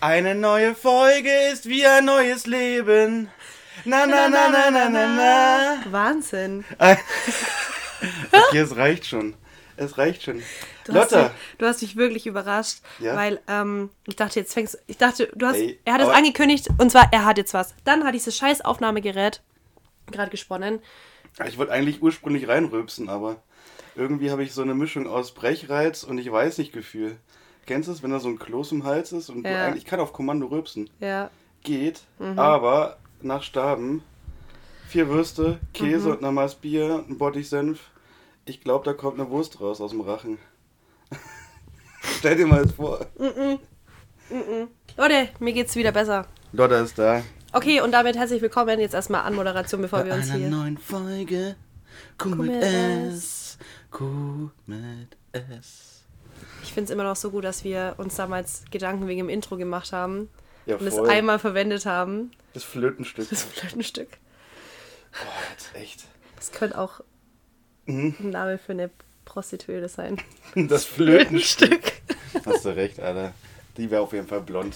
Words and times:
Eine 0.00 0.34
neue 0.34 0.74
Folge 0.74 1.30
ist 1.52 1.68
wie 1.68 1.86
ein 1.86 2.06
neues 2.06 2.46
Leben. 2.46 3.28
Na, 3.84 4.06
na, 4.06 4.28
na, 4.28 4.48
na, 4.48 4.70
na, 4.70 4.88
na, 4.88 5.06
na. 5.06 5.92
Wahnsinn. 5.92 6.64
Okay, 8.32 8.60
es 8.60 8.74
reicht 8.76 9.04
schon. 9.04 9.34
Es 9.76 9.98
reicht 9.98 10.22
schon. 10.22 10.42
Du 10.84 10.94
hast, 10.94 11.10
Lotta, 11.12 11.24
mich, 11.24 11.32
du 11.58 11.66
hast 11.66 11.82
mich 11.82 11.96
wirklich 11.96 12.26
überrascht, 12.26 12.78
Ja? 12.98 13.14
weil 13.14 13.40
ähm, 13.46 13.90
ich 14.06 14.16
dachte, 14.16 14.40
jetzt 14.40 14.54
fängst 14.54 14.78
Ich 14.86 14.96
dachte, 14.96 15.30
du 15.34 15.44
hast. 15.46 15.56
Ey, 15.56 15.78
er 15.84 15.92
hat 15.94 16.00
es 16.00 16.08
angekündigt 16.08 16.68
und 16.78 16.90
zwar, 16.90 17.08
er 17.12 17.26
hat 17.26 17.36
jetzt 17.36 17.52
was. 17.52 17.74
Dann 17.84 18.04
hat 18.04 18.14
dieses 18.14 18.34
scheiß 18.38 18.62
Aufnahmegerät 18.62 19.42
gerade 20.10 20.30
gesponnen. 20.30 20.80
ich 21.46 21.58
wollte 21.58 21.72
eigentlich 21.72 22.00
ursprünglich 22.00 22.48
reinrülpsen, 22.48 23.10
aber 23.10 23.42
irgendwie 23.96 24.30
habe 24.30 24.42
ich 24.42 24.54
so 24.54 24.62
eine 24.62 24.74
Mischung 24.74 25.06
aus 25.06 25.34
Brechreiz 25.34 26.02
und 26.04 26.16
ich 26.16 26.32
weiß 26.32 26.56
nicht 26.56 26.72
Gefühl. 26.72 27.18
Kennst 27.66 27.88
du 27.88 27.92
es, 27.92 28.02
wenn 28.02 28.10
da 28.10 28.18
so 28.20 28.28
ein 28.28 28.38
Kloß 28.38 28.72
im 28.72 28.84
Hals 28.84 29.12
ist 29.12 29.30
und 29.30 29.42
du 29.44 29.50
Ja. 29.50 29.66
eigentlich 29.66 29.84
ich 29.84 29.88
kann 29.88 30.00
auf 30.00 30.12
Kommando 30.12 30.46
rülpsen? 30.46 30.90
Ja. 31.00 31.30
Geht, 31.62 32.02
Mhm. 32.18 32.38
aber 32.38 32.96
nach 33.22 33.42
Staben 33.42 34.02
vier 34.88 35.08
Würste, 35.08 35.58
Käse 35.74 36.08
Mhm. 36.16 36.24
und 36.24 36.34
Maß 36.34 36.56
Bier, 36.56 37.04
ein 37.08 37.18
Bottich-Senf. 37.18 37.78
Ich 38.46 38.60
glaube, 38.62 38.84
da 38.84 38.92
kommt 38.92 39.20
eine 39.20 39.30
Wurst 39.30 39.60
raus 39.60 39.80
aus 39.80 39.90
dem 39.90 40.00
Rachen. 40.00 40.38
Stell 42.18 42.36
dir 42.36 42.46
mal 42.46 42.62
das 42.64 42.72
vor. 42.72 43.06
Leute, 44.96 45.28
mir 45.38 45.52
geht's 45.52 45.76
wieder 45.76 45.92
besser. 45.92 46.26
Lotta 46.52 46.80
ist 46.80 46.98
da. 46.98 47.22
Okay, 47.52 47.80
und 47.80 47.92
damit 47.92 48.16
herzlich 48.16 48.42
willkommen. 48.42 48.80
Jetzt 48.80 48.94
erstmal 48.94 49.22
Anmoderation, 49.22 49.82
bevor 49.82 50.04
wir 50.04 50.14
uns 50.14 50.30
einer 50.30 50.38
hier. 50.38 50.48
neuen 50.50 50.78
Folge. 50.78 51.56
Kuh 52.18 52.28
mit 52.30 52.62
S. 52.62 53.58
Kuh 53.90 54.50
mit 54.66 55.16
S. 55.32 55.89
Ich 56.62 56.72
finde 56.72 56.84
es 56.84 56.90
immer 56.94 57.04
noch 57.04 57.16
so 57.16 57.30
gut, 57.30 57.44
dass 57.44 57.64
wir 57.64 57.94
uns 57.98 58.14
damals 58.16 58.62
Gedanken 58.70 59.06
wegen 59.08 59.18
dem 59.18 59.28
Intro 59.28 59.56
gemacht 59.56 59.92
haben 59.92 60.28
Ja, 60.66 60.76
und 60.76 60.86
es 60.86 60.94
voll. 60.94 61.08
einmal 61.10 61.38
verwendet 61.38 61.86
haben. 61.86 62.30
Das 62.54 62.64
Flötenstück. 62.64 63.28
Das 63.30 63.42
Flötenstück. 63.44 64.08
Boah, 65.12 65.50
jetzt 65.52 65.74
echt. 65.74 66.04
Das 66.36 66.52
könnte 66.52 66.78
auch 66.78 67.00
Mhm. 67.86 68.14
ein 68.20 68.30
Name 68.30 68.58
für 68.58 68.72
eine 68.72 68.90
Prostituierte 69.24 69.88
sein. 69.88 70.20
Das 70.54 70.84
Flötenstück. 70.84 71.92
Hast 72.44 72.64
du 72.64 72.70
recht, 72.70 73.00
Alter. 73.00 73.32
Die 73.76 73.90
wäre 73.90 74.02
auf 74.02 74.12
jeden 74.12 74.26
Fall 74.28 74.40
blond. 74.40 74.74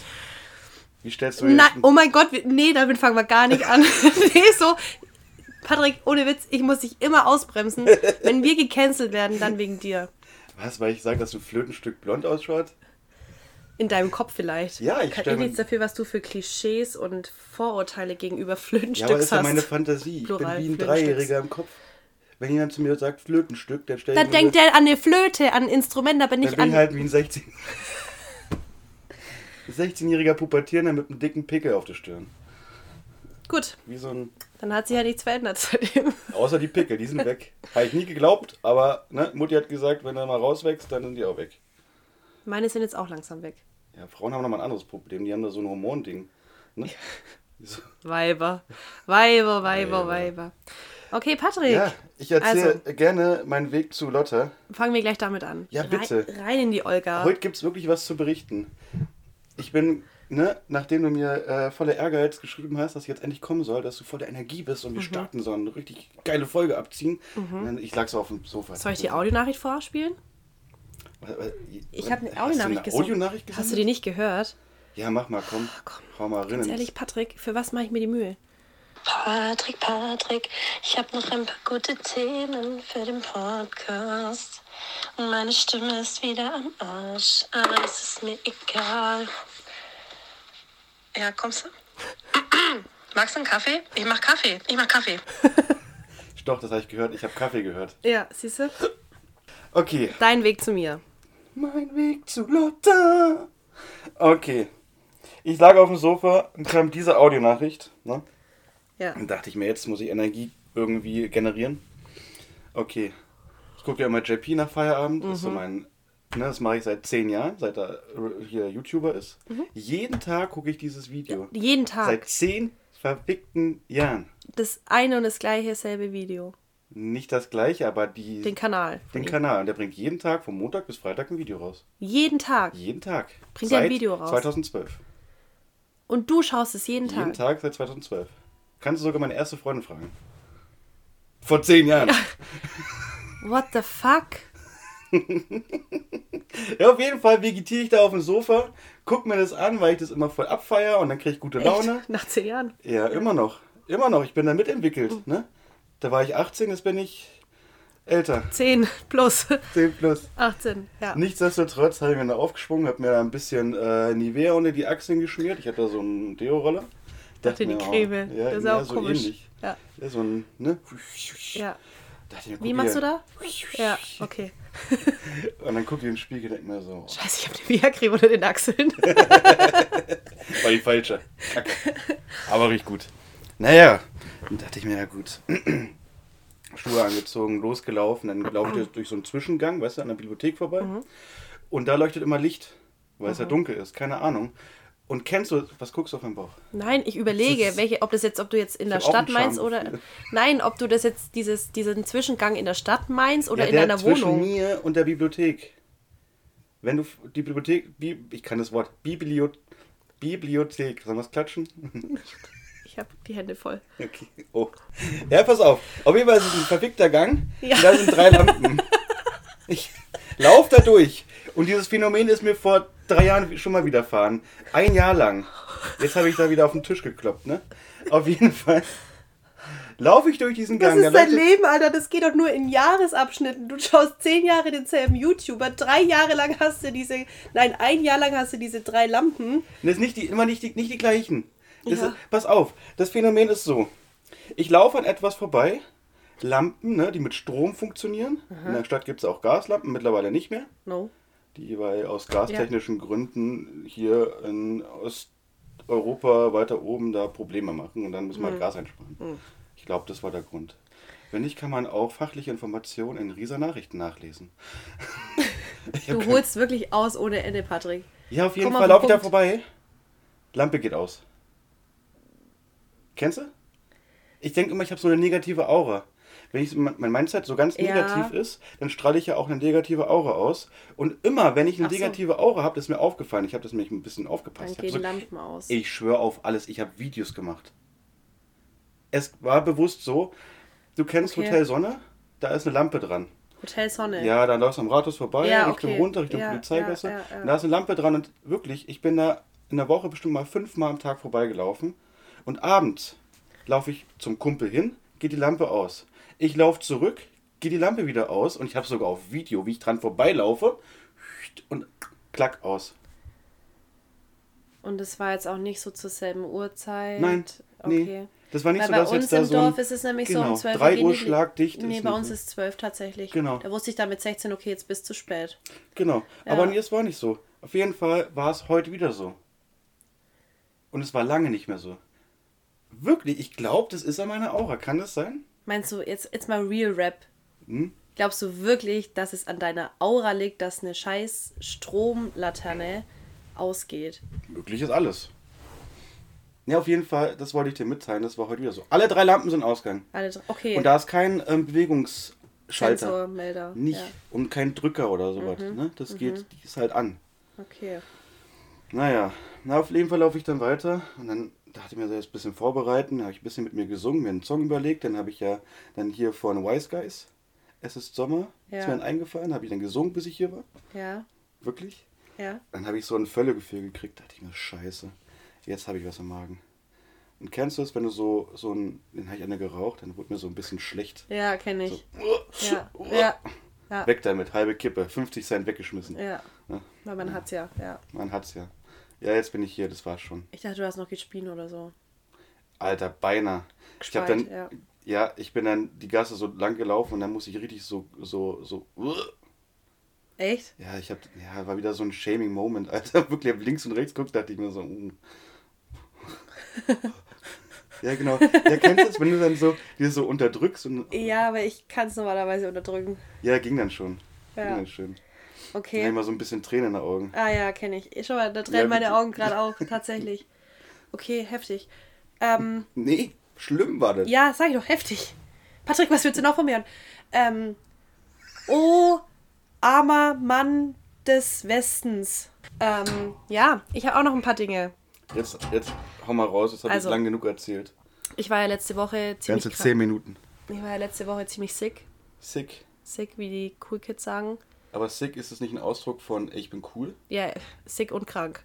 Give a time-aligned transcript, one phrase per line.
[1.03, 1.47] Wie stellst du.
[1.47, 3.83] Nein, oh mein Gott, nee, damit fangen wir gar nicht an.
[4.35, 4.75] nee, so.
[5.63, 7.87] Patrick, ohne Witz, ich muss dich immer ausbremsen.
[8.23, 10.09] Wenn wir gecancelt werden, dann wegen dir.
[10.57, 12.73] Was, weil ich sage, dass du Flötenstück blond ausschaut?
[13.77, 14.81] In deinem Kopf vielleicht.
[14.81, 18.57] Ja, ich Kann ich mir- nichts dafür, was du für Klischees und Vorurteile gegenüber Ja,
[18.57, 19.43] Flötenstücks aber das ist ja hast.
[19.45, 20.19] meine Fantasie.
[20.19, 20.79] Ich Plural, bin wie ein.
[20.79, 21.69] Dreijähriger im Kopf.
[22.39, 24.97] Wenn jemand zu mir sagt Flötenstück, dann stell da ich mir denkt er an eine
[24.97, 26.69] Flöte, an ein Instrument, aber Dann nicht bin an.
[26.71, 27.43] ich halt wie ein 16...
[29.71, 32.27] 16-jähriger Pubertierender mit einem dicken Pickel auf der Stirn.
[33.55, 34.31] Gut, Wie so ein...
[34.59, 36.13] dann hat sich ja nichts verändert seitdem.
[36.33, 37.53] Außer die Pickel, die sind weg.
[37.73, 41.15] Habe ich nie geglaubt, aber ne, Mutti hat gesagt, wenn er mal rauswächst, dann sind
[41.15, 41.61] die auch weg.
[42.45, 43.55] Meine sind jetzt auch langsam weg.
[43.97, 45.25] Ja, Frauen haben nochmal ein anderes Problem.
[45.25, 46.29] Die haben da so ein Hormonding.
[46.75, 46.91] Ne?
[47.63, 47.81] So.
[48.03, 48.65] Weiber.
[49.07, 50.09] Weiber, Weiber, Weiber.
[50.09, 50.53] Weiber.
[51.13, 51.71] Okay, Patrick.
[51.71, 52.95] Ja, ich erzähle Also.
[52.95, 54.51] gerne meinen Weg zu Lotta.
[54.73, 55.69] Fangen wir gleich damit an.
[55.71, 56.27] Ja, bitte.
[56.27, 57.23] Rein, rein in die Olga.
[57.23, 58.67] Heute gibt es wirklich was zu berichten.
[59.57, 63.41] Ich bin, ne, nachdem du mir äh, voller Ehrgeiz geschrieben hast, dass ich jetzt endlich
[63.41, 64.91] kommen soll, dass du voller Energie bist Mhm.
[64.91, 67.21] und wir starten sollen, eine richtig geile Folge abziehen.
[67.35, 68.77] Dann, ich lag so auf dem Sofa.
[68.77, 70.15] Soll ich die Audionachricht vorspielen?
[71.91, 73.03] Ich habe eine Audionachricht gesucht.
[73.05, 74.57] Audionachricht Hast du die nicht gehört?
[74.95, 75.69] Ja, mach mal, komm.
[75.85, 76.51] komm, Hau mal rein.
[76.51, 78.37] Ganz ehrlich, Patrick, für was mache ich mir die Mühe?
[79.05, 80.49] Patrick, Patrick,
[80.83, 84.63] ich habe noch ein paar gute Themen für den Podcast.
[85.17, 89.27] Und meine Stimme ist wieder am Arsch, aber das ist mir egal.
[91.17, 91.69] Ja, kommst du?
[93.15, 93.81] Magst du einen Kaffee?
[93.95, 94.59] Ich mach Kaffee.
[94.69, 95.19] Ich mach Kaffee.
[96.45, 97.15] Doch, das habe ich gehört.
[97.15, 97.97] Ich habe Kaffee gehört.
[98.05, 98.69] Ja, siehst du?
[99.73, 100.11] Okay.
[100.19, 101.01] Dein Weg zu mir.
[101.55, 103.49] Mein Weg zu Lotta.
[104.19, 104.67] Okay.
[105.43, 107.91] Ich lag auf dem Sofa und kam diese Audionachricht.
[108.05, 108.23] Ne?
[108.99, 109.13] Ja.
[109.13, 111.81] Dann dachte ich mir, jetzt muss ich Energie irgendwie generieren.
[112.75, 113.13] Okay.
[113.79, 115.25] Ich gucke ja immer JP nach Feierabend.
[115.25, 115.55] Das ist so Mhm.
[115.55, 115.87] mein.
[116.37, 119.39] Ne, das mache ich seit zehn Jahren, seit er äh, hier YouTuber ist.
[119.49, 119.67] Mhm.
[119.73, 121.49] Jeden Tag gucke ich dieses Video.
[121.53, 122.07] Jeden Tag.
[122.07, 124.29] Seit zehn verfickten Jahren.
[124.57, 126.55] Das eine und das gleiche, selbe Video.
[126.91, 129.01] Nicht das gleiche, aber die, Den Kanal.
[129.15, 129.27] den ihm.
[129.29, 129.61] Kanal.
[129.61, 131.85] Und der bringt jeden Tag von Montag bis Freitag ein Video raus.
[131.99, 132.75] Jeden Tag.
[132.75, 133.31] Jeden Tag.
[133.53, 134.31] Bringt er ein Video raus?
[134.31, 134.99] 2012.
[136.07, 137.19] Und du schaust es jeden Tag.
[137.19, 138.29] Jeden Tag seit 2012.
[138.81, 140.11] Kannst du sogar meine erste Freundin fragen.
[141.41, 142.11] Vor zehn Jahren.
[143.45, 144.27] What the fuck?
[146.79, 148.69] Ja, auf jeden Fall vegetiere ich da auf dem Sofa,
[149.05, 151.59] guck mir das an, weil ich das immer voll abfeier und dann kriege ich gute
[151.59, 151.99] Laune.
[151.99, 152.09] Echt?
[152.09, 152.75] Nach zehn Jahren.
[152.83, 153.61] Ja, immer noch.
[153.87, 154.25] Immer noch.
[154.25, 155.27] Ich bin da mitentwickelt.
[155.27, 155.45] Ne?
[156.01, 157.29] Da war ich 18, jetzt bin ich
[158.07, 158.45] älter.
[158.51, 160.29] Zehn plus 10 plus.
[160.37, 160.89] 18.
[161.01, 161.15] Ja.
[161.17, 164.87] Nichtsdestotrotz habe ich mir da aufgeschwungen, habe mir da ein bisschen äh, Nivea unter die
[164.87, 165.59] Achseln geschmiert.
[165.59, 166.85] Ich hatte da so einen Deo-Roller.
[167.43, 168.31] Dachte die oh, Creme.
[168.35, 169.19] Ja, das ist ja, auch so komisch.
[169.19, 169.49] ähnlich.
[169.63, 169.77] Ja.
[169.99, 170.79] Ja, so ein, ne?
[171.55, 171.77] ja.
[172.47, 173.23] Mir, Wie machst du da?
[173.77, 174.53] Ja, okay.
[175.61, 177.69] Und dann guck ich den Spiegel und denk mir so, oh, Scheiße, ich habe eine
[177.69, 178.93] Via-Creme unter den Achseln.
[180.63, 181.21] war die falsche.
[181.53, 181.71] Kacke.
[182.51, 183.07] Aber riecht gut.
[183.59, 184.01] Naja,
[184.49, 185.41] dann dachte ich mir, ja gut.
[186.77, 190.59] Schuhe angezogen, losgelaufen, dann laufe ich durch so einen Zwischengang, weißt du, an der Bibliothek
[190.59, 190.83] vorbei.
[191.71, 192.75] Und da leuchtet immer Licht,
[193.19, 194.53] weil es ja dunkel ist, keine Ahnung.
[195.07, 196.51] Und kennst du, was guckst du auf meinen Bauch?
[196.73, 199.61] Nein, ich überlege, welche, ob das jetzt, ob du jetzt in der Stadt ein meinst
[199.61, 199.93] oder.
[200.33, 203.77] Nein, ob du das jetzt dieses, diesen Zwischengang in der Stadt meinst oder ja, in
[203.77, 204.41] deiner zwischen Wohnung.
[204.41, 205.75] mir und der Bibliothek.
[206.81, 209.51] Wenn du die Bibliothek, Bi ich kann das Wort, Biblio
[210.21, 211.69] Bibliothek, sollen wir es klatschen?
[212.87, 213.81] Ich habe die Hände voll.
[213.99, 214.29] Okay.
[214.53, 214.71] Oh.
[215.29, 215.81] Ja, pass auf.
[216.05, 217.49] Auf jeden Fall ist es ein verfickter Gang.
[217.61, 217.77] Ja.
[217.83, 218.81] Da sind drei Lampen.
[219.67, 219.91] Ich
[220.37, 221.25] lauf da durch.
[221.55, 224.43] Und dieses Phänomen ist mir vor drei Jahren schon mal widerfahren.
[224.73, 225.47] Ein Jahr lang.
[226.01, 227.61] Jetzt habe ich da wieder auf den Tisch gekloppt, ne?
[228.11, 228.83] Auf jeden Fall.
[229.99, 231.03] Laufe ich durch diesen Das Gang.
[231.03, 231.91] da ist dein Leben, Alter.
[231.91, 233.69] Das geht doch nur in Jahresabschnitten.
[233.69, 235.71] Du schaust zehn Jahre denselben YouTuber.
[235.71, 237.25] Drei Jahre lang hast du diese.
[237.53, 239.63] Nein, ein Jahr lang hast du diese drei Lampen.
[239.83, 241.45] Das ist nicht die, immer nicht die, nicht die gleichen.
[241.85, 242.09] Das Ja.
[242.09, 243.89] ist, pass auf, das Phänomen ist so.
[244.57, 245.81] Ich laufe an etwas vorbei,
[246.41, 248.39] Lampen, ne, die mit Strom funktionieren.
[248.67, 250.65] In der Stadt gibt es auch Gaslampen, mittlerweile nicht mehr.
[250.87, 251.11] No.
[251.57, 258.27] Die weil aus gastechnischen Gründen hier in Osteuropa weiter oben da Probleme machen und dann
[258.27, 259.17] müssen wir halt Gas einsparen.
[259.77, 260.77] Ich glaube, das war der Grund.
[261.31, 264.51] Wenn nicht, kann man auch fachliche Informationen in Rieser Nachrichten nachlesen.
[266.09, 268.05] Du holst wirklich aus ohne Ende, Patrick.
[268.31, 269.61] Ja, auf jeden Komm Fall auf den laufe ich da vorbei.
[270.55, 271.23] Lampe geht aus.
[273.17, 273.43] Kennst du?
[274.41, 276.05] Ich denke immer, ich habe so eine negative Aura.
[276.55, 277.83] Wenn ich, mein Mindset so ganz Ja.
[277.83, 280.71] negativ ist, dann strahle ich ja auch eine negative Aura aus.
[280.97, 281.95] Und immer, wenn ich eine so.
[281.97, 283.45] negative Aura habe, das ist mir aufgefallen.
[283.45, 284.79] Ich habe das nämlich ein bisschen aufgepasst.
[284.79, 285.69] Dann gehen so, Lampen aus.
[285.69, 287.73] ich schwöre auf alles, ich habe Videos gemacht.
[289.11, 290.33] Es war bewusst so,
[290.97, 291.49] du kennst Okay.
[291.49, 292.01] Hotel Sonne,
[292.39, 293.27] da ist eine Lampe dran.
[293.61, 294.25] Hotel Sonne.
[294.25, 296.01] Ja, dann läufst du am Rathaus vorbei, Ja, Richtung okay.
[296.01, 297.09] runter, Richtung Ja, Polizeigasse.
[297.11, 300.09] ja, ja, da ist eine Lampe dran und wirklich, ich bin da in der Woche
[300.09, 301.95] bestimmt mal fünfmal am Tag vorbeigelaufen.
[302.45, 303.17] Und abends
[303.67, 306.05] laufe ich zum Kumpel hin, geht die Lampe aus.
[306.37, 307.19] Ich laufe zurück,
[307.61, 310.79] geht die Lampe wieder aus und ich habe sogar auf Video, wie ich dran vorbeilaufe
[311.71, 311.87] und
[312.31, 312.95] klack aus.
[314.83, 317.23] Und es war jetzt auch nicht so zur selben Uhrzeit.
[317.23, 317.43] Nein,
[317.79, 318.05] Okay.
[318.05, 318.29] nee.
[318.53, 319.93] Das war nicht Weil so, bei dass uns jetzt da im so ein- Dorf ist
[319.93, 320.79] es nämlich so genau, um 12 Uhr.
[320.81, 322.35] 3 gehen Uhr die- schlagdicht Nee, bei uns so.
[322.35, 323.33] ist 12 tatsächlich.
[323.33, 323.57] Genau.
[323.61, 325.59] Da wusste ich dann mit 16, okay, jetzt bist du spät.
[325.95, 326.23] Genau.
[326.45, 326.53] Ja.
[326.53, 327.39] Aber nee, es war nicht so.
[327.63, 329.35] Auf jeden Fall war es heute wieder so.
[330.91, 331.97] Und es war lange nicht mehr so.
[333.01, 334.77] Wirklich, ich glaube, das ist an meiner Aura.
[334.77, 335.41] Kann das sein?
[335.67, 337.19] Meinst du, jetzt, jetzt mal Real Rap.
[337.67, 337.93] Hm?
[338.17, 343.05] Glaubst du wirklich, dass es an deiner Aura liegt, dass eine scheiß Stromlaterne
[343.57, 344.23] ausgeht?
[344.49, 345.31] Möglich ist alles.
[346.67, 348.23] Ja, auf jeden Fall, das wollte ich dir mitteilen.
[348.23, 348.85] Das war heute wieder so.
[348.89, 350.05] Alle drei Lampen sind ausgegangen.
[350.13, 350.77] Alle drei- Okay.
[350.77, 352.99] Und da ist kein ähm, Bewegungsschalter.
[352.99, 353.73] Sensormelder.
[353.75, 353.99] Nicht.
[353.99, 354.05] Ja.
[354.07, 354.11] Mhm.
[354.31, 355.59] Und kein Drücker oder sowas.
[355.59, 355.91] Ne?
[355.97, 357.19] Das geht, die ist halt an.
[357.59, 357.99] Okay.
[358.93, 359.33] Naja,
[359.65, 362.29] na, auf jeden Fall laufe ich dann weiter und dann dachte ich mir so jetzt
[362.29, 365.17] ein bisschen vorbereiten, habe ich ein bisschen mit mir gesungen, mir einen Song überlegt, dann
[365.17, 365.61] habe ich ja
[365.97, 367.27] dann hier von Wise Guys,
[367.83, 368.87] Es ist Sommer, ist Ja.
[368.87, 371.27] mir dann eingefallen, habe ich dann gesungen, bis ich hier war, Ja.
[371.61, 372.07] wirklich.
[372.39, 372.59] Ja.
[372.73, 375.11] Dann habe ich so ein Völlegefühl gekriegt, dachte ich mir, scheiße,
[375.67, 376.61] jetzt habe ich was im Magen.
[377.41, 380.17] Und kennst du es, wenn du so, so ein, den habe ich eine geraucht, dann
[380.17, 381.27] wurde mir so ein bisschen schlecht.
[381.29, 382.07] Ja, kenne ich.
[382.53, 382.91] So, Ja.
[383.13, 383.35] Ja.
[383.91, 384.07] Ja.
[384.07, 386.17] Weg damit, halbe Kippe, 50 Cent weggeschmissen.
[386.19, 386.43] Ja.
[386.69, 386.81] Ja.
[387.05, 387.69] Weil man hat's ja.
[387.79, 388.01] Ja.
[388.13, 388.67] Man hat's ja.
[389.25, 390.45] Ja, jetzt bin ich hier, das war's schon.
[390.51, 391.93] Ich dachte, du hast noch gespielt oder so.
[392.79, 393.65] Alter, beinahe.
[394.03, 394.71] Ich hab Gespeit, dann, ja.
[395.07, 395.33] ja.
[395.37, 398.63] ich bin dann die Gasse so lang gelaufen und dann musste ich richtig so, so,
[398.63, 398.87] so.
[400.37, 400.75] Echt?
[400.77, 403.31] Ja, ich hab, ja, war wieder so ein shaming Moment, Alter.
[403.31, 404.83] Wirklich, links und rechts guckt, dachte ich mir so.
[404.83, 405.11] uh.
[408.03, 408.39] ja, genau.
[408.41, 411.15] Ja, kennst du das, wenn du dann so, dir so unterdrückst und.
[411.15, 413.17] Ja, aber ich kann es normalerweise unterdrücken.
[413.41, 414.21] Ja, ging dann schon.
[414.55, 414.67] Ja.
[414.67, 415.17] Ging dann schön.
[415.75, 416.07] Okay.
[416.07, 417.33] ich mal so ein bisschen Tränen in den Augen.
[417.35, 418.27] Ah ja, kenne ich.
[418.27, 419.15] Schau mal, da tränen Ja, meine.
[419.17, 420.47] Augen gerade auch, tatsächlich.
[421.13, 421.89] Okay, heftig.
[422.41, 424.29] Ähm, Nee, schlimm war das.
[424.29, 425.35] ja, sag ich doch, heftig.
[425.85, 426.85] Patrick, was willst du noch von mir hören?
[427.33, 427.77] Ähm,
[428.69, 429.19] oh,
[429.81, 430.95] armer Mann
[431.27, 432.51] des Westens.
[432.81, 434.93] Ähm, ja, ich habe auch noch ein paar Dinge.
[435.35, 435.93] Jetzt, jetzt
[436.27, 437.09] hau mal raus, das habe Also.
[437.09, 437.93] ich lang genug erzählt.
[438.37, 439.83] Ich war ja letzte Woche ziemlich Ganze.
[439.83, 440.37] 10 Minuten.
[440.69, 442.05] Ich war ja letzte Woche ziemlich sick.
[442.41, 442.85] Sick.
[443.03, 444.59] Sick, wie die Cool Kids sagen.
[444.95, 447.15] Aber sick ist es nicht ein Ausdruck von ich bin cool?
[447.29, 447.51] Ja,
[447.85, 448.65] sick und krank.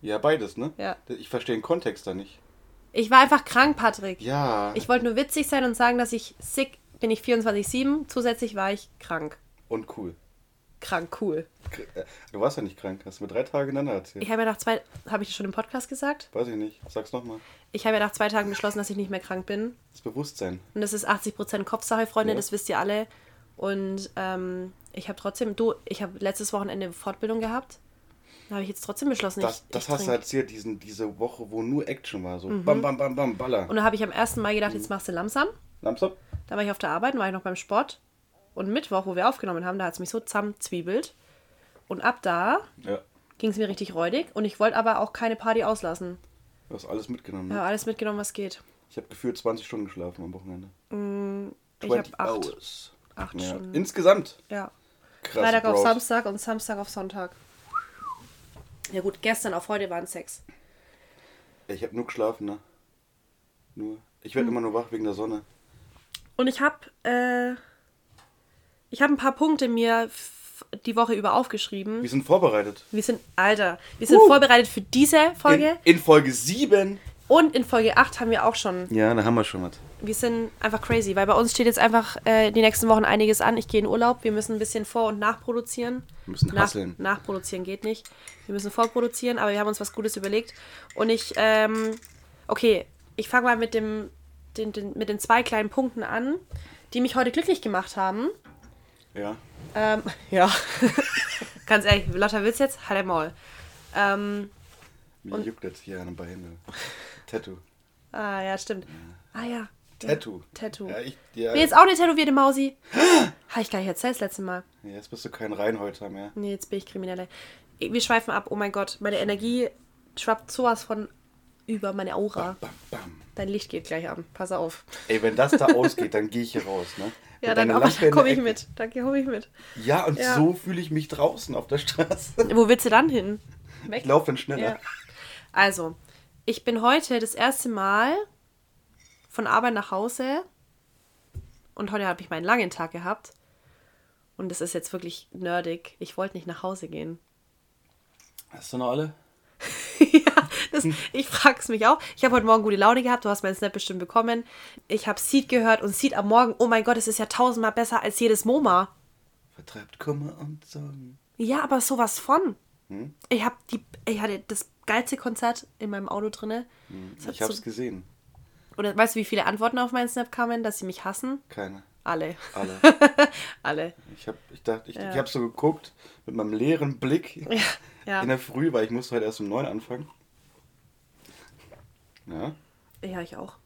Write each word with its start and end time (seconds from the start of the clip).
Ja, 0.00 0.18
beides, 0.18 0.56
ne? 0.56 0.72
Ja. 0.78 0.96
Ich 1.08 1.28
verstehe 1.28 1.56
den 1.56 1.62
Kontext 1.62 2.06
da 2.06 2.14
nicht. 2.14 2.38
Ich 2.92 3.10
war 3.10 3.20
einfach 3.20 3.44
krank, 3.44 3.76
Patrick. 3.76 4.20
Ja. 4.20 4.72
Ich 4.74 4.88
wollte 4.88 5.04
nur 5.06 5.16
witzig 5.16 5.48
sein 5.48 5.64
und 5.64 5.74
sagen, 5.74 5.96
dass 5.96 6.12
ich 6.12 6.34
sick 6.38 6.78
bin 7.00 7.10
ich 7.10 7.20
24-7. 7.22 8.08
Zusätzlich 8.08 8.54
war 8.54 8.72
ich 8.72 8.88
krank. 8.98 9.38
und 9.68 9.96
cool. 9.96 10.14
Krank, 10.80 11.16
cool. 11.20 11.46
Äh, 11.94 12.02
Du 12.32 12.40
warst 12.40 12.56
ja 12.56 12.62
nicht 12.64 12.76
krank, 12.76 13.02
hast 13.06 13.20
du 13.20 13.24
mir 13.24 13.28
drei 13.28 13.44
Tage 13.44 13.66
hintereinander 13.66 13.92
erzählt. 14.00 14.24
Ich 14.24 14.30
habe 14.32 14.42
ja 14.42 14.46
nach 14.50 14.56
zwei, 14.58 14.82
habe 15.08 15.22
ich 15.22 15.28
das 15.28 15.36
schon 15.36 15.46
im 15.46 15.52
Podcast 15.52 15.88
gesagt? 15.88 16.28
Weiß 16.32 16.48
ich 16.48 16.56
nicht. 16.56 16.80
Sag's 16.88 17.12
nochmal. 17.12 17.38
Ich 17.70 17.86
habe 17.86 17.96
ja 17.96 18.00
nach 18.04 18.10
zwei 18.12 18.28
Tagen 18.28 18.50
beschlossen, 18.50 18.78
dass 18.78 18.90
ich 18.90 18.96
nicht 18.96 19.08
mehr 19.10 19.20
krank 19.20 19.46
bin. 19.46 19.76
Das 19.92 20.00
Bewusstsein. 20.02 20.58
Und 20.74 20.80
das 20.80 20.92
ist 20.92 21.08
80% 21.08 21.62
Kopfsache, 21.64 22.06
Freunde, 22.08 22.32
Ja. 22.32 22.36
das 22.36 22.50
wisst 22.50 22.68
ihr 22.68 22.78
alle. 22.80 23.06
Und 23.62 24.10
ähm, 24.16 24.72
ich 24.92 25.08
habe 25.08 25.16
trotzdem, 25.16 25.54
du, 25.54 25.74
ich 25.84 26.02
habe 26.02 26.18
letztes 26.18 26.52
Wochenende 26.52 26.92
Fortbildung 26.92 27.38
gehabt. 27.38 27.78
Da 28.48 28.56
habe 28.56 28.64
ich 28.64 28.68
jetzt 28.68 28.80
trotzdem 28.80 29.08
beschlossen, 29.08 29.40
Das, 29.40 29.58
ich, 29.60 29.70
das 29.70 29.84
ich 29.84 29.88
hast 29.88 30.00
du 30.00 30.06
trink. 30.06 30.18
erzählt, 30.18 30.50
diesen, 30.50 30.80
diese 30.80 31.20
Woche, 31.20 31.48
wo 31.48 31.62
nur 31.62 31.86
Action 31.86 32.24
war. 32.24 32.40
So 32.40 32.48
bam, 32.48 32.82
bam, 32.82 32.96
bam, 32.96 33.14
bam, 33.14 33.36
baller. 33.36 33.70
Und 33.70 33.76
da 33.76 33.84
habe 33.84 33.94
ich 33.94 34.02
am 34.02 34.10
1. 34.10 34.34
Mai 34.38 34.54
gedacht, 34.54 34.74
jetzt 34.74 34.90
machst 34.90 35.06
du 35.06 35.12
langsam. 35.12 35.46
Samstag? 35.80 36.10
Da 36.48 36.56
war 36.56 36.64
ich 36.64 36.72
auf 36.72 36.78
der 36.78 36.90
Arbeit, 36.90 37.14
dann 37.14 37.20
war 37.20 37.28
ich 37.28 37.32
noch 37.32 37.42
beim 37.42 37.54
Sport. 37.54 38.00
Und 38.56 38.66
Mittwoch, 38.68 39.06
wo 39.06 39.14
wir 39.14 39.28
aufgenommen 39.28 39.64
haben, 39.64 39.78
da 39.78 39.84
hat 39.84 39.92
es 39.94 40.00
mich 40.00 40.10
so 40.10 40.18
zusammenzwiebelt. 40.18 41.14
Und 41.86 42.00
ab 42.00 42.18
da 42.22 42.58
Ja. 42.78 42.98
ging 43.38 43.50
es 43.50 43.58
mir 43.58 43.68
richtig 43.68 43.94
räudig. 43.94 44.26
Und 44.34 44.44
ich 44.44 44.58
wollte 44.58 44.76
aber 44.76 44.98
auch 44.98 45.12
keine 45.12 45.36
Party 45.36 45.62
auslassen. 45.62 46.18
Du 46.68 46.74
hast 46.74 46.86
alles 46.86 47.08
mitgenommen. 47.08 47.46
Ne? 47.46 47.54
habe 47.54 47.66
alles 47.68 47.86
mitgenommen, 47.86 48.18
was 48.18 48.32
geht. 48.32 48.60
Ich 48.90 48.96
habe 48.96 49.06
gefühlt 49.06 49.38
20 49.38 49.64
Stunden 49.64 49.84
geschlafen 49.86 50.24
am 50.24 50.34
Wochenende. 50.34 50.68
Ich 51.80 51.90
habe 51.90 52.02
20 52.02 52.20
acht. 52.20 52.46
Hours. 52.48 52.92
Acht 53.16 53.40
Ja. 53.40 53.48
Stunden. 53.48 53.74
Insgesamt. 53.74 54.38
Ja. 54.48 54.70
Krass. 55.22 55.42
Freitag 55.42 55.64
auf 55.66 55.74
Bros. 55.74 55.82
Samstag 55.82 56.26
und 56.26 56.40
Samstag 56.40 56.78
auf 56.78 56.88
Sonntag. 56.88 57.30
Ja 58.92 59.00
gut, 59.00 59.18
gestern 59.22 59.54
auf 59.54 59.68
heute 59.68 59.88
waren 59.90 60.06
sechs. 60.06 60.42
Ich 61.68 61.82
habe 61.82 61.94
nur 61.94 62.06
geschlafen, 62.06 62.46
ne? 62.46 62.58
Nur. 63.74 63.98
Ich 64.22 64.32
Hm. 64.34 64.40
werde 64.40 64.48
immer 64.50 64.60
nur 64.60 64.74
wach 64.74 64.90
wegen 64.90 65.04
der 65.04 65.14
Sonne. 65.14 65.42
Und 66.36 66.46
ich 66.48 66.60
habe 66.60 66.76
äh, 67.04 67.54
ich 68.90 69.00
habe 69.00 69.12
ein 69.14 69.16
paar 69.16 69.32
Punkte 69.32 69.68
mir 69.68 70.10
die 70.86 70.96
Woche 70.96 71.14
über 71.14 71.34
aufgeschrieben. 71.34 72.02
Wir 72.02 72.10
sind 72.10 72.24
vorbereitet. 72.24 72.84
Wir 72.90 73.02
sind, 73.02 73.20
Alter, 73.36 73.78
wir 73.98 74.06
sind 74.06 74.18
Uh. 74.18 74.26
vorbereitet 74.26 74.68
für 74.68 74.80
diese 74.80 75.34
Folge. 75.36 75.78
In, 75.84 75.94
in 75.96 75.98
Folge 76.02 76.32
7. 76.32 76.98
Und 77.28 77.54
in 77.54 77.64
Folge 77.64 77.96
8 77.96 78.20
haben 78.20 78.30
wir 78.30 78.44
auch 78.44 78.54
schon. 78.54 78.92
Ja, 78.94 79.14
da 79.14 79.24
haben 79.24 79.34
wir 79.34 79.44
schon 79.44 79.62
was. 79.62 79.78
Wir 80.04 80.14
sind 80.14 80.50
einfach 80.58 80.82
crazy, 80.82 81.14
weil 81.14 81.26
bei 81.26 81.34
uns 81.34 81.52
steht 81.52 81.66
jetzt 81.66 81.78
einfach 81.78 82.16
äh, 82.24 82.50
die 82.50 82.60
nächsten 82.60 82.88
Wochen 82.88 83.04
einiges 83.04 83.40
an. 83.40 83.56
Ich 83.56 83.68
gehe 83.68 83.78
in 83.80 83.86
Urlaub. 83.86 84.24
Wir 84.24 84.32
müssen 84.32 84.54
ein 84.54 84.58
bisschen 84.58 84.84
vor- 84.84 85.08
und 85.08 85.20
nachproduzieren. 85.20 86.02
Wir 86.26 86.32
müssen 86.32 86.48
Nach, 86.52 86.64
hustlen. 86.64 86.96
nachproduzieren 86.98 87.64
geht 87.64 87.84
nicht. 87.84 88.10
Wir 88.46 88.52
müssen 88.52 88.72
vorproduzieren, 88.72 89.38
aber 89.38 89.52
wir 89.52 89.60
haben 89.60 89.68
uns 89.68 89.78
was 89.80 89.92
Gutes 89.92 90.16
überlegt. 90.16 90.54
Und 90.96 91.08
ich, 91.08 91.34
ähm, 91.36 91.94
okay, 92.48 92.84
ich 93.14 93.28
fange 93.28 93.44
mal 93.46 93.56
mit, 93.56 93.74
dem, 93.74 94.10
den, 94.56 94.72
den, 94.72 94.98
mit 94.98 95.08
den 95.08 95.20
zwei 95.20 95.44
kleinen 95.44 95.70
Punkten 95.70 96.02
an, 96.02 96.34
die 96.94 97.00
mich 97.00 97.14
heute 97.14 97.30
glücklich 97.30 97.62
gemacht 97.62 97.96
haben. 97.96 98.28
Ja. 99.14 99.36
Ähm, 99.76 100.02
ja. 100.32 100.50
Ganz 101.66 101.84
ehrlich, 101.84 102.06
lauter 102.12 102.42
Witz 102.44 102.58
jetzt? 102.58 102.88
Halt 102.88 103.06
Maul. 103.06 103.32
Ähm, 103.94 104.50
Mir 105.22 105.38
juckt 105.42 105.62
jetzt 105.62 105.82
hier 105.82 106.00
an 106.00 106.06
den 106.06 106.16
Beinen. 106.16 106.58
Tattoo. 107.28 107.58
ah, 108.10 108.42
ja, 108.42 108.58
stimmt. 108.58 108.84
Ah, 109.32 109.44
ja. 109.44 109.68
Tattoo. 110.08 110.42
Tattoo. 110.54 110.88
Ja, 110.88 110.98
ich, 111.00 111.16
ja, 111.34 111.52
Bin 111.52 111.60
jetzt 111.60 111.74
auch 111.74 111.82
eine 111.82 111.94
tätowierte 111.94 112.32
Mausi. 112.32 112.76
Habe 113.48 113.62
ich 113.62 113.70
gar 113.70 113.78
nicht 113.80 113.88
erzählt 113.88 114.14
das 114.14 114.20
letzte 114.20 114.42
Mal. 114.42 114.62
ja, 114.82 114.90
jetzt 114.92 115.10
bist 115.10 115.24
du 115.24 115.30
kein 115.30 115.52
Reinhäuter 115.52 116.08
mehr. 116.08 116.32
Nee, 116.34 116.50
jetzt 116.50 116.70
bin 116.70 116.78
ich 116.78 116.86
Kriminelle. 116.86 117.28
Wir 117.78 118.00
schweifen 118.00 118.30
ab. 118.30 118.46
Oh 118.50 118.56
mein 118.56 118.72
Gott, 118.72 118.98
meine 119.00 119.18
Energie 119.18 119.68
schwappt 120.18 120.50
sowas 120.50 120.84
von 120.84 121.08
über 121.66 121.92
meine 121.92 122.14
Aura. 122.16 122.56
Bam, 122.60 122.70
bam. 122.90 123.20
Dein 123.34 123.48
Licht 123.48 123.70
geht 123.70 123.84
gleich 123.84 124.08
an. 124.08 124.24
Pass 124.34 124.52
auf. 124.52 124.84
Ey, 125.08 125.22
wenn 125.22 125.36
das 125.36 125.52
da 125.52 125.66
ausgeht, 125.66 126.12
dann 126.14 126.28
gehe 126.30 126.42
ich 126.42 126.52
hier 126.52 126.64
raus, 126.64 126.86
ne? 126.98 127.10
Ja, 127.40 127.48
Mit 127.50 127.58
dann, 127.58 127.70
aber 127.70 127.88
dann 127.88 128.10
komme 128.10 128.28
ich 128.28 128.38
mit. 128.38 128.68
Dann 128.76 128.90
komme 128.92 129.18
ich 129.18 129.26
mit. 129.26 129.48
Ja, 129.84 130.04
und 130.04 130.18
Ja. 130.18 130.34
so 130.36 130.52
fühle 130.52 130.80
ich 130.80 130.90
mich 130.90 131.08
draußen 131.08 131.54
auf 131.56 131.66
der 131.66 131.78
Straße. 131.78 132.32
Wo 132.54 132.68
willst 132.68 132.84
du 132.86 132.90
dann 132.90 133.08
hin? 133.08 133.40
Weg? 133.88 134.00
Ich 134.02 134.04
laufe 134.06 134.26
dann 134.26 134.36
schneller. 134.36 134.62
Ja. 134.62 134.78
Also, 135.50 135.96
ich 136.44 136.62
bin 136.64 136.82
heute 136.82 137.18
das 137.18 137.34
erste 137.34 137.68
Mal 137.68 138.14
von 139.32 139.46
Arbeit 139.46 139.74
nach 139.74 139.90
Hause 139.90 140.44
und 141.74 141.90
heute 141.90 142.06
habe 142.06 142.20
ich 142.20 142.30
meinen 142.30 142.44
langen 142.44 142.70
Tag 142.70 142.92
gehabt. 142.92 143.32
Und 144.36 144.50
das 144.50 144.60
ist 144.60 144.74
jetzt 144.74 144.92
wirklich 144.92 145.28
nerdig. 145.32 145.96
Ich 145.98 146.16
wollte 146.16 146.36
nicht 146.36 146.46
nach 146.46 146.62
Hause 146.62 146.86
gehen. 146.88 147.18
Hast 148.50 148.72
du 148.72 148.78
noch 148.78 148.90
alle? 148.90 149.14
ja, 149.98 150.48
das, 150.70 150.86
ich 151.12 151.28
frag's 151.28 151.68
mich 151.68 151.86
auch. 151.86 151.98
Ich 152.16 152.24
habe 152.24 152.34
heute 152.34 152.44
Morgen 152.44 152.62
gute 152.62 152.76
Laune 152.76 153.02
gehabt. 153.02 153.24
Du 153.24 153.30
hast 153.30 153.42
meinen 153.42 153.54
Snap 153.54 153.72
bestimmt 153.72 154.00
bekommen. 154.00 154.44
Ich 154.88 155.08
habe 155.08 155.18
Seed 155.18 155.48
gehört 155.48 155.80
und 155.82 155.94
Seed 155.94 156.14
am 156.14 156.28
Morgen. 156.28 156.54
Oh 156.58 156.66
mein 156.66 156.84
Gott, 156.84 156.98
es 156.98 157.08
ist 157.08 157.18
ja 157.18 157.26
tausendmal 157.26 157.72
besser 157.72 158.02
als 158.02 158.20
jedes 158.20 158.44
MoMA. 158.44 158.94
Vertreibt 159.54 159.98
Kummer 159.98 160.36
und 160.38 160.64
Sorgen. 160.66 161.18
Ja, 161.38 161.62
aber 161.62 161.80
sowas 161.80 162.18
von. 162.18 162.56
Hm? 162.88 163.14
Ich 163.30 163.44
habe 163.44 163.56
die, 163.70 163.84
ich 164.06 164.20
hatte 164.20 164.42
das 164.48 164.68
geilste 164.84 165.16
Konzert 165.16 165.66
in 165.78 165.88
meinem 165.90 166.08
Auto 166.08 166.28
drinne. 166.28 166.66
Das 167.16 167.28
hat 167.28 167.34
Ich 167.34 167.42
hab's 167.42 167.56
so, 167.56 167.62
gesehen. 167.62 168.02
Oder 168.76 168.96
weißt 168.96 169.14
du, 169.14 169.20
wie 169.20 169.24
viele 169.24 169.46
Antworten 169.46 169.78
auf 169.78 169.92
meinen 169.92 170.08
Snap 170.08 170.30
kamen, 170.32 170.62
dass 170.62 170.78
sie 170.78 170.86
mich 170.86 171.04
hassen? 171.04 171.40
Keine. 171.48 171.82
Alle. 172.04 172.36
Alle. 172.54 172.80
Alle. 173.62 173.94
Ich 174.16 174.26
hab, 174.26 174.36
ich 174.50 174.62
dachte, 174.62 174.90
ich, 174.90 174.96
Ja. 174.96 175.10
ich 175.12 175.16
hab 175.18 175.28
so 175.28 175.40
geguckt 175.40 175.92
mit 176.26 176.34
meinem 176.34 176.52
leeren 176.52 176.98
Blick 176.98 177.36
Ja. 177.50 177.60
Ja, 178.04 178.22
in 178.22 178.28
der 178.28 178.38
Früh, 178.38 178.72
weil 178.72 178.84
ich 178.84 178.90
musste 178.90 179.14
heute 179.14 179.26
erst 179.26 179.38
um 179.40 179.48
neun 179.48 179.64
anfangen. 179.64 180.08
Ja. 182.26 182.52
ja 183.04 183.20
ich 183.20 183.36
auch. 183.36 183.56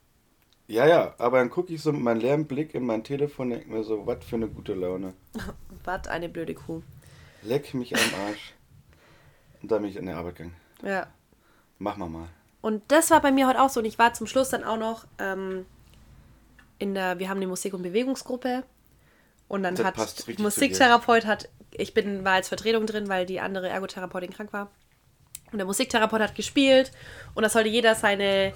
Ja, 0.69 0.87
ja, 0.87 1.15
aber 1.19 1.39
dann 1.39 1.49
gucke 1.49 1.73
ich 1.73 1.81
so 1.81 1.93
mit 1.93 2.03
meinem 2.03 2.21
leeren 2.21 2.47
Blick 2.47 2.75
in 2.75 2.85
mein 2.85 3.05
Telefon 3.05 3.47
und 3.47 3.59
denke 3.59 3.71
mir 3.71 3.85
so, 3.85 4.07
was 4.07 4.25
für 4.25 4.37
eine 4.37 4.49
gute 4.49 4.75
Laune. 4.75 5.15
Was 5.85 6.09
eine 6.09 6.29
blöde 6.29 6.55
Kuh. 6.55 6.83
Leck 7.43 7.73
mich 7.73 7.95
am 7.95 8.27
Arsch. 8.27 8.55
Und 9.63 9.71
dann 9.71 9.83
bin 9.83 9.91
ich 9.93 9.97
in 9.97 10.07
die 10.07 10.13
Arbeit 10.13 10.35
gegangen. 10.37 10.57
Ja. 10.83 11.07
Machen 11.79 12.01
wir 12.01 12.09
mal. 12.09 12.29
Und 12.67 12.83
das 12.89 13.13
war 13.13 13.21
bei 13.21 13.31
mir 13.31 13.47
heute 13.47 13.63
auch 13.63 13.71
so. 13.71 13.79
Und 13.79 13.87
ich 13.87 13.97
war 13.97 14.13
zum 14.13 14.27
Schluss 14.27 14.49
dann 14.49 14.65
auch 14.65 14.77
noch 14.77 15.05
ähm, 15.21 15.67
in 16.81 16.95
der, 16.95 17.21
wir 17.21 17.29
haben 17.29 17.37
eine 17.37 17.47
Musik- 17.47 17.75
und 17.75 17.83
Bewegungsgruppe. 17.85 18.65
Und 19.47 19.63
dann 19.63 19.77
Das 19.77 19.87
hat 19.87 20.39
Musiktherapeut 20.41 21.27
hat, 21.27 21.49
ich 21.71 21.95
bin, 21.95 22.25
war 22.25 22.33
als 22.33 22.49
Vertretung 22.49 22.85
drin, 22.87 23.09
weil 23.09 23.25
die 23.25 23.39
andere 23.39 23.69
Ergotherapeutin 23.69 24.33
krank 24.33 24.53
war. 24.53 24.69
Und 25.53 25.59
der 25.59 25.65
Musiktherapeut 25.65 26.21
hat 26.21 26.35
gespielt 26.35 26.91
und 27.37 27.45
da 27.45 27.49
sollte 27.49 27.69
jeder 27.69 27.95
seine 27.95 28.53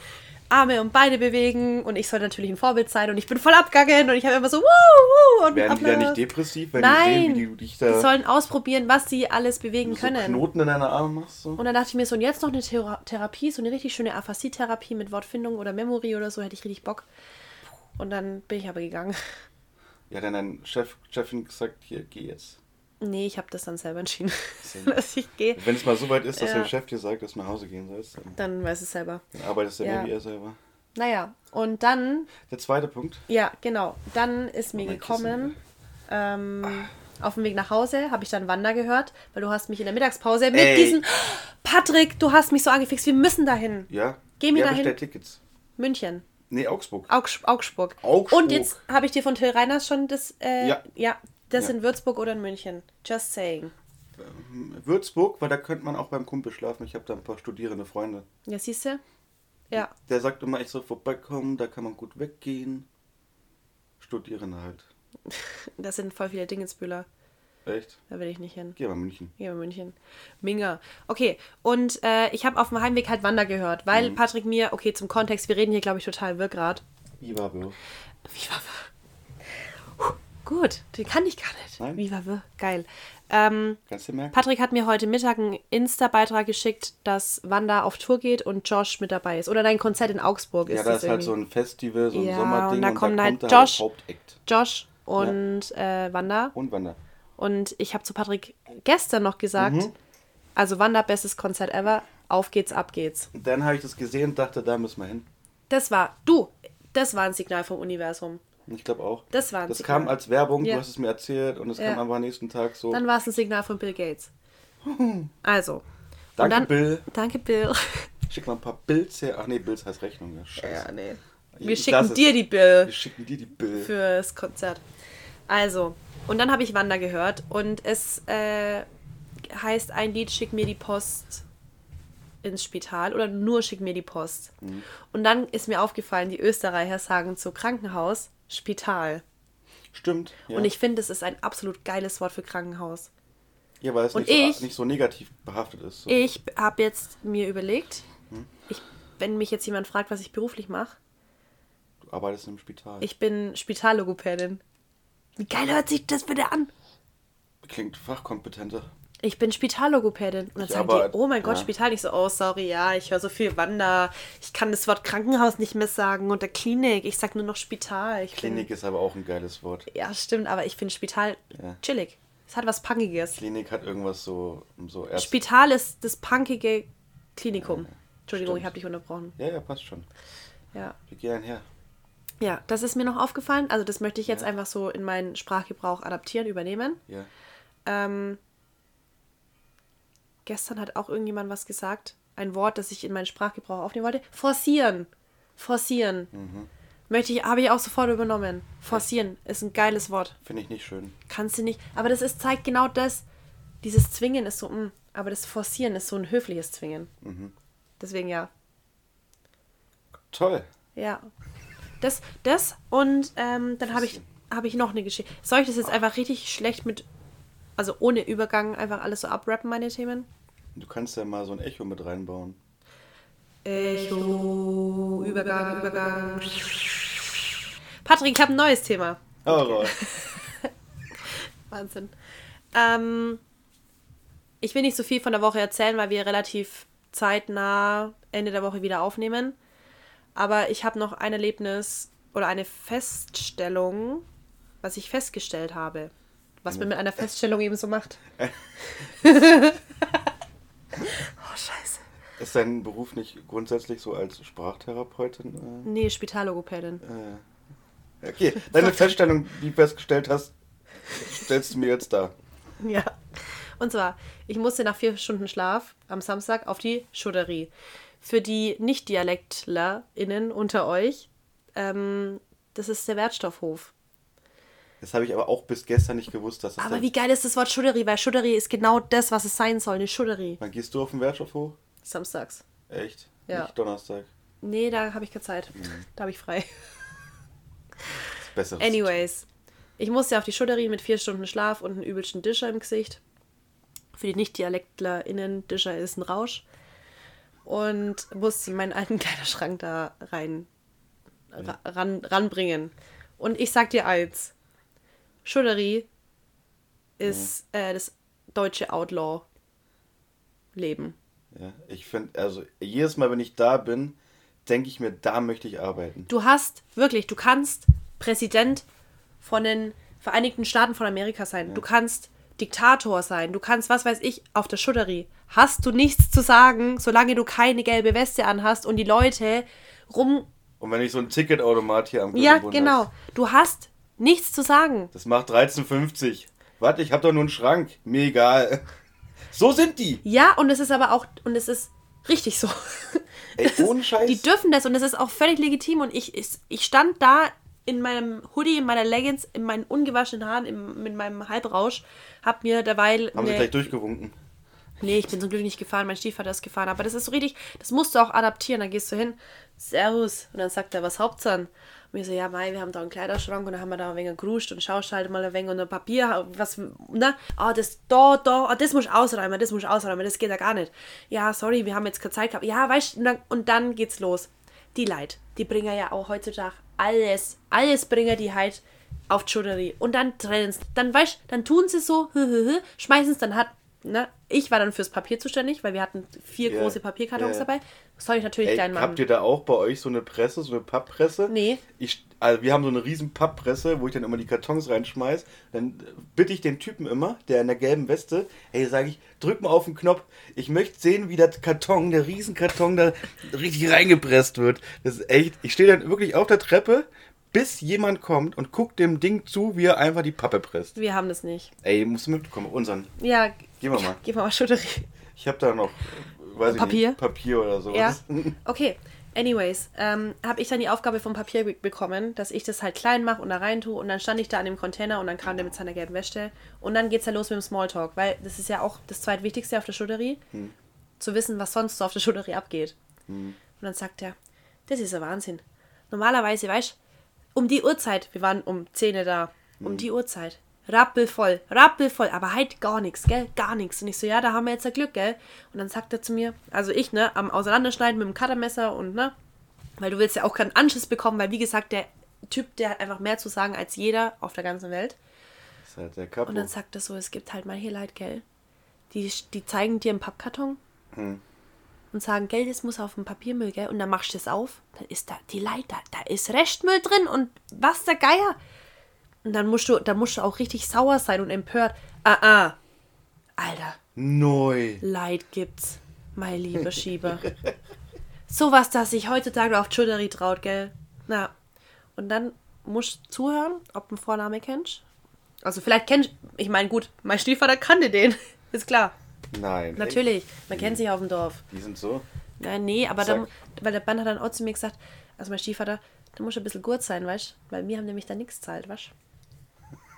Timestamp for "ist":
26.26-26.42, 34.48-34.74, 89.38-89.48, 90.68-90.78, 91.04-91.08, 135.48-135.68, 141.10-141.22, 145.82-146.02, 168.70-168.84, 175.70-176.02, 182.82-182.96, 199.44-199.62, 202.20-202.40, 204.44-204.58, 205.94-206.08, 252.40-252.54, 272.88-273.06, 277.30-277.44, 278.54-278.68, 295.96-296.18, 307.18-307.66, 340.78-340.92, 341.66-341.90, 345.02-345.18, 356.50-356.62, 357.14-357.24, 405.18-405.30, 428.58-428.68, 434.98-435.14, 455.86-455.96, 465.08-465.30, 466.28-466.52, 488.72-488.86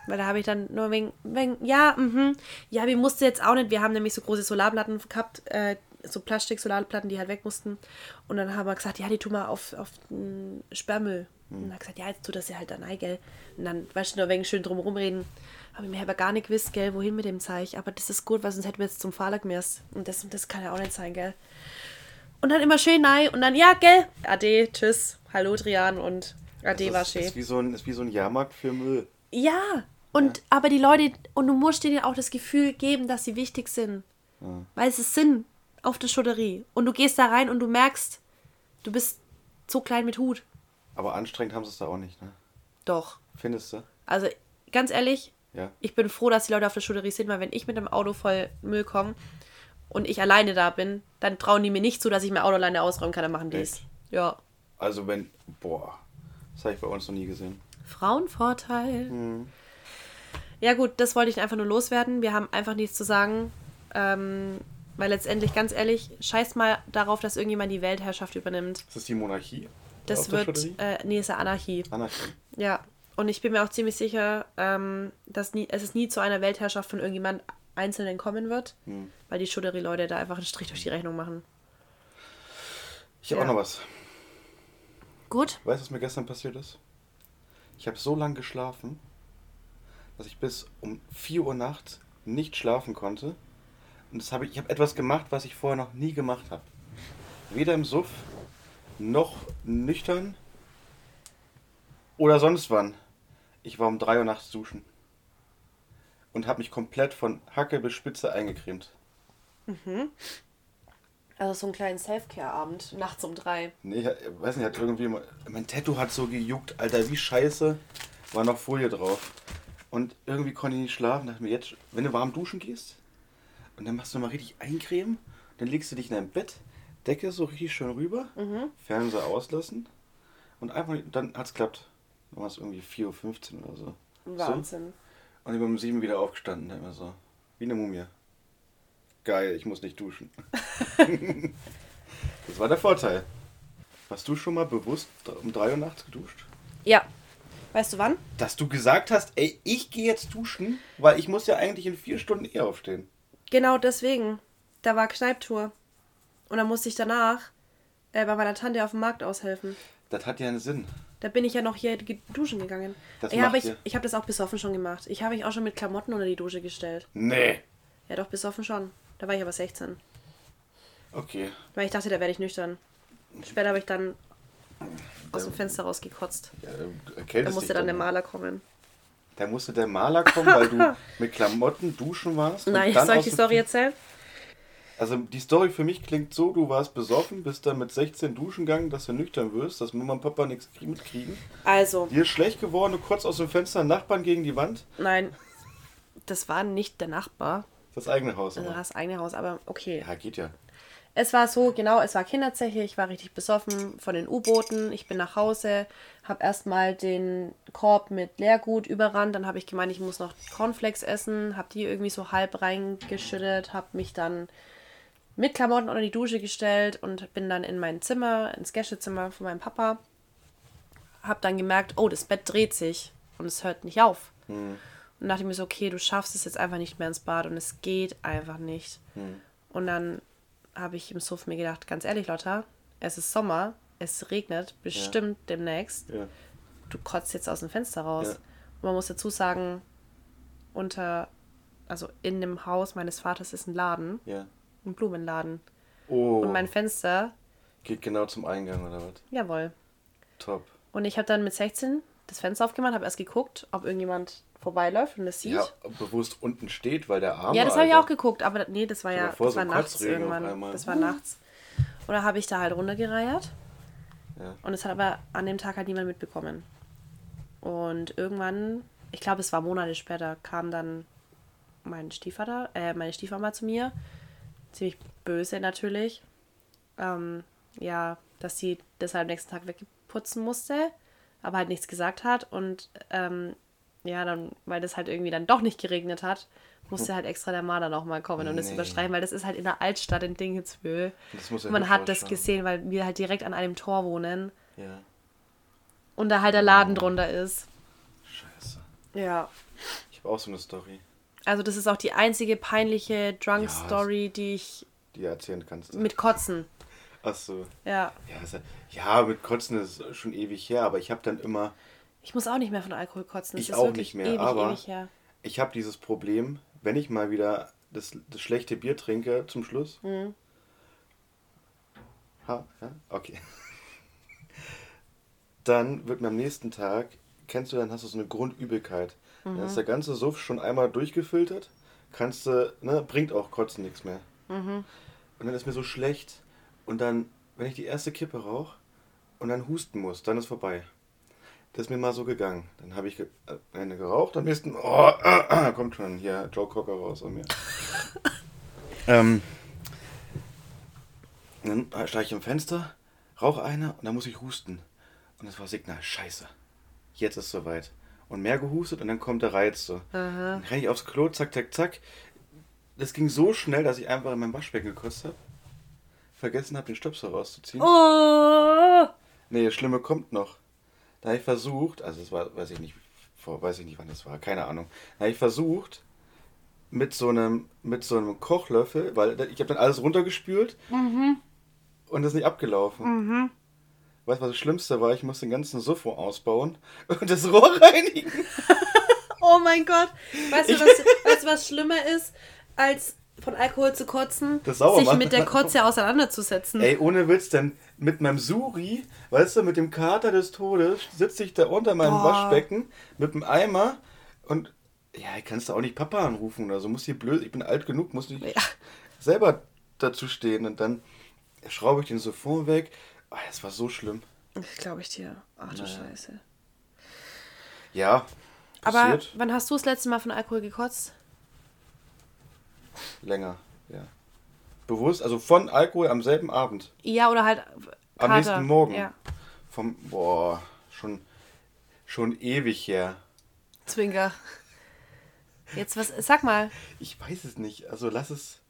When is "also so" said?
111.39-111.67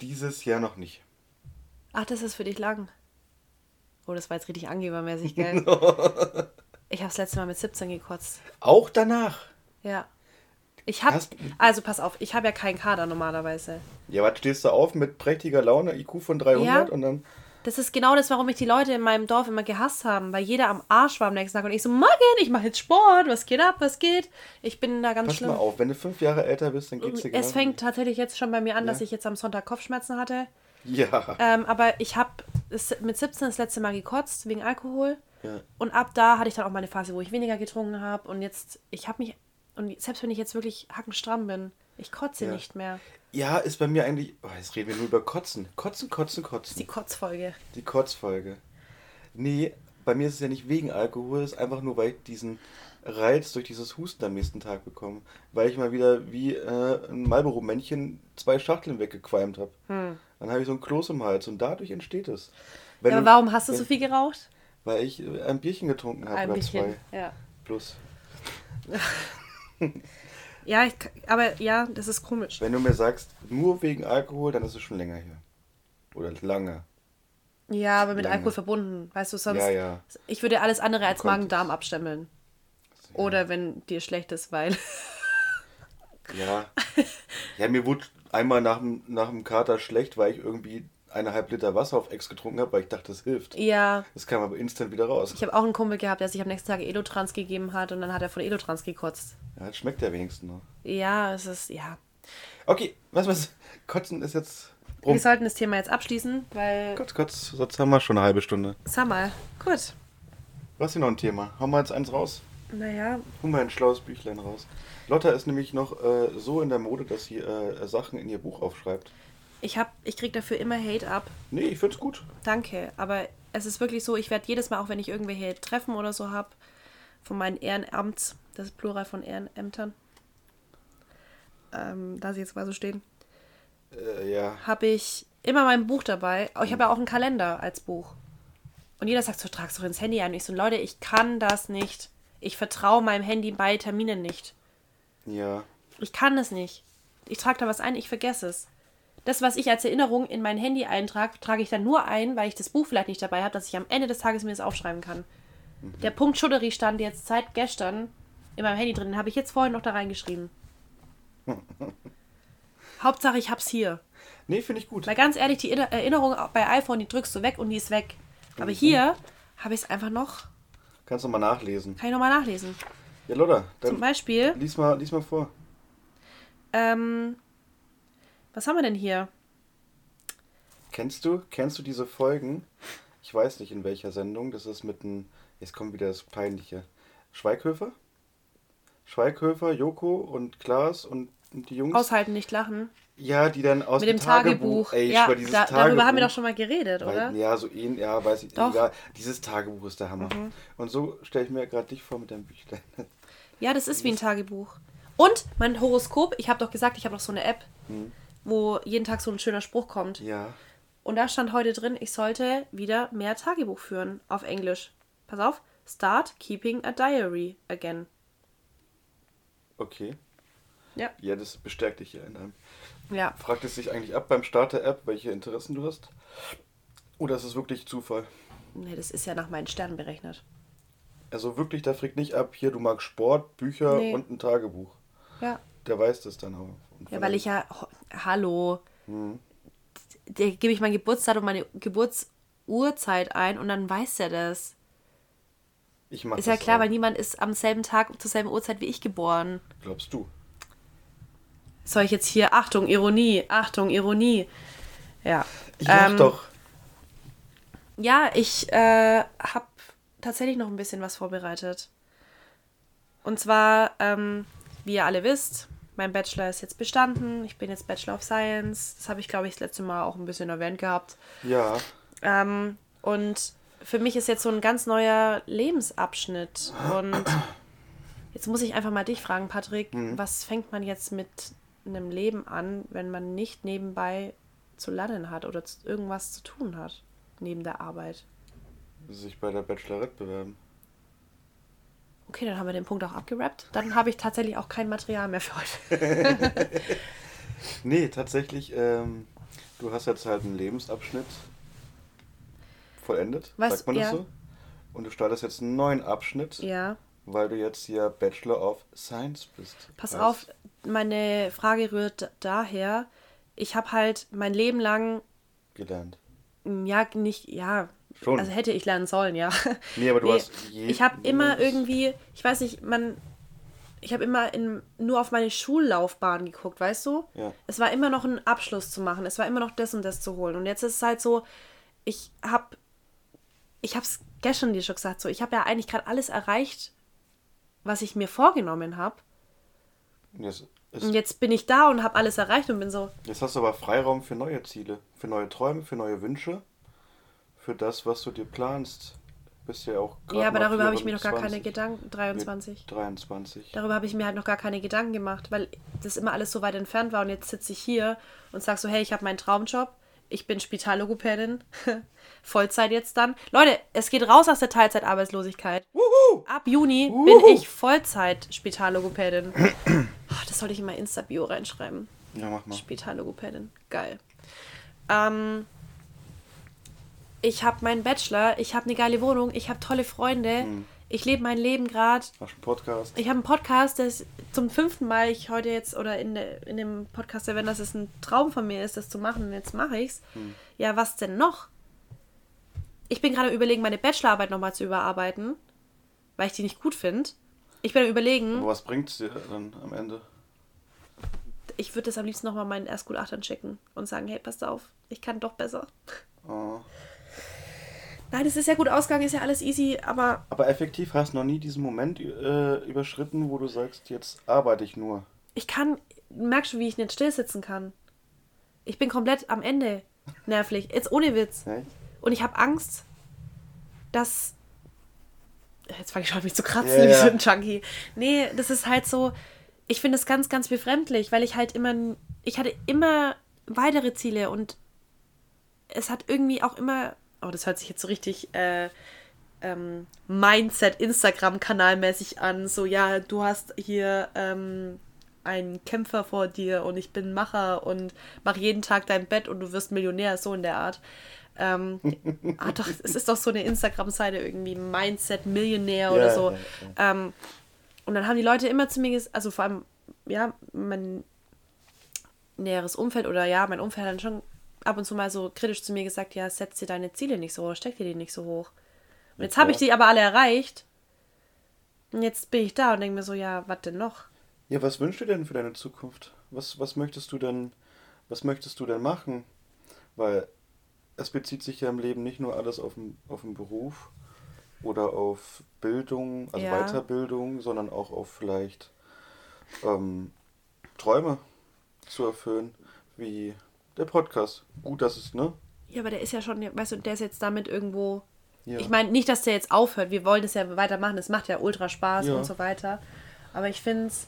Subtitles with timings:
[0.00, 1.02] dieses Jahr noch nicht.
[1.92, 2.88] Ach, das ist für dich lang.
[4.06, 5.56] Oh, das war jetzt richtig angebermäßig, gell?
[6.88, 8.40] ich habe das letzte Mal mit 17 gekotzt.
[8.60, 9.38] Auch danach.
[9.82, 10.06] Ja.
[10.84, 13.80] Ich hab, Hast- also pass auf, ich habe ja keinen Kader normalerweise.
[14.08, 16.82] Ja, was stehst du auf mit prächtiger Laune, IQ von 300 Ja.
[16.94, 17.24] und dann.
[17.64, 20.44] Das ist genau das, warum mich die Leute in meinem Dorf immer gehasst haben, weil
[20.44, 22.06] jeder am Arsch war am nächsten Tag und ich so, Morgen,
[22.40, 24.30] ich mache jetzt Sport, was geht ab, was geht?
[24.62, 25.50] Ich bin da ganz Pass schlimm.
[25.50, 27.52] mal auf, wenn du fünf Jahre älter bist, dann geht's dir Es genauso.
[27.52, 29.04] fängt tatsächlich jetzt schon bei mir an, dass Ja.
[29.04, 30.46] ich jetzt am Sonntag Kopfschmerzen hatte.
[30.86, 31.36] Ja.
[31.38, 32.30] Ähm, aber ich habe
[33.00, 35.16] mit 17 das letzte Mal gekotzt wegen Alkohol.
[35.42, 35.60] ja.
[35.78, 38.28] Und ab da hatte ich dann auch mal eine Phase, wo ich weniger getrunken habe.
[38.28, 39.36] Und jetzt, ich habe mich,
[39.76, 42.52] und selbst wenn ich jetzt wirklich hackenstramm bin, ich kotze Ja.
[42.52, 43.00] nicht mehr.
[43.32, 44.34] Ja, ist bei mir eigentlich.
[44.42, 45.68] Oh, jetzt reden wir nur über Kotzen.
[45.76, 46.86] Kotzen, Kotzen, Die Kotzen.
[46.86, 47.54] Kotzfolge.
[47.74, 48.56] Die Kotzfolge.
[49.34, 52.22] Nee, bei mir ist es ja nicht wegen Alkohol, es ist einfach nur, weil ich
[52.22, 52.58] diesen
[53.06, 55.22] Reiz durch dieses Husten am nächsten Tag bekomme.
[55.52, 59.70] Weil ich mal wieder wie äh, ein Marlboro-Männchen zwei Schachteln weggequalmt habe.
[59.88, 62.50] Dann habe ich so ein Kloß im Hals und dadurch entsteht es.
[63.00, 64.50] Wenn Ja, aber warum hast du wenn- so viel geraucht?
[64.84, 66.96] Weil ich äh, ein Bierchen getrunken habe Ein oder bisschen.
[67.10, 67.16] zwei.
[67.16, 67.32] Ja.
[67.64, 67.96] Plus.
[70.64, 70.94] Ja, ich,
[71.28, 72.60] aber ja, das ist komisch.
[72.60, 75.36] Wenn du mir sagst, nur wegen Alkohol, dann ist es schon länger hier.
[76.14, 76.82] Oder lange.
[77.68, 78.34] Ja, aber mit Lange.
[78.34, 79.10] Alkohol verbunden.
[79.14, 79.60] Weißt du, sonst.
[79.60, 80.00] Ja, ja.
[80.26, 81.22] Ich würde alles andere als.
[81.22, 82.28] Magen-Darm abstemmeln.
[83.16, 84.76] Oder wenn dir schlecht ist, weil.
[86.36, 86.64] Ja.
[87.56, 91.74] Ja, mir wurde einmal nach dem, nach dem Kater schlecht, weil ich irgendwie eineinhalb Liter
[91.76, 93.54] Wasser auf Ex getrunken habe, weil ich dachte, das hilft.
[93.54, 94.04] ja.
[94.12, 95.32] Das kam aber instant wieder raus.
[95.34, 98.00] Ich habe auch einen Kumpel gehabt, der sich am nächsten Tag Elotrans gegeben hat und
[98.00, 99.36] dann hat er von Elotrans gekotzt.
[99.60, 100.62] Ja, das schmeckt ja wenigstens noch.
[100.82, 101.96] Ja, es ist, ja.
[102.66, 103.52] Okay, was, was?
[103.86, 105.18] Kotzen ist jetzt Wir rum.
[105.18, 106.96] sollten das Thema jetzt abschließen, weil.
[106.96, 108.74] Kotz, kotz, sonst haben wir schon eine halbe Stunde.
[108.84, 109.30] Sag mal.
[109.64, 109.94] Gut.
[110.78, 111.52] Was ist hier noch ein Thema?
[111.60, 112.42] Haben wir jetzt eins raus?
[112.72, 114.66] Naja, Hol mal ein schlaues Büchlein raus.
[115.08, 118.38] Lotta ist nämlich noch äh, so in der Mode, dass sie äh, Sachen in ihr
[118.38, 119.10] Buch aufschreibt.
[119.60, 121.30] ich hab, ich krieg dafür immer Hate ab.
[121.50, 122.24] Nee, ich find's gut.
[122.44, 125.94] Danke, aber es ist wirklich so, ich werde jedes Mal, auch wenn ich irgendwelche Treffen
[125.94, 126.48] oder so habe,
[127.22, 129.94] von meinen Ehrenamts, das ist Plural von Ehrenämtern,
[131.72, 133.02] ähm, da sie jetzt mal so stehen,
[133.92, 134.56] Äh, ja.
[134.66, 136.50] habe ich immer mein Buch dabei.
[136.54, 138.14] Aber Ich habe ja auch einen Kalender als Buch.
[138.98, 140.30] Und jeder sagt so, trag's doch ins Handy ein.
[140.30, 142.10] Und ich so, Leute, ich kann das nicht.
[142.40, 144.54] Ich vertraue meinem Handy bei Terminen nicht.
[145.24, 145.62] Ja.
[145.98, 146.82] Ich kann es nicht.
[147.28, 148.68] Ich trage da was ein, ich vergesse es.
[149.24, 152.48] Das, was ich als Erinnerung in mein Handy eintrage, trage ich dann nur ein, weil
[152.48, 154.60] ich das Buch vielleicht nicht dabei habe, dass ich am Ende des Tages mir das
[154.60, 155.24] aufschreiben kann.
[156.02, 158.08] Der Punkt Schuddery stand jetzt seit gestern
[158.54, 159.08] in meinem Handy drin.
[159.08, 160.48] Den habe ich jetzt vorhin noch da reingeschrieben.
[163.02, 164.00] Hauptsache, ich hab's hier.
[164.48, 165.06] Nee, finde ich gut.
[165.06, 167.90] Weil ganz ehrlich, die Inner- Erinnerung bei iPhone, die drückst du weg und die ist
[167.90, 168.14] weg.
[168.58, 169.16] Aber hier
[169.58, 170.44] habe ich es einfach noch.
[171.06, 171.96] Kannst du mal nachlesen.
[171.96, 172.74] Kann ich nochmal nachlesen.
[173.28, 175.50] Ja, Lotta, Zum Beispiel, lies mal, lies mal vor.
[176.72, 177.36] ähm,
[178.54, 179.28] was haben wir denn hier?
[180.92, 182.64] Kennst du, kennst du diese Folgen?
[183.22, 184.50] Ich weiß nicht in welcher Sendung.
[184.50, 185.26] Das ist mit einem.
[185.60, 186.84] Jetzt kommt wieder das Peinliche.
[187.32, 187.92] Schweighöfer?
[189.04, 191.94] Schweighöfer, Joko und Klaas und und die Jungs.
[191.94, 192.90] Aushalten, nicht lachen.
[193.16, 194.92] Ja, die dann aus Mit dem Tagebuch.
[194.92, 195.84] Ey, ich ja, dieses da, Tagebuch.
[195.84, 197.28] darüber haben wir doch schon mal geredet, oder?
[197.28, 198.54] Weil, ja, so ähnlich, ja, weiß ich.
[198.54, 198.68] Doch.
[198.68, 198.72] Mhm.
[198.72, 198.92] Egal.
[199.16, 200.28] Dieses Tagebuch ist der Hammer.
[200.76, 202.80] Und so stelle ich mir gerade dich vor mit deinem Büchlein.
[203.58, 204.76] Ja, das ist wie ein Tagebuch.
[205.16, 207.64] Und mein Horoskop, ich habe doch gesagt, ich habe noch so eine App,
[208.44, 210.20] wo jeden Tag so ein schöner Spruch kommt.
[210.20, 210.52] ja.
[211.02, 214.92] Und da stand heute drin, ich sollte wieder mehr Tagebuch führen auf Englisch.
[215.28, 218.06] Pass auf, start keeping a diary again.
[219.78, 220.16] Okay.
[220.96, 221.10] Ja.
[221.20, 222.52] Ja, das bestärkt dich ja in einem.
[223.10, 223.32] Ja.
[223.38, 226.08] Fragt es sich eigentlich ab beim Start der App, welche Interessen du hast?
[227.18, 228.24] Oder ist es wirklich Zufall?
[228.74, 230.42] Nee, das ist ja nach meinen Sternen berechnet.
[231.30, 234.12] Also wirklich, da fragt nicht ab, hier, du magst Sport, Bücher Nee.
[234.14, 234.94] und ein Tagebuch.
[235.40, 235.60] Ja.
[235.86, 236.68] Der weiß das dann auch.
[236.98, 237.64] Und Ja, weil ich ja.
[238.12, 238.80] Hallo.
[239.06, 239.38] Mhm.
[240.26, 244.74] Da gebe ich mein Geburtsdatum, meine Geburtsurzeit ein und dann weiß er das.
[246.10, 246.80] Ich mach Ist ja klar, auch.
[246.82, 249.60] weil niemand ist am selben Tag zur selben Uhrzeit wie ich geboren.
[249.82, 250.28] Glaubst du?
[251.86, 254.48] Soll ich jetzt hier, Achtung, Ironie, Achtung, Ironie.
[255.22, 255.46] Ja.
[255.78, 256.42] Ich Ähm, doch.
[257.96, 259.66] Ja, ich äh, habe
[260.20, 261.88] tatsächlich noch ein bisschen was vorbereitet.
[263.22, 264.46] Und zwar, ähm,
[264.84, 267.44] wie ihr alle wisst, mein Bachelor ist jetzt bestanden.
[267.44, 268.96] Ich bin jetzt Bachelor of Science.
[268.98, 271.16] Das habe ich, glaube ich, das letzte Mal auch ein bisschen erwähnt gehabt.
[271.44, 271.76] Ja.
[272.20, 276.72] Ähm, und für mich ist jetzt so ein ganz neuer Lebensabschnitt.
[276.92, 277.24] Und
[278.34, 281.28] jetzt muss ich einfach mal dich fragen, Patrick, was fängt man jetzt mit
[281.88, 284.34] einem Leben an, wenn man nicht nebenbei
[284.76, 287.02] zu lernen hat oder zu- irgendwas zu tun hat
[287.40, 288.24] neben der Arbeit?
[289.08, 290.56] Sich bei der Bachelorette bewerben.
[292.28, 293.68] Okay, dann haben wir den Punkt auch abgerappt.
[293.72, 296.68] Dann habe ich tatsächlich auch kein Material mehr für heute.
[297.84, 299.26] Nee, tatsächlich, ähm,
[299.78, 301.24] du hast jetzt halt einen Lebensabschnitt
[303.02, 303.78] vollendet, Was?
[303.78, 304.10] sagt man das Ja.
[304.12, 304.26] so?
[304.92, 309.46] Und du startest jetzt einen neuen Abschnitt, Ja, weil du jetzt hier Bachelor of Science
[309.56, 309.74] bist.
[309.96, 310.46] pass Heißt, auf,
[310.86, 313.06] meine Frage rührt daher,
[313.54, 315.22] ich habe halt mein Leben lang,
[315.74, 316.18] Gelernt.
[316.64, 317.88] mm, ja, nicht, ja,
[318.22, 318.38] Schon.
[318.38, 319.50] also hätte ich lernen sollen, ja.
[319.96, 323.16] Nee, aber du hast je- Ich habe immer irgendwie, ich weiß nicht, man,
[324.00, 327.24] ich habe immer in, nur auf meine Schullaufbahn geguckt, weißt du?
[327.34, 327.52] Ja.
[327.66, 330.20] Es war immer noch ein Abschluss zu machen, es war immer noch das und das
[330.20, 330.56] zu holen.
[330.56, 331.44] Und jetzt ist es halt so,
[332.04, 332.76] ich habe,
[333.80, 336.92] ich habe es gestern dir schon gesagt, so, ich habe ja eigentlich gerade alles erreicht,
[337.84, 339.16] was ich mir vorgenommen habe.
[340.32, 343.56] Jetzt, Und jetzt bin ich da und habe alles erreicht und bin so, jetzt hast
[343.56, 346.62] du aber Freiraum für neue Ziele, für neue Träume, für neue Wünsche,
[347.56, 349.14] für das, was du dir planst.
[349.66, 351.50] Bist ja auch grad ja, aber darüber habe ich mir noch gar 24.
[351.50, 352.86] keine Gedanken, 23.
[352.86, 353.72] 23.
[353.72, 355.68] Darüber habe ich mir halt noch gar keine Gedanken gemacht, weil
[356.04, 357.22] das immer alles so weit entfernt war.
[357.22, 358.16] Und jetzt sitze ich hier
[358.52, 359.88] und sage so, hey, ich habe meinen Traumjob.
[360.28, 361.62] Ich bin Spitallogopädin.
[362.42, 363.34] Vollzeit jetzt dann.
[363.50, 365.84] Leute, es geht raus aus der Teilzeitarbeitslosigkeit.
[366.46, 369.52] Ab Juni bin ich Vollzeit Spitallogopädin.
[370.28, 372.08] Oh, das sollte ich in mein Insta-Bio reinschreiben.
[372.34, 372.74] Ja, mach mal.
[372.74, 373.70] Spitallogopädin.
[373.90, 374.18] Geil.
[375.08, 375.66] Ähm,
[377.42, 380.66] ich habe meinen Bachelor, ich habe eine geile Wohnung, ich habe tolle Freunde,
[381.08, 382.26] ich lebe mein Leben gerade.
[382.40, 383.18] Hast einen Podcast?
[383.18, 386.76] Ich habe einen Podcast, das zum fünften Mal ich heute jetzt oder in, der, in
[386.76, 389.74] dem Podcast erwähne, dass es ein Traum von mir ist, das zu machen und jetzt
[389.74, 390.22] mache ich's.
[390.78, 391.68] Ja, was denn noch?
[393.08, 395.54] Ich bin gerade überlegen, meine Bachelorarbeit nochmal zu überarbeiten,
[396.36, 397.30] weil ich die nicht gut finde.
[397.82, 400.20] Ich bin überlegen, Aber was bringt es dir dann am Ende?
[401.76, 405.20] ich würde das am liebsten nochmal meinen Erstgutachtern checken und sagen, hey, passt auf, ich
[405.20, 405.86] kann doch besser.
[406.48, 406.80] Oh,
[408.32, 411.38] Nein, es ist ja gut ausgegangen, ist ja alles easy, aber Aber effektiv hast du
[411.38, 415.24] noch nie diesen Moment äh, überschritten, wo du sagst, jetzt arbeite ich nur.
[415.54, 415.98] ich kann,
[416.30, 417.92] merkst du, wie ich nicht still sitzen kann?
[418.84, 420.02] Ich bin komplett am Ende
[420.46, 420.88] nervlich.
[420.92, 421.66] Jetzt ohne Witz.
[421.66, 421.86] Echt?
[422.20, 423.04] Und ich habe Angst,
[424.12, 424.54] dass.
[425.98, 427.82] Jetzt fange ich schon an, mich zu kratzen, Ja, wie so ein Junkie.
[428.16, 429.32] Nee, das ist halt so.
[429.88, 431.94] Ich finde es ganz, ganz befremdlich, weil ich halt immer.
[432.42, 434.76] Ich hatte immer weitere Ziele und
[435.88, 437.14] es hat irgendwie auch immer.
[437.42, 438.52] Oh, das hört sich jetzt so richtig.
[438.54, 438.88] Äh,
[439.62, 442.68] ähm, Mindset-Instagram-Kanal-mäßig an.
[442.68, 444.98] So, ja, du hast hier ähm,
[445.44, 448.14] einen Kämpfer vor dir und ich bin Macher und
[448.44, 451.00] mach jeden Tag dein Bett und du wirst Millionär, so in der Art.
[451.58, 452.00] Ähm,
[452.58, 456.50] ah, doch, es ist doch so eine Instagram-Seite irgendwie, Mindset Millionär oder Ja, so.
[456.50, 456.58] ja,
[457.12, 457.32] Ähm,
[458.04, 459.84] und dann haben die Leute immer zu mir gesagt, also vor allem,
[460.26, 461.24] ja, mein
[462.56, 464.42] näheres Umfeld oder ja, mein Umfeld hat dann schon
[464.86, 467.54] ab und zu mal so kritisch zu mir gesagt, ja, setz dir deine Ziele nicht
[467.54, 468.70] so hoch, steck dir die nicht so hoch.
[469.36, 470.84] Und jetzt habe ich die aber alle erreicht.
[472.12, 474.24] Und jetzt bin ich da und denke mir so, ja, was denn noch?
[474.68, 476.34] Ja, was wünschst du denn für deine Zukunft?
[476.50, 477.72] Was, was möchtest du denn,
[478.28, 479.44] was möchtest du denn machen?
[480.16, 480.48] Weil
[481.16, 484.10] es bezieht sich ja im Leben nicht nur alles auf den, auf den Beruf
[484.82, 486.82] oder auf Bildung, also Ja.
[486.82, 488.90] Weiterbildung, sondern auch auf vielleicht
[489.84, 490.32] ähm,
[490.98, 491.38] Träume
[492.06, 492.74] zu erfüllen,
[493.16, 493.54] wie
[493.96, 494.64] der Podcast.
[494.82, 495.52] Gut, dass es, ne?
[495.88, 498.22] Ja, aber der ist ja schon, weißt du, der ist jetzt damit irgendwo.
[498.64, 498.78] Ja.
[498.78, 500.10] Ich meine, nicht, dass der jetzt aufhört.
[500.10, 501.16] Wir wollen es ja weitermachen.
[501.18, 502.34] Es macht ja ultra Spaß Ja.
[502.34, 503.00] und so weiter.
[503.54, 504.26] Aber ich finde es.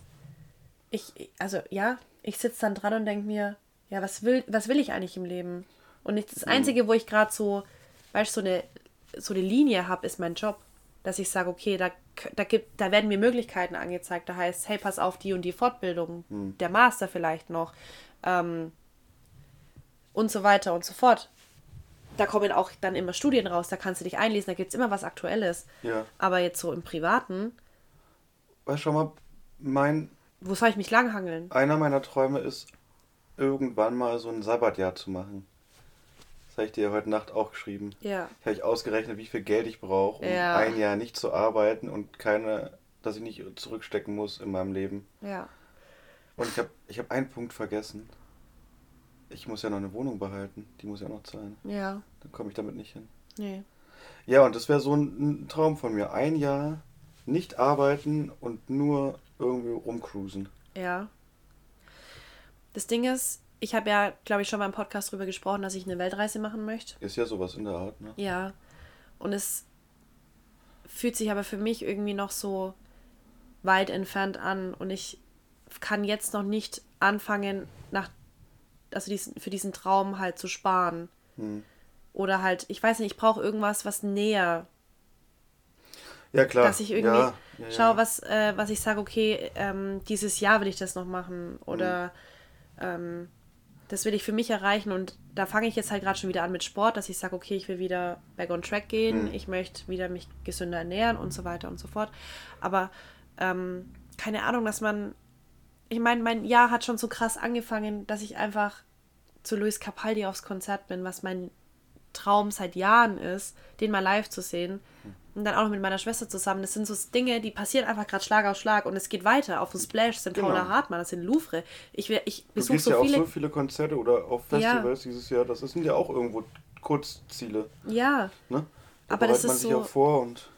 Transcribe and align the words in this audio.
Ich, 0.91 1.31
also, 1.39 1.59
ja, 1.71 1.99
ich 2.23 2.39
sitze 2.39 2.61
dann 2.63 2.75
dran 2.75 2.95
und 2.95 3.05
denke 3.05 3.27
mir, 3.27 3.57
ja, 3.91 4.01
was 4.01 4.23
will, 4.23 4.45
was 4.47 4.69
will 4.69 4.79
ich 4.79 4.93
eigentlich 4.93 5.17
im 5.17 5.25
Leben? 5.25 5.67
Und 6.05 6.15
nicht, 6.15 6.35
das 6.35 6.45
Einzige, 6.45 6.87
wo 6.87 6.93
ich 6.95 7.07
gerade 7.07 7.33
so, 7.33 7.65
weißt 8.13 8.35
du, 8.37 8.41
so 8.41 8.47
eine, 8.47 8.65
so 9.17 9.35
eine 9.35 9.43
Linie 9.43 9.89
habe, 9.89 10.07
ist 10.07 10.19
mein 10.19 10.35
Job. 10.35 10.59
Dass 11.03 11.19
ich 11.19 11.29
sage, 11.31 11.51
okay, 11.51 11.77
da, 11.77 11.91
da, 12.37 12.45
gibt, 12.45 12.81
da 12.81 12.91
werden 12.91 13.09
mir 13.09 13.19
Möglichkeiten 13.19 13.75
angezeigt. 13.75 14.29
Da 14.29 14.37
heißt, 14.37 14.69
hey, 14.69 14.79
pass 14.79 14.99
auf 14.99 15.19
die 15.19 15.33
und 15.33 15.43
die 15.43 15.53
Fortbildung, 15.53 16.25
der 16.29 16.69
Master 16.69 17.09
vielleicht 17.09 17.51
noch. 17.51 17.73
Ähm, 18.25 18.73
und 20.13 20.31
so 20.31 20.43
weiter 20.43 20.75
und 20.75 20.85
so 20.85 20.93
fort. 20.93 21.31
Da 22.17 22.27
kommen 22.27 22.51
auch 22.51 22.71
dann 22.81 22.97
immer 22.97 23.13
Studien 23.13 23.47
raus, 23.47 23.69
da 23.69 23.77
kannst 23.77 24.01
du 24.01 24.05
dich 24.05 24.19
einlesen, 24.19 24.47
da 24.51 24.55
gibt 24.55 24.71
es 24.71 24.75
immer 24.75 24.91
was 24.91 25.05
Aktuelles. 25.05 25.67
Ja. 25.83 26.05
Aber 26.19 26.39
jetzt 26.41 26.61
so 26.61 26.73
im 26.73 26.83
Privaten, 26.83 27.57
Weißt 28.65 28.79
du, 28.81 28.83
schau 28.83 28.93
mal, 28.93 29.13
mein, 29.61 30.11
wo 30.41 30.55
soll 30.55 30.69
ich 30.69 30.77
mich 30.77 30.91
langhangeln? 30.91 31.51
einer 31.53 31.77
meiner 31.79 32.03
Träume 32.03 32.41
ist, 32.41 32.67
irgendwann 33.37 33.95
mal 33.97 34.19
so 34.19 34.29
ein 34.31 34.43
Sabbatjahr 34.43 34.95
zu 34.95 35.11
machen. 35.11 35.47
Das 36.49 36.57
habe 36.59 36.67
ich 36.67 36.73
dir 36.73 36.91
heute 36.91 37.09
Nacht 37.09 37.31
auch 37.31 37.53
geschrieben. 37.53 37.95
Ja. 38.01 38.29
Ich 38.41 38.47
habe 38.47 38.57
ich 38.57 38.65
ausgerechnet, 38.65 39.17
wie 39.17 39.27
viel 39.27 39.43
Geld 39.43 39.67
ich 39.69 39.81
brauche, 39.81 40.23
um 40.25 40.29
Ja. 40.29 40.57
ein 40.57 40.77
Jahr 40.77 40.97
nicht 40.97 41.17
zu 41.17 41.33
arbeiten 41.33 41.89
und 41.89 42.19
keine, 42.19 42.77
dass 43.03 43.15
ich 43.17 43.23
nicht 43.23 43.43
zurückstecken 43.59 44.15
muss 44.15 44.39
in 44.39 44.51
meinem 44.51 44.73
Leben. 44.73 45.07
Ja. 45.21 45.49
Und 46.37 46.49
ich 46.49 46.59
habe 46.59 46.69
ich 46.89 46.99
hab 46.99 47.11
einen 47.13 47.29
Punkt 47.31 47.53
vergessen. 47.53 48.09
Ich 49.31 49.47
muss 49.47 49.63
ja 49.63 49.71
noch 49.71 49.77
eine 49.77 49.93
Wohnung 49.93 50.19
behalten. 50.19 50.67
Die 50.81 50.87
muss 50.87 51.01
ja 51.01 51.09
noch 51.09 51.23
zahlen. 51.23 51.57
Ja. 51.65 52.03
Dann 52.21 52.33
komme 52.33 52.51
ich 52.51 52.55
damit 52.55 52.77
nicht 52.77 52.93
hin. 52.93 53.09
Nee. 53.37 53.63
Ja, 54.27 54.45
und 54.45 54.55
das 54.55 54.69
wäre 54.69 54.81
so 54.81 54.95
ein, 54.95 55.43
ein 55.43 55.49
Traum 55.49 55.77
von 55.77 55.95
mir. 55.95 56.13
Ein 56.13 56.37
Jahr 56.37 56.81
nicht 57.27 57.59
arbeiten 57.59 58.33
und 58.41 58.71
nur 58.71 59.19
irgendwie 59.39 59.73
rumcruisen. 59.73 60.49
Ja. 60.77 61.09
Das 62.73 62.87
Ding 62.87 63.05
ist, 63.05 63.41
ich 63.61 63.75
habe 63.75 63.91
ja, 63.91 64.13
glaube 64.25 64.43
ich, 64.43 64.49
schon 64.49 64.59
mal 64.59 64.67
im 64.67 64.73
Podcast 64.73 65.13
drüber 65.13 65.27
gesprochen, 65.27 65.63
dass 65.63 65.75
ich 65.75 65.85
eine 65.85 65.99
Weltreise 65.99 66.39
machen 66.39 66.65
möchte. 66.65 66.95
Ist 67.01 67.17
ja 67.17 67.27
sowas 67.27 67.55
in 67.55 67.65
der 67.65 67.75
Art, 67.75 68.01
ne? 68.01 68.13
Ja. 68.17 68.53
Und 69.19 69.33
es 69.33 69.65
fühlt 70.87 71.17
sich 71.17 71.31
aber 71.31 71.45
für 71.45 71.57
mich 71.57 71.85
irgendwie 71.85 72.15
noch 72.15 72.31
so 72.31 72.75
weit 73.63 73.91
entfernt 73.91 74.37
an. 74.37 74.75
Und 74.75 74.91
ich 74.91 75.19
kann 75.81 76.05
jetzt 76.05 76.33
noch 76.33 76.43
nicht 76.43 76.83
anfangen, 77.01 77.67
nach, 77.91 78.11
also 78.95 79.11
diesen, 79.11 79.35
für 79.41 79.51
diesen 79.51 79.73
Traum 79.73 80.19
halt 80.19 80.39
zu 80.39 80.49
sparen. 80.49 81.09
Hm. 81.37 81.65
Oder 82.13 82.43
halt, 82.43 82.65
ich 82.69 82.83
weiß 82.83 82.99
nicht, 82.99 83.13
ich 83.13 83.19
brauche 83.19 83.41
irgendwas, 83.43 83.85
was 83.85 84.03
näher 84.03 84.67
Ja, 86.33 86.45
klar. 86.45 86.67
dass 86.67 86.81
ich 86.81 86.91
irgendwie 86.91 87.19
ja, 87.19 87.35
ja, 87.59 87.71
schaue, 87.71 87.97
was, 87.97 88.19
äh, 88.21 88.53
was 88.57 88.71
ich 88.71 88.81
sage, 88.81 89.01
okay, 89.01 89.51
ähm, 89.55 90.03
dieses 90.09 90.41
Jahr 90.41 90.61
will 90.61 90.69
ich 90.69 90.77
das 90.77 90.95
noch 90.95 91.05
machen 91.07 91.59
oder 91.65 92.13
Mhm. 92.79 92.85
ähm, 92.85 93.29
das 93.89 94.05
will 94.05 94.15
ich 94.15 94.23
für 94.25 94.33
mich 94.33 94.51
erreichen 94.51 94.93
und 94.93 95.17
da 95.35 95.47
fange 95.47 95.67
ich 95.67 95.77
jetzt 95.77 95.91
halt 95.91 96.03
gerade 96.03 96.19
schon 96.19 96.29
wieder 96.29 96.43
an 96.43 96.53
mit 96.53 96.65
Sport, 96.65 96.97
dass 96.97 97.09
ich 97.09 97.19
sage, 97.19 97.35
okay, 97.35 97.57
ich 97.57 97.69
will 97.69 97.79
wieder 97.79 98.21
back 98.37 98.51
on 98.51 98.63
track 98.63 98.89
gehen, 98.89 99.27
Mhm. 99.27 99.35
ich 99.35 99.49
möchte 99.49 99.89
wieder 99.89 100.09
mich 100.11 100.29
gesünder 100.45 100.79
ernähren 100.79 101.17
und 101.17 101.33
so 101.33 101.45
weiter 101.45 101.69
und 101.69 101.81
so 101.81 101.89
fort. 101.89 102.11
Aber 102.61 102.91
ähm, 103.39 103.91
keine 104.19 104.43
Ahnung, 104.45 104.65
dass 104.65 104.81
man, 104.81 105.15
ich 105.89 106.01
meine, 106.01 106.23
mein 106.23 106.45
Jahr 106.45 106.71
hat 106.71 106.85
schon 106.85 106.99
so 106.99 107.09
krass 107.09 107.37
angefangen, 107.37 108.07
dass 108.07 108.23
ich 108.23 108.37
einfach 108.37 108.83
zu 109.43 109.57
Luis 109.57 109.81
Capaldi 109.81 110.27
aufs 110.27 110.43
Konzert 110.43 110.87
bin, 110.89 111.05
was 111.05 111.23
mein 111.23 111.51
Traum 112.13 112.51
seit 112.51 112.75
Jahren 112.77 113.19
ist, 113.19 113.57
den 113.81 113.91
mal 113.91 114.01
live 114.01 114.29
zu 114.29 114.43
sehen. 114.43 114.81
Und 115.35 115.45
dann 115.45 115.55
auch 115.55 115.63
noch 115.65 115.71
mit 115.71 115.81
meiner 115.81 115.99
Schwester 115.99 116.29
zusammen. 116.29 116.63
Das 116.63 116.75
sind 116.75 116.87
so 116.87 116.95
Dinge, 117.15 117.41
die 117.41 117.53
passieren 117.53 117.87
einfach 117.87 118.07
gerade 118.09 118.25
Schlag 118.25 118.45
auf 118.47 118.57
Schlag 118.57 118.87
und 118.87 118.97
es 118.97 119.09
geht 119.09 119.25
weiter. 119.25 119.61
Auf 119.61 119.71
dem 119.71 119.79
Splash 119.81 120.19
sind 120.19 120.35
Genau. 120.35 120.49
Paula 120.49 120.69
Hartmann, 120.69 120.99
das 120.99 121.11
sind 121.11 121.23
Louvre. 121.23 121.63
Ich, 121.93 122.11
ich 122.11 122.45
Du 122.49 122.55
besuche 122.55 122.79
so 122.81 122.91
ja 122.91 123.01
viele. 123.03 123.19
so 123.19 123.27
viele 123.27 123.49
Konzerte 123.49 123.97
oder 123.97 124.25
auf 124.25 124.45
Festivals 124.47 125.03
dieses 125.03 125.31
Jahr. 125.31 125.45
Das 125.45 125.61
sind 125.61 125.85
ja 125.85 125.95
auch 125.95 126.11
irgendwo 126.11 126.43
Kurzziele. 126.83 127.71
ja, 127.87 128.31
Ne? 128.49 128.67
Da 129.07 129.15
Aber 129.15 129.27
das 129.29 129.43
bereitet 129.43 129.47
man 129.47 129.55
ist 129.57 129.63
sich 129.63 129.71
so- 129.71 129.81
auch 129.81 129.87
vor 129.87 130.23
und 130.23 130.51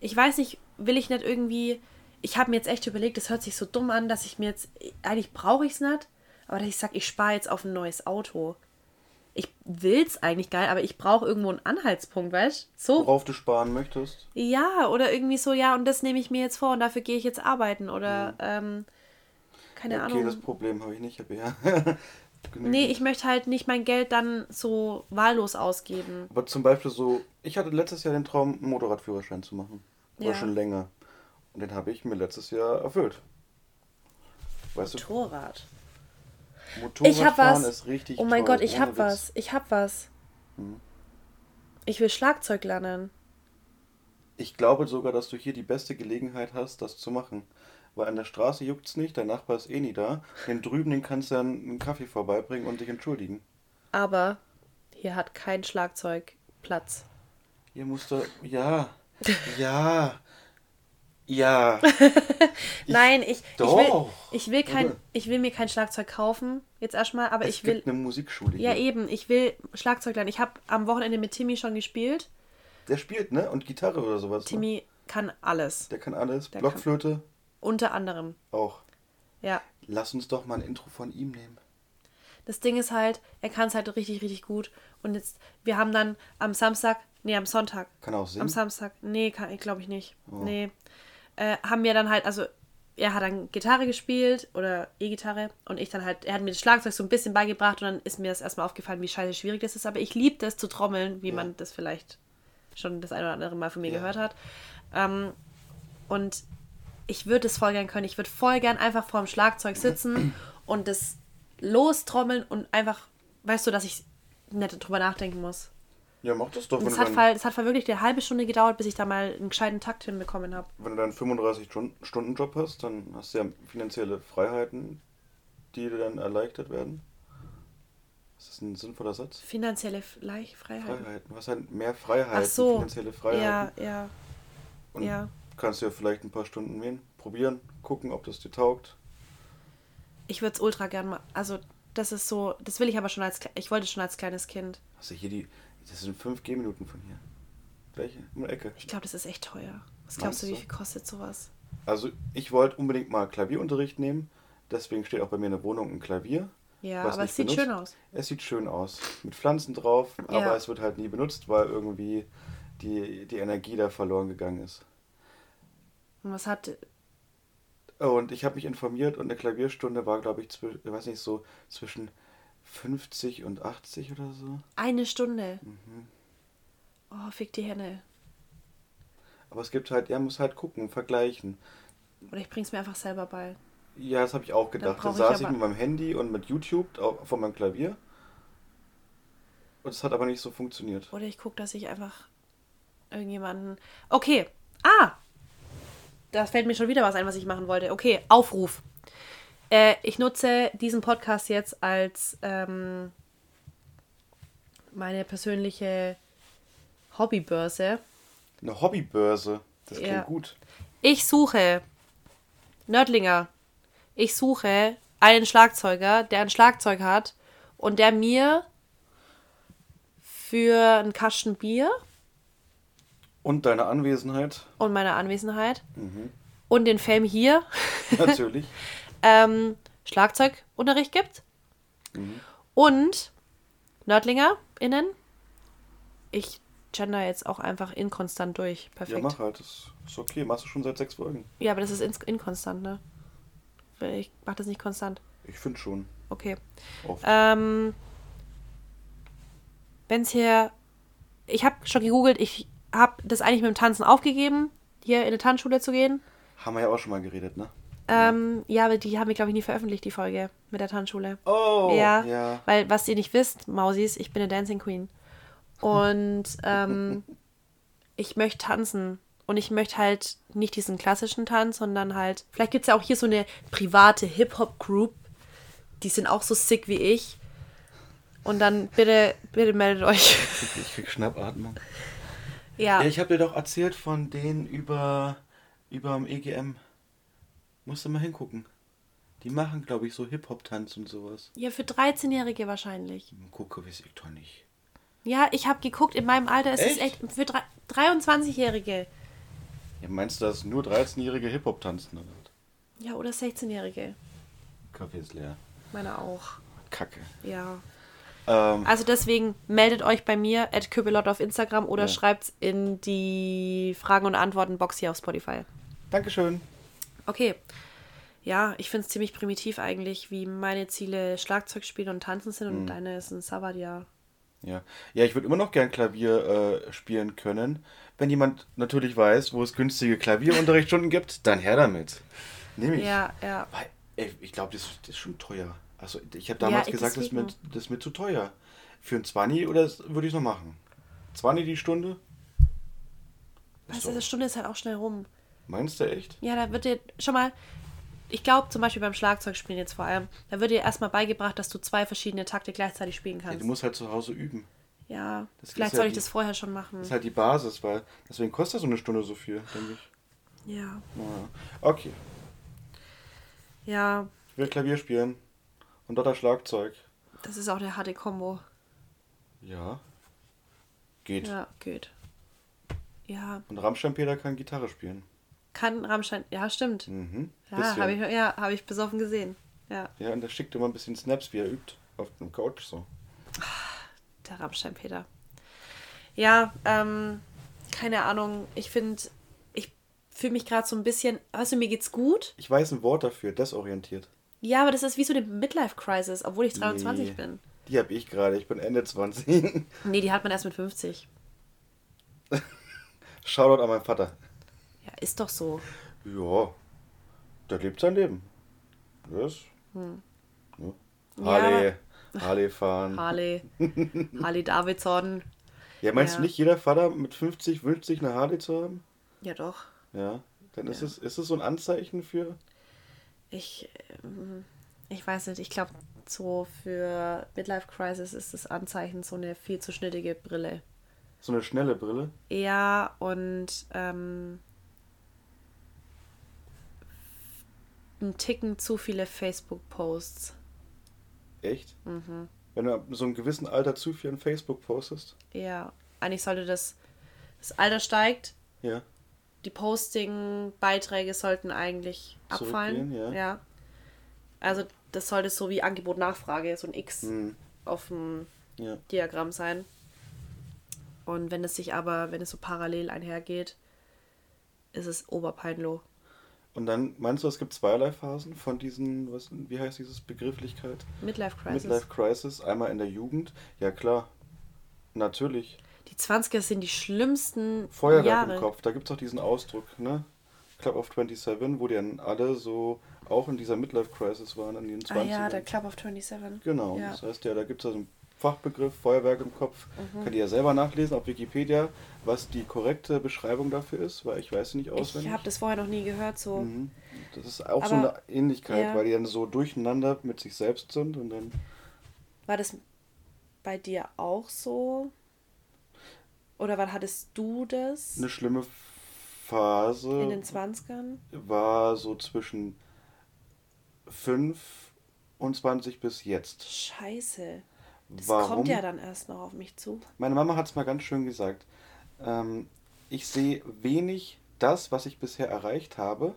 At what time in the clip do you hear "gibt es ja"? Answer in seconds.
272.72-272.94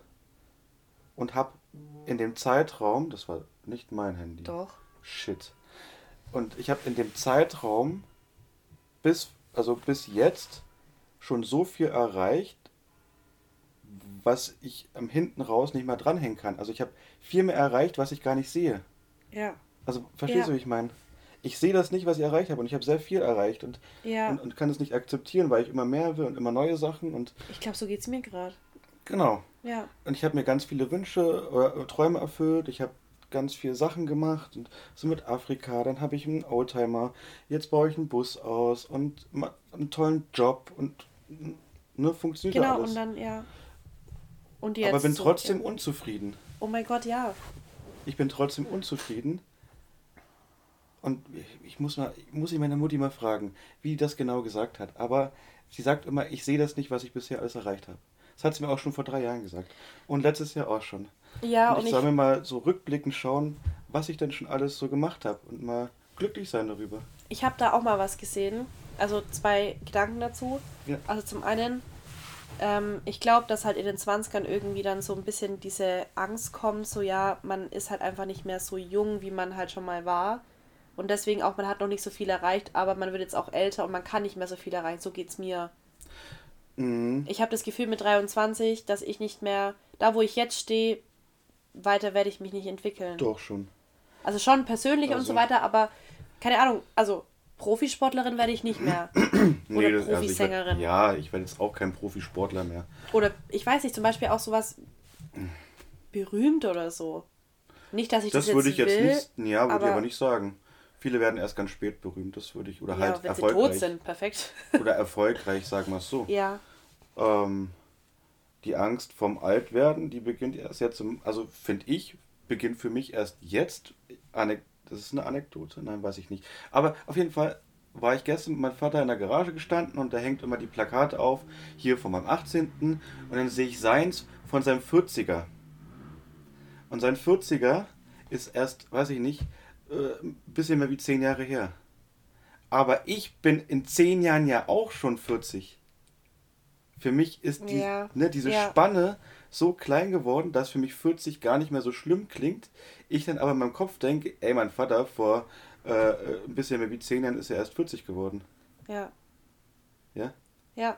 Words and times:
und 1.16 1.34
habe 1.34 1.54
in 2.06 2.18
dem 2.18 2.36
Zeitraum, 2.36 3.10
das 3.10 3.28
war 3.30 3.42
nicht 3.66 3.92
mein 3.92 4.16
Handy, 4.16 4.44
Doch. 4.44 4.74
shit, 5.02 5.54
und 6.32 6.58
ich 6.60 6.70
habe 6.70 6.82
in 6.86 6.96
dem 6.96 7.14
Zeitraum 7.16 8.04
bis, 9.02 9.30
also 9.54 9.76
bis 9.76 10.08
jetzt 10.08 10.64
schon 11.20 11.44
so 11.44 11.64
viel 11.66 11.88
erreicht, 11.88 12.58
was 14.24 14.56
ich 14.62 14.88
am 14.94 15.10
hinten 15.10 15.42
raus 15.42 15.74
nicht 15.74 15.86
mehr 15.86 15.98
dranhängen 15.98 16.38
kann. 16.38 16.60
Also 16.60 16.72
ich 16.72 16.80
habe 16.82 16.92
viel 17.20 17.44
mehr 17.44 17.56
erreicht, 17.56 17.98
was 17.98 18.12
ich 18.12 18.22
gar 18.22 18.36
nicht 18.36 18.50
sehe. 18.50 18.82
Ja. 19.32 19.56
Also 19.86 20.06
verstehst 20.16 20.42
Ja. 20.42 20.48
du, 20.48 20.54
wie 20.54 20.58
ich 20.58 20.66
meine? 20.66 20.90
Ich 21.44 21.58
sehe 21.58 21.74
das 21.74 21.92
nicht, 21.92 22.06
was 22.06 22.18
ich 22.18 22.24
erreicht 22.24 22.50
habe 22.52 22.60
und 22.60 22.68
ich 22.68 22.74
habe 22.74 22.84
sehr 22.84 23.00
viel 23.00 23.22
erreicht 23.22 23.64
und, 23.64 23.80
Ja. 24.04 24.30
und, 24.30 24.39
und 24.42 24.56
kann 24.56 24.70
es 24.70 24.80
nicht 24.80 24.94
akzeptieren, 24.94 25.50
weil 25.50 25.64
ich 25.64 25.70
immer 25.70 25.86
mehr 25.86 26.18
will 26.18 26.26
und 26.26 26.38
immer 26.38 26.52
neue 26.52 26.78
Sachen 26.78 27.14
und 27.14 27.34
Ich 27.50 27.60
glaube, 27.60 27.78
so 27.78 27.88
geht's 27.88 28.08
mir 28.08 28.22
gerade. 28.22 28.54
genau. 29.06 29.44
Ja. 29.64 29.88
Und 30.06 30.16
ich 30.18 30.24
habe 30.24 30.36
mir 30.36 30.44
ganz 30.44 30.66
viele 30.66 30.89
Wünsche 30.92 31.50
oder 31.52 31.86
Träume 31.88 32.20
erfüllt. 32.20 32.68
Ich 32.68 32.82
habe 32.82 32.92
ganz 33.30 33.54
viele 33.54 33.76
Sachen 33.76 34.06
gemacht 34.08 34.58
und 34.58 34.70
so 34.96 35.08
mit 35.08 35.28
Afrika. 35.28 35.84
Dann 35.84 36.02
habe 36.02 36.16
ich 36.16 36.26
einen 36.28 36.44
Oldtimer. 36.44 37.14
Jetzt 37.48 37.70
baue 37.72 37.88
ich 37.89 37.96
einen 37.98 38.08
Bus 38.08 38.38
aus 38.38 38.86
und 38.86 39.26
einen 39.72 39.89
tollen 39.92 40.24
Job 40.34 40.72
und 40.78 41.06
ne, 41.96 42.14
funktioniert 42.14 42.56
Genau, 42.62 42.76
alles. 42.78 42.89
und 42.89 42.96
dann, 42.96 43.18
ja. 43.18 43.46
Und 44.60 44.78
jetzt. 44.78 44.89
Aber 44.94 45.02
bin 45.02 45.14
so, 45.14 45.24
trotzdem 45.24 45.60
Ja. 45.60 45.66
unzufrieden. 45.66 46.36
Oh 46.60 46.68
mein 46.68 46.84
Gott, 46.86 47.06
ja. 47.06 47.34
Ich 48.06 48.18
bin 48.18 48.30
trotzdem 48.30 48.66
unzufrieden. 48.66 49.42
Und 51.02 51.26
ich 51.64 51.80
muss, 51.80 51.97
mal, 51.97 52.14
muss 52.32 52.52
ich 52.52 52.60
meine 52.60 52.78
Mutti 52.78 52.97
mal 52.97 53.10
fragen, 53.10 53.56
wie 53.82 53.89
die 53.89 53.97
das 53.97 54.18
genau 54.18 54.43
gesagt 54.43 54.80
hat. 54.80 54.95
Aber 54.97 55.32
sie 55.70 55.82
sagt 55.82 56.06
immer, 56.06 56.30
ich 56.30 56.45
sehe 56.45 56.58
das 56.58 56.78
nicht, 56.78 56.91
was 56.91 57.04
ich 57.04 57.12
bisher 57.12 57.39
alles 57.39 57.56
erreicht 57.56 57.88
habe. 57.88 57.97
Das 58.36 58.43
hat 58.43 58.56
sie 58.56 58.64
mir 58.64 58.70
auch 58.70 58.80
schon 58.80 58.93
vor 58.93 59.04
drei 59.04 59.24
Jahren 59.24 59.41
gesagt. 59.41 59.72
Und 60.08 60.22
letztes 60.22 60.54
Jahr 60.54 60.68
auch 60.68 60.82
schon. 60.82 61.08
Ja, 61.41 61.72
und 61.72 61.80
und 61.80 61.86
ich 61.86 61.91
soll 61.91 62.04
mir 62.04 62.12
mal 62.12 62.45
so 62.45 62.60
rückblickend 62.60 63.16
schauen, 63.16 63.58
was 63.88 64.10
ich 64.10 64.18
denn 64.18 64.32
schon 64.32 64.47
alles 64.47 64.78
so 64.78 64.88
gemacht 64.89 65.26
habe 65.26 65.39
und 65.49 65.64
mal 65.64 65.89
glücklich 66.16 66.49
sein 66.49 66.68
darüber. 66.68 67.02
Ich 67.30 67.43
habe 67.43 67.56
da 67.58 67.74
auch 67.74 67.82
mal 67.82 67.97
was 67.97 68.18
gesehen. 68.18 68.66
Also 68.97 69.22
zwei 69.32 69.78
Gedanken 69.86 70.20
dazu. 70.20 70.60
Ja. 70.86 70.97
Also 71.08 71.24
zum 71.24 71.43
einen, 71.43 71.82
ähm, 72.60 73.02
ich 73.06 73.20
glaube, 73.20 73.47
dass 73.47 73.66
halt 73.66 73.78
in 73.78 73.86
den 73.86 73.97
20ern 73.97 74.45
irgendwie 74.45 74.84
dann 74.84 75.02
so 75.02 75.16
ein 75.16 75.24
bisschen 75.24 75.60
diese 75.60 76.06
Angst 76.16 76.52
kommt, 76.52 76.88
so 76.88 77.02
ja, 77.02 77.38
man 77.41 77.70
ist 77.70 77.89
halt 77.89 78.02
einfach 78.02 78.26
nicht 78.26 78.45
mehr 78.45 78.60
so 78.60 78.78
jung, 78.78 79.22
wie 79.22 79.32
man 79.32 79.56
halt 79.56 79.72
schon 79.72 79.86
mal 79.86 80.06
war. 80.06 80.41
Und 80.96 81.10
deswegen 81.10 81.42
auch, 81.42 81.58
man 81.58 81.68
hat 81.68 81.80
noch 81.80 81.88
nicht 81.88 82.04
so 82.04 82.10
viel 82.10 82.30
erreicht, 82.30 82.72
aber 82.74 82.96
man 82.96 83.12
wird 83.12 83.22
jetzt 83.22 83.36
auch 83.36 83.52
älter 83.54 83.86
und 83.86 83.92
man 83.92 84.04
kann 84.04 84.24
nicht 84.24 84.36
mehr 84.36 84.48
so 84.48 84.56
viel 84.56 84.74
erreichen. 84.74 85.02
So 85.02 85.12
geht's 85.12 85.38
mir. 85.38 85.70
Mhm. 86.76 87.26
Ich 87.28 87.42
habe 87.42 87.52
das 87.52 87.64
Gefühl 87.64 87.88
mit 87.88 88.02
23, 88.02 88.86
dass 88.86 89.02
ich 89.02 89.20
nicht 89.20 89.42
mehr, 89.42 89.74
da 90.00 90.14
wo 90.16 90.22
ich 90.22 90.36
jetzt 90.36 90.60
stehe, 90.60 91.00
weiter 91.74 92.14
werde 92.14 92.30
ich 92.30 92.39
mich 92.39 92.54
nicht 92.54 92.68
entwickeln. 92.68 93.18
Doch 93.18 93.39
schon. 93.39 93.68
Also 94.24 94.38
schon 94.39 94.66
persönlich 94.66 95.10
und 95.10 95.16
Also- 95.18 95.28
so 95.28 95.36
weiter, 95.36 95.62
aber 95.62 95.89
keine 96.42 96.60
Ahnung, 96.60 96.82
also 96.96 97.26
Profisportlerin 97.58 98.38
werde 98.38 98.52
ich 98.52 98.64
nicht 98.64 98.82
mehr. 98.82 99.10
Oder 99.70 99.92
das- 99.92 100.02
also 100.08 100.12
ich 100.12 100.18
Profisängerin. 100.18 100.66
werd, 100.68 100.80
ja, 100.80 101.14
ich 101.14 101.32
werde 101.32 101.46
jetzt 101.46 101.60
auch 101.60 101.74
kein 101.74 101.94
Profisportler 101.94 102.64
mehr. 102.64 102.86
Oder 103.14 103.32
ich 103.50 103.66
weiß 103.66 103.84
nicht, 103.84 103.94
zum 103.96 104.04
Beispiel 104.04 104.30
auch 104.30 104.39
sowas 104.39 104.76
berühmt 106.12 106.66
oder 106.66 106.92
so. 106.92 107.24
Nicht, 107.92 108.12
dass 108.12 108.24
ich 108.24 108.32
das, 108.32 108.48
Das 108.48 108.56
würde 108.56 108.70
ich 108.70 108.78
jetzt 108.78 108.98
will, 108.98 109.06
nicht, 109.38 109.52
ja, 109.52 109.70
würde 109.70 109.86
ich 109.86 109.92
aber 109.92 110.02
nicht 110.02 110.18
sagen. 110.18 110.58
Viele 111.02 111.20
werden 111.20 111.38
erst 111.38 111.56
ganz 111.56 111.72
spät 111.72 111.99
berühmt, 111.99 112.38
das 112.38 112.54
würde 112.54 112.70
ich, 112.70 112.82
oder 112.84 112.93
ja, 112.93 112.99
halt 112.99 113.24
wenn 113.24 113.34
sie 113.34 113.41
tot 113.41 113.49
erfolgreich. 113.49 113.80
sind, 113.80 114.04
perfekt. 114.04 114.54
Oder 114.80 114.93
erfolgreich, 114.93 115.66
sagen 115.66 115.91
wir 115.91 115.97
es 115.97 116.08
so. 116.08 116.26
ja, 116.30 116.60
Ähm, 117.18 117.72
die 118.66 118.76
Angst 118.76 119.12
vom 119.12 119.39
Altwerden, 119.39 120.12
die 120.12 120.20
beginnt 120.20 120.56
erst 120.56 120.80
jetzt, 120.80 121.02
im, 121.02 121.20
also 121.24 121.47
finde 121.47 121.88
ich, 121.88 122.20
beginnt 122.47 122.78
für 122.78 122.91
mich 122.91 123.14
erst 123.14 123.38
jetzt. 123.41 123.95
Anek 124.32 124.62
das 124.86 124.99
ist 124.99 125.14
eine 125.14 125.26
Anekdote, 125.26 125.82
nein, 125.82 126.04
weiß 126.04 126.20
ich 126.20 126.30
nicht. 126.30 126.45
Aber 126.70 126.95
auf 127.08 127.16
jeden 127.16 127.32
Fall, 127.32 127.60
war 127.93 128.14
ich 128.14 128.24
gestern 128.24 128.54
mit 128.54 128.62
meinem 128.62 128.76
Vater 128.76 129.02
in 129.02 129.08
der 129.08 129.18
Garage 129.18 129.54
gestanden 129.54 129.97
und 129.97 130.14
da 130.14 130.18
hängt 130.18 130.43
immer 130.43 130.58
die 130.58 130.68
Plakate 130.68 131.20
auf, 131.20 131.41
hier 131.78 131.97
von 131.97 132.12
meinem 132.12 132.28
18. 132.28 132.72
Und 132.80 133.02
dann 133.32 133.49
sehe 133.49 133.68
ich 133.68 133.80
seins 133.80 134.28
von 134.45 134.62
seinem 134.62 134.82
40er. 134.82 135.45
Und 136.89 136.99
sein 136.99 137.16
40er 137.16 137.86
ist 138.30 138.49
erst, 138.49 138.91
weiß 138.91 139.10
ich 139.10 139.20
nicht, 139.20 139.41
äh, 139.92 140.24
ein 140.24 140.36
bisschen 140.48 140.80
mehr 140.80 140.89
wie 140.89 140.98
10 140.98 141.22
Jahre 141.22 141.44
her. 141.44 141.74
Aber 142.70 143.08
ich 143.08 143.36
bin 143.38 143.60
in 143.68 143.86
10 143.86 144.22
Jahren 144.22 144.48
ja 144.48 144.68
auch 144.68 144.92
schon 144.92 145.18
40. 145.18 145.78
Für 147.00 147.12
mich 147.12 147.44
ist 147.44 147.68
die, 147.70 147.80
Ja, 147.80 148.10
ne, 148.14 148.30
diese 148.30 148.52
ja. 148.52 148.70
Spanne 148.70 149.18
so 149.50 149.74
klein 149.74 150.12
geworden, 150.12 150.52
dass 150.52 150.70
für 150.70 150.78
mich 150.80 150.94
40 150.94 151.42
gar 151.42 151.58
nicht 151.58 151.72
mehr 151.72 151.82
so 151.82 151.92
schlimm 151.92 152.28
klingt. 152.30 152.70
Ich 153.10 153.26
dann 153.26 153.38
aber 153.39 153.52
in 153.52 153.58
meinem 153.58 153.74
Kopf 153.74 153.98
denke, 153.98 154.34
ey, 154.39 154.54
mein 154.54 154.70
Vater 154.70 155.06
vor 155.06 155.46
äh, 155.84 156.14
ein 156.48 156.56
bisschen 156.56 156.80
mehr 156.80 156.92
wie 156.92 157.00
10 157.00 157.24
Jahren 157.24 157.38
ist 157.38 157.50
er 157.50 157.58
erst 157.58 157.74
40 157.74 158.06
geworden. 158.06 158.42
Ja. 158.88 159.12
Ja? 160.14 160.34
Ja. 160.76 160.98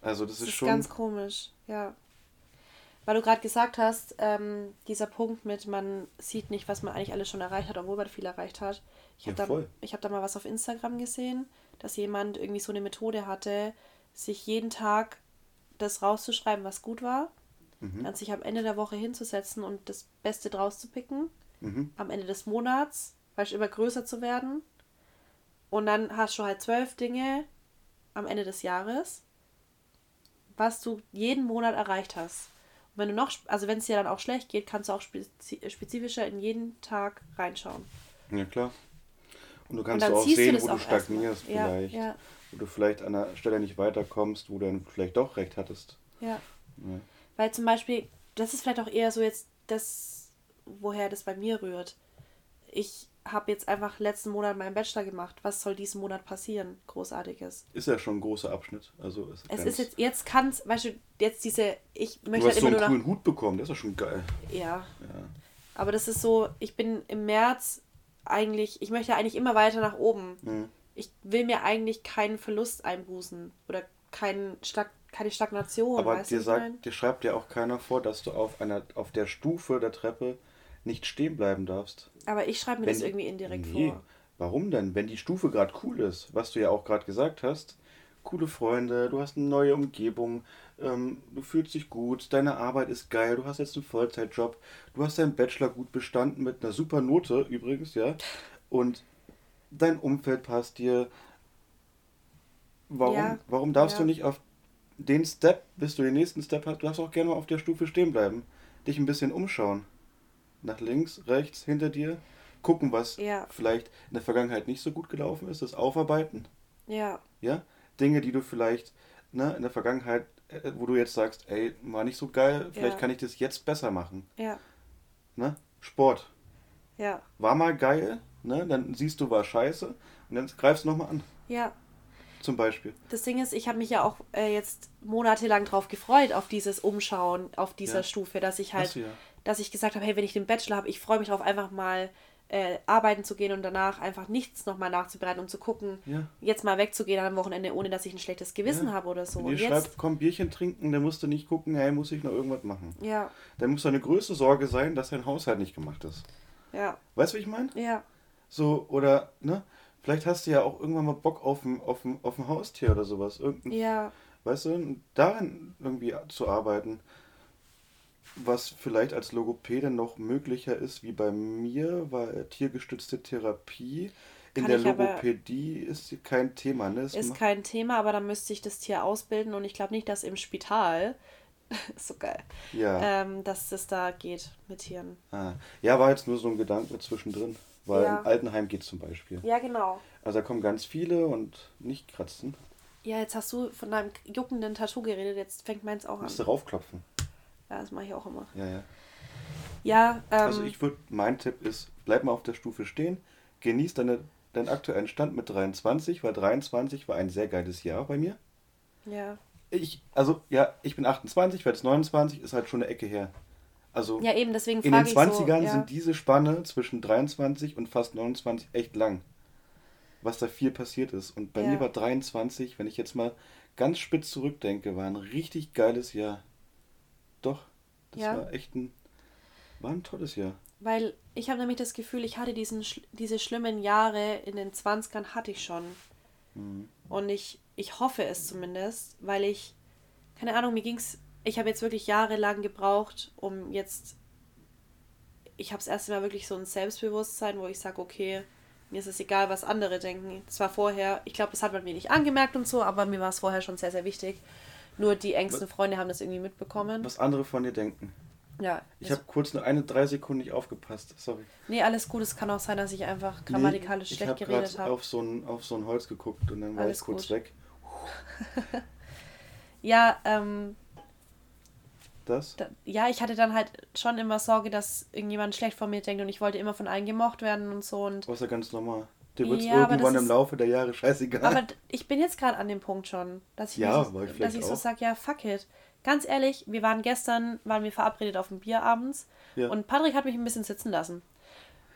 Also 0.00 0.24
das, 0.24 0.36
Das 0.36 0.42
ist 0.42 0.48
ist 0.48 0.54
schon. 0.54 0.68
ganz 0.68 0.88
komisch, 0.88 1.50
ja. 1.66 1.94
Weil 3.06 3.16
du 3.16 3.22
gerade 3.22 3.40
gesagt 3.40 3.78
hast, 3.78 4.14
ähm, 4.18 4.74
dieser 4.86 5.06
Punkt 5.06 5.44
mit, 5.44 5.66
man 5.66 6.06
sieht 6.18 6.50
nicht, 6.50 6.68
was 6.68 6.82
man 6.82 6.94
eigentlich 6.94 7.12
alles 7.12 7.28
schon 7.28 7.40
erreicht 7.40 7.68
hat, 7.68 7.78
obwohl 7.78 7.96
man 7.96 8.08
viel 8.08 8.26
erreicht 8.26 8.60
hat. 8.60 8.82
Ich 9.18 9.26
Ja, 9.26 9.32
habe 9.32 9.46
da, 9.46 9.62
ich 9.80 9.94
hab 9.94 10.00
da 10.00 10.08
mal 10.08 10.22
was 10.22 10.36
auf 10.36 10.44
Instagram 10.44 10.98
gesehen, 10.98 11.48
dass 11.78 11.96
jemand 11.96 12.36
irgendwie 12.36 12.60
so 12.60 12.72
eine 12.72 12.80
Methode 12.80 13.26
hatte, 13.26 13.72
sich 14.12 14.46
jeden 14.46 14.70
Tag 14.70 15.16
das 15.78 16.02
rauszuschreiben, 16.02 16.64
was 16.64 16.82
gut 16.82 17.02
war, 17.02 17.30
Mhm. 17.80 18.04
dann 18.04 18.14
sich 18.14 18.32
am 18.32 18.42
Ende 18.42 18.62
der 18.62 18.76
Woche 18.76 18.96
hinzusetzen 18.96 19.64
und 19.64 19.88
das 19.88 20.06
Beste 20.22 20.50
draus 20.50 20.78
zu 20.78 20.88
picken, 20.88 21.30
Mhm. 21.60 21.92
am 21.96 22.10
Ende 22.10 22.26
des 22.26 22.44
Monats, 22.44 23.14
weißt 23.36 23.52
du, 23.52 23.56
immer 23.56 23.68
größer 23.68 24.04
zu 24.04 24.20
werden. 24.20 24.62
Und 25.70 25.86
dann 25.86 26.14
hast 26.16 26.38
du 26.38 26.42
halt 26.42 26.60
zwölf 26.60 26.96
Dinge 26.96 27.44
am 28.12 28.26
Ende 28.26 28.44
des 28.44 28.60
Jahres, 28.62 29.22
was 30.56 30.80
du 30.82 31.00
jeden 31.12 31.44
Monat 31.44 31.74
erreicht 31.74 32.16
hast. 32.16 32.48
Und 33.00 33.08
wenn 33.08 33.16
du 33.16 33.22
noch, 33.22 33.32
also 33.46 33.66
wenn 33.66 33.78
es 33.78 33.86
dir 33.86 33.96
dann 33.96 34.06
auch 34.06 34.18
schlecht 34.18 34.50
geht, 34.50 34.66
kannst 34.66 34.90
du 34.90 34.92
auch 34.92 35.00
spezi 35.00 35.58
spezifischer 35.70 36.26
in 36.26 36.38
jeden 36.40 36.78
Tag 36.82 37.22
reinschauen. 37.38 37.86
Ja, 38.30 38.44
klar. 38.44 38.72
Und 39.70 39.76
du 39.76 39.78
Und 39.78 39.84
kannst 39.86 40.06
du 40.06 40.14
auch 40.14 40.24
du 40.24 40.34
sehen, 40.34 40.54
das 40.54 40.64
wo 40.64 40.66
du 40.66 40.72
auch 40.74 40.78
erstmal. 40.78 41.00
stagnierst 41.00 41.48
Ja, 41.48 41.66
vielleicht. 41.68 41.94
ja. 41.94 42.14
Wo 42.50 42.56
du 42.58 42.66
vielleicht 42.66 43.00
an 43.00 43.14
einer 43.14 43.34
Stelle 43.36 43.58
nicht 43.58 43.78
weiterkommst, 43.78 44.50
wo 44.50 44.58
du 44.58 44.66
dann 44.66 44.84
vielleicht 44.84 45.16
doch 45.16 45.38
recht 45.38 45.56
hattest. 45.56 45.96
Ja. 46.20 46.40
Ja. 46.76 47.00
Weil 47.38 47.52
zum 47.52 47.64
Beispiel, 47.64 48.06
das 48.34 48.52
ist 48.52 48.62
vielleicht 48.62 48.80
auch 48.80 48.86
eher 48.88 49.10
so 49.12 49.22
jetzt 49.22 49.46
das, 49.66 50.28
woher 50.66 51.08
das 51.08 51.22
bei 51.22 51.34
mir 51.34 51.62
rührt. 51.62 51.96
Ich 52.70 53.06
habe 53.26 53.50
jetzt 53.52 53.68
einfach 53.68 53.98
letzten 53.98 54.30
Monat 54.30 54.56
meinen 54.56 54.74
Bachelor 54.74 55.04
gemacht. 55.04 55.36
Was 55.42 55.62
soll 55.62 55.74
diesen 55.74 56.00
Monat 56.00 56.24
passieren? 56.24 56.78
Großartiges. 56.86 57.66
Ist 57.74 57.86
ja 57.86 57.98
schon 57.98 58.16
ein 58.16 58.20
großer 58.20 58.50
Abschnitt. 58.50 58.92
Also 58.98 59.26
ist 59.26 59.44
Es 59.48 59.64
ist 59.64 59.78
jetzt, 59.78 59.98
jetzt 59.98 60.26
kann 60.26 60.48
es, 60.48 60.66
weißt 60.66 60.86
du, 60.86 60.94
jetzt 61.20 61.44
diese, 61.44 61.76
ich 61.92 62.20
Du 62.22 62.30
möchte 62.30 62.48
hast 62.48 62.54
halt 62.54 62.60
so 62.62 62.66
immer 62.68 62.76
einen 62.78 62.80
nur 62.80 62.88
coolen 63.02 63.06
Hut 63.06 63.24
bekommen, 63.24 63.58
das 63.58 63.64
ist 63.64 63.68
ja 63.70 63.74
schon 63.76 63.96
geil. 63.96 64.22
ja, 64.50 64.58
Ja. 64.58 64.84
aber 65.74 65.92
das 65.92 66.08
ist 66.08 66.22
so, 66.22 66.48
ich 66.58 66.76
bin 66.76 67.02
im 67.08 67.26
März 67.26 67.82
eigentlich, 68.24 68.80
ich 68.82 68.90
möchte 68.90 69.14
eigentlich 69.14 69.36
immer 69.36 69.54
weiter 69.54 69.80
nach 69.80 69.98
oben. 69.98 70.36
Mhm. 70.42 70.68
Ich 70.94 71.10
will 71.22 71.44
mir 71.44 71.62
eigentlich 71.62 72.02
keinen 72.02 72.38
Verlust 72.38 72.84
einbußen 72.84 73.52
oder 73.68 73.82
kein 74.10 74.56
Stag, 74.62 74.90
keine 75.12 75.30
Stagnation, 75.30 75.98
Aber 75.98 76.16
dir 76.22 76.38
du, 76.38 76.42
sagt, 76.42 76.84
dir 76.84 76.92
schreibt 76.92 77.24
ja 77.24 77.34
auch 77.34 77.48
keiner 77.48 77.78
vor, 77.78 78.00
dass 78.02 78.22
du 78.22 78.32
auf 78.32 78.60
einer 78.60 78.82
auf 78.94 79.10
der 79.12 79.26
Stufe 79.26 79.78
der 79.80 79.92
Treppe 79.92 80.38
nicht 80.84 81.06
stehen 81.06 81.36
bleiben 81.36 81.66
darfst. 81.66 82.10
Aber 82.26 82.48
ich 82.48 82.60
schreibe 82.60 82.80
mir 82.80 82.86
Wenn 82.86 82.94
das 82.94 83.02
irgendwie 83.02 83.26
indirekt 83.26 83.66
nee. 83.66 83.88
vor. 83.88 84.02
Warum 84.38 84.70
denn? 84.70 84.94
Wenn 84.94 85.06
die 85.06 85.18
Stufe 85.18 85.50
gerade 85.50 85.74
cool 85.82 86.00
ist, 86.00 86.34
was 86.34 86.52
du 86.52 86.60
ja 86.60 86.70
auch 86.70 86.84
gerade 86.84 87.04
gesagt 87.04 87.42
hast, 87.42 87.76
coole 88.22 88.46
Freunde, 88.46 89.08
du 89.10 89.20
hast 89.20 89.36
eine 89.36 89.46
neue 89.46 89.74
Umgebung, 89.74 90.44
ähm, 90.80 91.18
du 91.34 91.42
fühlst 91.42 91.74
dich 91.74 91.90
gut, 91.90 92.32
deine 92.32 92.56
Arbeit 92.56 92.88
ist 92.88 93.10
geil, 93.10 93.36
du 93.36 93.44
hast 93.44 93.58
jetzt 93.58 93.76
einen 93.76 93.84
Vollzeitjob, 93.84 94.56
du 94.94 95.04
hast 95.04 95.18
deinen 95.18 95.34
Bachelor 95.34 95.68
gut 95.68 95.92
bestanden 95.92 96.42
mit 96.42 96.62
einer 96.62 96.72
super 96.72 97.00
Note 97.00 97.46
übrigens, 97.48 97.94
ja, 97.94 98.16
und 98.68 99.04
dein 99.70 99.98
Umfeld 99.98 100.42
passt 100.42 100.78
dir. 100.78 101.08
Warum, 102.88 103.14
Ja, 103.14 103.38
warum 103.46 103.72
darfst 103.72 103.98
ja. 103.98 104.02
du 104.02 104.06
nicht 104.06 104.24
auf 104.24 104.40
den 104.98 105.24
Step, 105.24 105.64
bis 105.76 105.96
du 105.96 106.02
den 106.02 106.14
nächsten 106.14 106.42
Step 106.42 106.66
hast, 106.66 106.82
du 106.82 106.86
darfst 106.86 107.00
auch 107.00 107.10
gerne 107.10 107.30
mal 107.30 107.36
auf 107.36 107.46
der 107.46 107.58
Stufe 107.58 107.86
stehen 107.86 108.12
bleiben, 108.12 108.42
dich 108.86 108.98
ein 108.98 109.06
bisschen 109.06 109.32
umschauen. 109.32 109.84
Nach 110.62 110.80
links, 110.80 111.22
rechts, 111.26 111.64
hinter 111.64 111.88
dir, 111.88 112.18
gucken, 112.62 112.92
was 112.92 113.16
Ja. 113.16 113.46
vielleicht 113.50 113.88
in 114.08 114.14
der 114.14 114.22
Vergangenheit 114.22 114.66
nicht 114.68 114.82
so 114.82 114.92
gut 114.92 115.08
gelaufen 115.08 115.48
ist, 115.48 115.62
das 115.62 115.74
aufarbeiten, 115.74 116.46
Ja, 116.86 117.20
ja, 117.40 117.62
Dinge, 117.98 118.20
die 118.20 118.32
du 118.32 118.42
vielleicht 118.42 118.92
ne, 119.32 119.54
in 119.56 119.62
der 119.62 119.70
Vergangenheit, 119.70 120.26
äh, 120.48 120.72
wo 120.76 120.86
du 120.86 120.96
jetzt 120.96 121.14
sagst, 121.14 121.48
ey, 121.48 121.74
war 121.82 122.04
nicht 122.04 122.16
so 122.16 122.28
geil, 122.28 122.68
vielleicht 122.72 122.94
Ja. 122.94 122.98
kann 123.00 123.10
ich 123.10 123.18
das 123.18 123.38
jetzt 123.38 123.64
besser 123.64 123.90
machen, 123.90 124.26
ja, 124.36 124.58
ne? 125.36 125.56
Sport, 125.80 126.30
ja, 126.98 127.22
war 127.38 127.54
mal 127.54 127.76
geil, 127.76 128.20
ne? 128.42 128.66
Dann 128.66 128.92
siehst 128.94 129.20
du, 129.20 129.30
war 129.30 129.44
scheiße 129.44 129.94
und 130.28 130.34
dann 130.36 130.46
greifst 130.58 130.84
du 130.84 130.90
nochmal 130.90 131.08
an, 131.08 131.22
ja. 131.48 131.72
zum 132.42 132.56
Beispiel. 132.56 132.92
Das 133.08 133.22
Ding 133.22 133.40
ist, 133.40 133.52
ich 133.52 133.68
habe 133.68 133.78
mich 133.78 133.90
ja 133.90 134.02
auch 134.02 134.16
äh, 134.32 134.52
jetzt 134.52 134.90
monatelang 135.00 135.64
drauf 135.64 135.88
gefreut, 135.88 136.32
auf 136.32 136.48
dieses 136.48 136.78
Umschauen, 136.80 137.50
auf 137.56 137.72
dieser 137.74 137.98
Ja. 137.98 138.02
Stufe, 138.02 138.40
dass 138.40 138.58
ich 138.58 138.74
halt, 138.74 138.94
du 138.94 139.00
ja. 139.00 139.08
Dass 139.44 139.58
ich 139.58 139.70
gesagt 139.70 139.94
habe, 139.94 140.04
hey, 140.04 140.16
wenn 140.16 140.24
ich 140.24 140.32
den 140.32 140.46
Bachelor 140.46 140.76
habe, 140.76 140.88
ich 140.88 141.00
freue 141.00 141.18
mich 141.18 141.28
darauf, 141.28 141.44
einfach 141.44 141.70
mal 141.70 142.10
äh, 142.48 142.78
arbeiten 142.86 143.22
zu 143.22 143.36
gehen 143.36 143.52
und 143.52 143.62
danach 143.62 144.00
einfach 144.00 144.28
nichts 144.28 144.66
nochmal 144.66 144.90
nachzubereiten 144.90 145.40
und 145.40 145.48
zu 145.48 145.58
gucken, 145.58 145.98
Ja. 146.04 146.26
jetzt 146.40 146.64
mal 146.64 146.78
wegzugehen 146.78 147.24
am 147.24 147.36
Wochenende, 147.36 147.72
ohne 147.74 147.90
dass 147.90 148.04
ich 148.06 148.12
ein 148.12 148.18
schlechtes 148.18 148.54
Gewissen 148.54 148.88
Ja. 148.88 148.92
habe 148.92 149.08
oder 149.08 149.24
so. 149.24 149.38
Wenn 149.38 149.46
Und 149.46 149.52
ihr 149.52 149.58
jetzt, 149.58 149.68
schreibt, 149.84 149.98
komm, 149.98 150.18
Bierchen 150.18 150.50
trinken, 150.50 150.90
dann 150.90 151.02
musst 151.02 151.22
du 151.22 151.28
nicht 151.28 151.48
gucken, 151.48 151.76
hey, 151.76 151.92
muss 151.92 152.10
ich 152.10 152.24
noch 152.24 152.32
irgendwas 152.32 152.64
machen. 152.64 152.94
ja, 153.00 153.30
Dann 153.58 153.70
muss 153.70 153.82
deine 153.84 154.00
größte 154.00 154.34
Sorge 154.34 154.66
sein, 154.66 154.96
dass 154.96 155.10
dein 155.10 155.26
Haushalt 155.26 155.60
nicht 155.60 155.74
gemacht 155.76 156.02
ist. 156.04 156.24
ja, 156.72 156.96
Weißt 157.14 157.32
du, 157.34 157.38
wie 157.38 157.42
ich 157.42 157.46
meine? 157.46 157.68
ja, 157.74 158.02
So, 158.48 158.86
oder, 158.88 159.32
ne? 159.40 159.62
Vielleicht 160.02 160.26
hast 160.26 160.46
du 160.46 160.50
ja 160.50 160.62
auch 160.62 160.80
irgendwann 160.80 161.04
mal 161.04 161.12
Bock 161.14 161.44
auf 161.44 161.64
ein, 161.64 161.80
auf 161.82 162.04
ein, 162.04 162.18
auf 162.22 162.38
ein 162.38 162.48
Haustier 162.48 162.90
oder 162.92 163.04
sowas. 163.04 163.38
Irgendein, 163.38 163.72
ja, 163.72 164.10
Weißt 164.42 164.64
du, 164.64 164.74
und 164.74 165.04
darin 165.14 165.74
irgendwie 165.78 166.14
zu 166.28 166.48
arbeiten, 166.48 166.98
was 168.36 168.68
vielleicht 168.68 169.12
als 169.12 169.32
Logopäde 169.32 169.90
noch 169.90 170.18
möglicher 170.18 170.76
ist 170.76 171.02
wie 171.02 171.12
bei 171.12 171.30
mir, 171.30 172.10
weil 172.10 172.46
tiergestützte 172.50 173.22
Therapie 173.22 174.10
in 174.54 174.66
Kann 174.66 174.70
der 174.70 174.78
Logopädie 174.80 175.78
ist 175.78 176.12
kein 176.24 176.54
Thema. 176.56 176.90
Ne? 176.90 177.02
Es 177.02 177.14
ist 177.14 177.34
kein 177.34 177.62
Thema, 177.62 177.98
aber 177.98 178.12
dann 178.12 178.26
müsste 178.26 178.52
ich 178.52 178.60
das 178.60 178.80
Tier 178.80 179.04
ausbilden 179.04 179.54
und 179.54 179.64
ich 179.64 179.74
glaube 179.74 179.94
nicht, 179.94 180.08
dass 180.08 180.24
im 180.24 180.36
Spital, 180.36 181.14
ist 181.94 182.08
so 182.08 182.14
geil, 182.18 182.42
ja. 182.72 183.22
ähm, 183.22 183.44
dass 183.44 183.68
das 183.68 183.86
da 183.86 184.10
geht 184.10 184.50
mit 184.66 184.80
Tieren. 184.80 185.16
Ah. 185.30 185.52
ja, 185.82 186.00
war 186.00 186.10
jetzt 186.10 186.26
nur 186.26 186.36
so 186.36 186.48
ein 186.48 186.58
Gedanke 186.58 186.98
zwischendrin. 186.98 187.56
Weil 187.86 188.04
Ja. 188.04 188.18
im 188.18 188.26
Altenheim 188.26 188.68
geht 188.68 188.82
zum 188.82 188.98
Beispiel. 188.98 189.40
Ja, 189.42 189.58
genau. 189.58 190.00
Also 190.22 190.38
da 190.38 190.44
kommen 190.44 190.60
ganz 190.60 190.84
viele 190.84 191.26
und 191.26 191.70
nicht 191.78 192.08
kratzen. 192.12 192.54
Ja, 193.02 193.18
jetzt 193.18 193.34
hast 193.34 193.52
du 193.52 193.70
von 193.70 193.90
deinem 193.90 194.10
juckenden 194.26 194.74
Tattoo 194.74 195.00
geredet, 195.00 195.36
jetzt 195.36 195.64
fängt 195.64 195.82
meins 195.84 196.04
auch 196.04 196.18
an. 196.18 196.24
Musst 196.24 196.38
du 196.38 196.42
raufklopfen. 196.42 197.02
Ja, 197.70 197.80
das 197.80 197.92
mache 197.92 198.06
ich 198.06 198.14
auch 198.14 198.26
immer. 198.26 198.46
Ja, 198.54 198.66
ja. 198.66 198.82
Ja, 199.82 200.22
ähm, 200.30 200.40
Also 200.40 200.62
ich 200.64 200.80
würde, 200.82 200.96
mein 201.08 201.38
Tipp 201.38 201.62
ist, 201.62 201.88
bleib 202.04 202.24
mal 202.24 202.32
auf 202.32 202.42
der 202.42 202.54
Stufe 202.54 202.84
stehen, 202.84 203.16
genieß 203.60 203.94
deine, 203.94 204.18
deinen 204.52 204.68
aktuellen 204.68 205.08
Stand 205.08 205.34
mit 205.34 205.48
23, 205.48 206.22
weil 206.22 206.32
23 206.32 207.08
war 207.08 207.16
ein 207.16 207.30
sehr 207.30 207.48
geiles 207.48 207.82
Jahr 207.84 208.04
bei 208.04 208.18
mir. 208.18 208.36
ja. 209.06 209.38
Ich, 209.72 210.02
also 210.10 210.40
ja, 210.50 210.74
ich 210.82 210.96
bin 210.96 211.06
28, 211.06 211.64
werde 211.64 211.76
jetzt 211.76 211.84
29, 211.84 212.42
ist 212.42 212.52
halt 212.52 212.68
schon 212.68 212.82
eine 212.82 212.90
Ecke 212.90 213.06
her. 213.06 213.30
Also 213.92 214.20
ja, 214.20 214.34
eben, 214.34 214.52
deswegen 214.52 214.82
in 214.82 214.92
den 214.92 215.06
frage 215.06 215.10
ich 215.10 215.16
20ern 215.16 215.58
so, 215.58 215.62
ja. 215.64 215.70
sind 215.70 215.90
diese 215.90 216.12
Spanne 216.12 216.64
zwischen 216.64 217.00
23 217.00 217.76
und 217.76 217.88
fast 217.88 218.16
29 218.16 218.68
echt 218.72 218.96
lang. 218.96 219.20
Was 220.22 220.38
da 220.38 220.48
viel 220.48 220.72
passiert 220.72 221.12
ist. 221.12 221.30
Und 221.36 221.52
bei 221.52 221.62
Ja. 221.62 221.68
mir 221.68 221.78
war 221.80 221.88
23, 221.88 222.80
wenn 222.80 222.88
ich 222.88 222.96
jetzt 222.96 223.14
mal 223.14 223.30
ganz 223.76 223.98
spitz 224.00 224.30
zurückdenke, 224.30 224.96
war 224.96 225.06
ein 225.06 225.14
richtig 225.16 225.72
geiles 225.72 226.14
Jahr. 226.14 226.42
Doch, 227.42 227.62
das 228.12 228.22
Ja. 228.22 228.36
war 228.36 228.52
echt 228.52 228.74
ein, 228.74 228.92
war 229.80 229.90
ein 229.92 230.02
tolles 230.02 230.36
Jahr. 230.36 230.54
Weil 230.80 231.14
ich 231.34 231.50
habe 231.50 231.60
nämlich 231.60 231.76
das 231.78 231.92
Gefühl, 231.92 232.24
ich 232.24 232.38
hatte 232.38 232.54
diesen, 232.54 232.84
diese 233.12 233.38
schlimmen 233.38 233.82
Jahre 233.82 234.36
in 234.46 234.56
den 234.56 234.72
20ern 234.72 235.34
hatte 235.34 235.50
ich 235.50 235.62
schon. 235.62 235.84
Mhm. 236.54 236.88
Und 237.08 237.28
ich, 237.28 237.58
ich 237.76 238.00
hoffe 238.00 238.24
es 238.24 238.46
zumindest, 238.46 239.16
weil 239.20 239.44
ich, 239.44 239.74
keine 240.38 240.54
Ahnung, 240.54 240.74
mir 240.74 240.82
ging's, 240.82 241.18
ich 241.44 241.58
habe 241.58 241.68
jetzt 241.68 241.82
wirklich 241.82 242.06
jahrelang 242.06 242.62
gebraucht, 242.62 243.32
um 243.36 243.72
jetzt, 243.72 244.16
ich 245.56 245.72
habe 245.72 245.78
das 245.78 245.88
erste 245.88 246.12
Mal 246.12 246.22
wirklich 246.22 246.46
so 246.46 246.56
ein 246.56 246.64
Selbstbewusstsein, 246.66 247.58
wo 247.58 247.66
ich 247.66 247.78
sage, 247.78 248.00
okay, 248.00 248.42
mir 248.90 248.98
ist 249.00 249.06
es 249.06 249.20
egal, 249.20 249.48
was 249.48 249.64
andere 249.64 249.98
denken. 249.98 250.42
Das 250.46 250.60
war 250.60 250.68
vorher, 250.68 251.20
ich 251.24 251.34
glaube, 251.34 251.52
das 251.52 251.62
hat 251.62 251.72
man 251.72 251.84
mir 251.84 251.94
nicht 251.94 252.10
angemerkt 252.10 252.56
und 252.56 252.66
so, 252.66 252.82
aber 252.82 253.06
mir 253.06 253.20
war 253.20 253.28
es 253.28 253.38
vorher 253.40 253.60
schon 253.62 253.76
sehr, 253.76 253.90
sehr 253.90 254.04
wichtig. 254.04 254.40
Nur 255.00 255.16
die 255.16 255.34
engsten 255.34 255.66
Freunde 255.66 255.96
haben 255.96 256.08
das 256.08 256.20
irgendwie 256.20 256.38
mitbekommen. 256.40 257.04
Was 257.04 257.18
andere 257.18 257.44
von 257.44 257.62
dir 257.62 257.72
denken. 257.72 258.12
Ja. 258.60 258.82
Ich 259.00 259.10
habe 259.10 259.22
kurz 259.26 259.54
nur 259.54 259.64
eine, 259.64 259.82
drei 259.82 260.06
Sekunden 260.06 260.42
nicht 260.42 260.52
aufgepasst. 260.52 261.14
Sorry. 261.18 261.44
nee, 261.68 261.82
alles 261.82 262.08
gut. 262.08 262.20
Es 262.22 262.36
kann 262.36 262.50
auch 262.50 262.60
sein, 262.60 262.76
dass 262.76 262.92
ich 262.92 263.04
einfach 263.04 263.44
grammatikalisch 263.46 264.10
Nee, 264.10 264.16
schlecht 264.18 264.32
ich 264.36 264.42
hab 264.42 264.48
geredet 264.48 264.78
habe. 264.78 264.90
auf 264.92 265.02
so 265.04 265.22
ein 265.22 265.46
auf 265.46 265.64
so 265.64 265.76
ein 265.76 265.86
Holz 265.86 266.06
geguckt 266.08 266.50
und 266.50 266.60
dann 266.60 266.76
war 266.76 266.84
Alles 266.84 266.98
ich 267.00 267.04
kurz 267.06 267.22
gut. 267.28 267.30
weg. 267.36 267.52
Ja, 269.82 270.18
ähm, 270.26 270.76
Das? 272.26 272.54
da, 272.56 272.68
ja, 272.84 273.08
ich 273.08 273.22
hatte 273.22 273.34
dann 273.34 273.54
halt 273.54 273.72
schon 273.96 274.18
immer 274.18 274.38
Sorge, 274.38 274.68
dass 274.68 275.06
irgendjemand 275.12 275.54
schlecht 275.54 275.76
von 275.78 275.88
mir 275.88 276.02
denkt 276.02 276.20
und 276.22 276.28
ich 276.28 276.42
wollte 276.42 276.58
immer 276.58 276.74
von 276.74 276.86
allen 276.86 277.06
gemocht 277.06 277.40
werden 277.40 277.72
und 277.72 277.82
so. 277.82 278.04
Und 278.04 278.28
Das 278.28 278.34
ist 278.34 278.40
ja 278.42 278.46
ganz 278.46 278.72
normal. 278.72 279.08
Dir 279.44 279.48
wird 279.50 279.60
es 279.60 279.66
Ja, 279.66 279.84
aber 279.84 279.92
irgendwann 279.92 280.14
im 280.16 280.28
Laufe 280.28 280.56
der 280.56 280.66
Jahre 280.66 280.92
scheißegal. 280.92 281.42
Aber 281.44 281.66
ich 281.88 282.06
bin 282.06 282.20
jetzt 282.20 282.38
gerade 282.38 282.58
an 282.58 282.68
dem 282.68 282.80
Punkt 282.80 283.08
schon, 283.08 283.40
dass 283.56 283.72
ich, 283.72 283.78
Ja, 283.78 284.04
so, 284.04 284.22
ich 284.22 284.36
dass 284.38 284.54
ich 284.54 284.64
so 284.64 284.74
sage, 284.74 284.98
ja, 285.00 285.14
fuck 285.14 285.44
it. 285.44 285.66
Ganz 286.04 286.26
ehrlich, 286.28 286.64
wir 286.66 286.82
waren 286.82 287.02
gestern, 287.02 287.58
waren 287.64 287.82
wir 287.84 287.92
verabredet 287.92 288.36
auf 288.36 288.48
dem 288.48 288.60
Bier 288.60 288.82
abends 288.82 289.26
Ja. 289.56 289.68
und 289.68 289.86
Patrick 289.86 290.14
hat 290.14 290.24
mich 290.24 290.34
ein 290.34 290.44
bisschen 290.44 290.64
sitzen 290.64 290.90
lassen. 290.90 291.22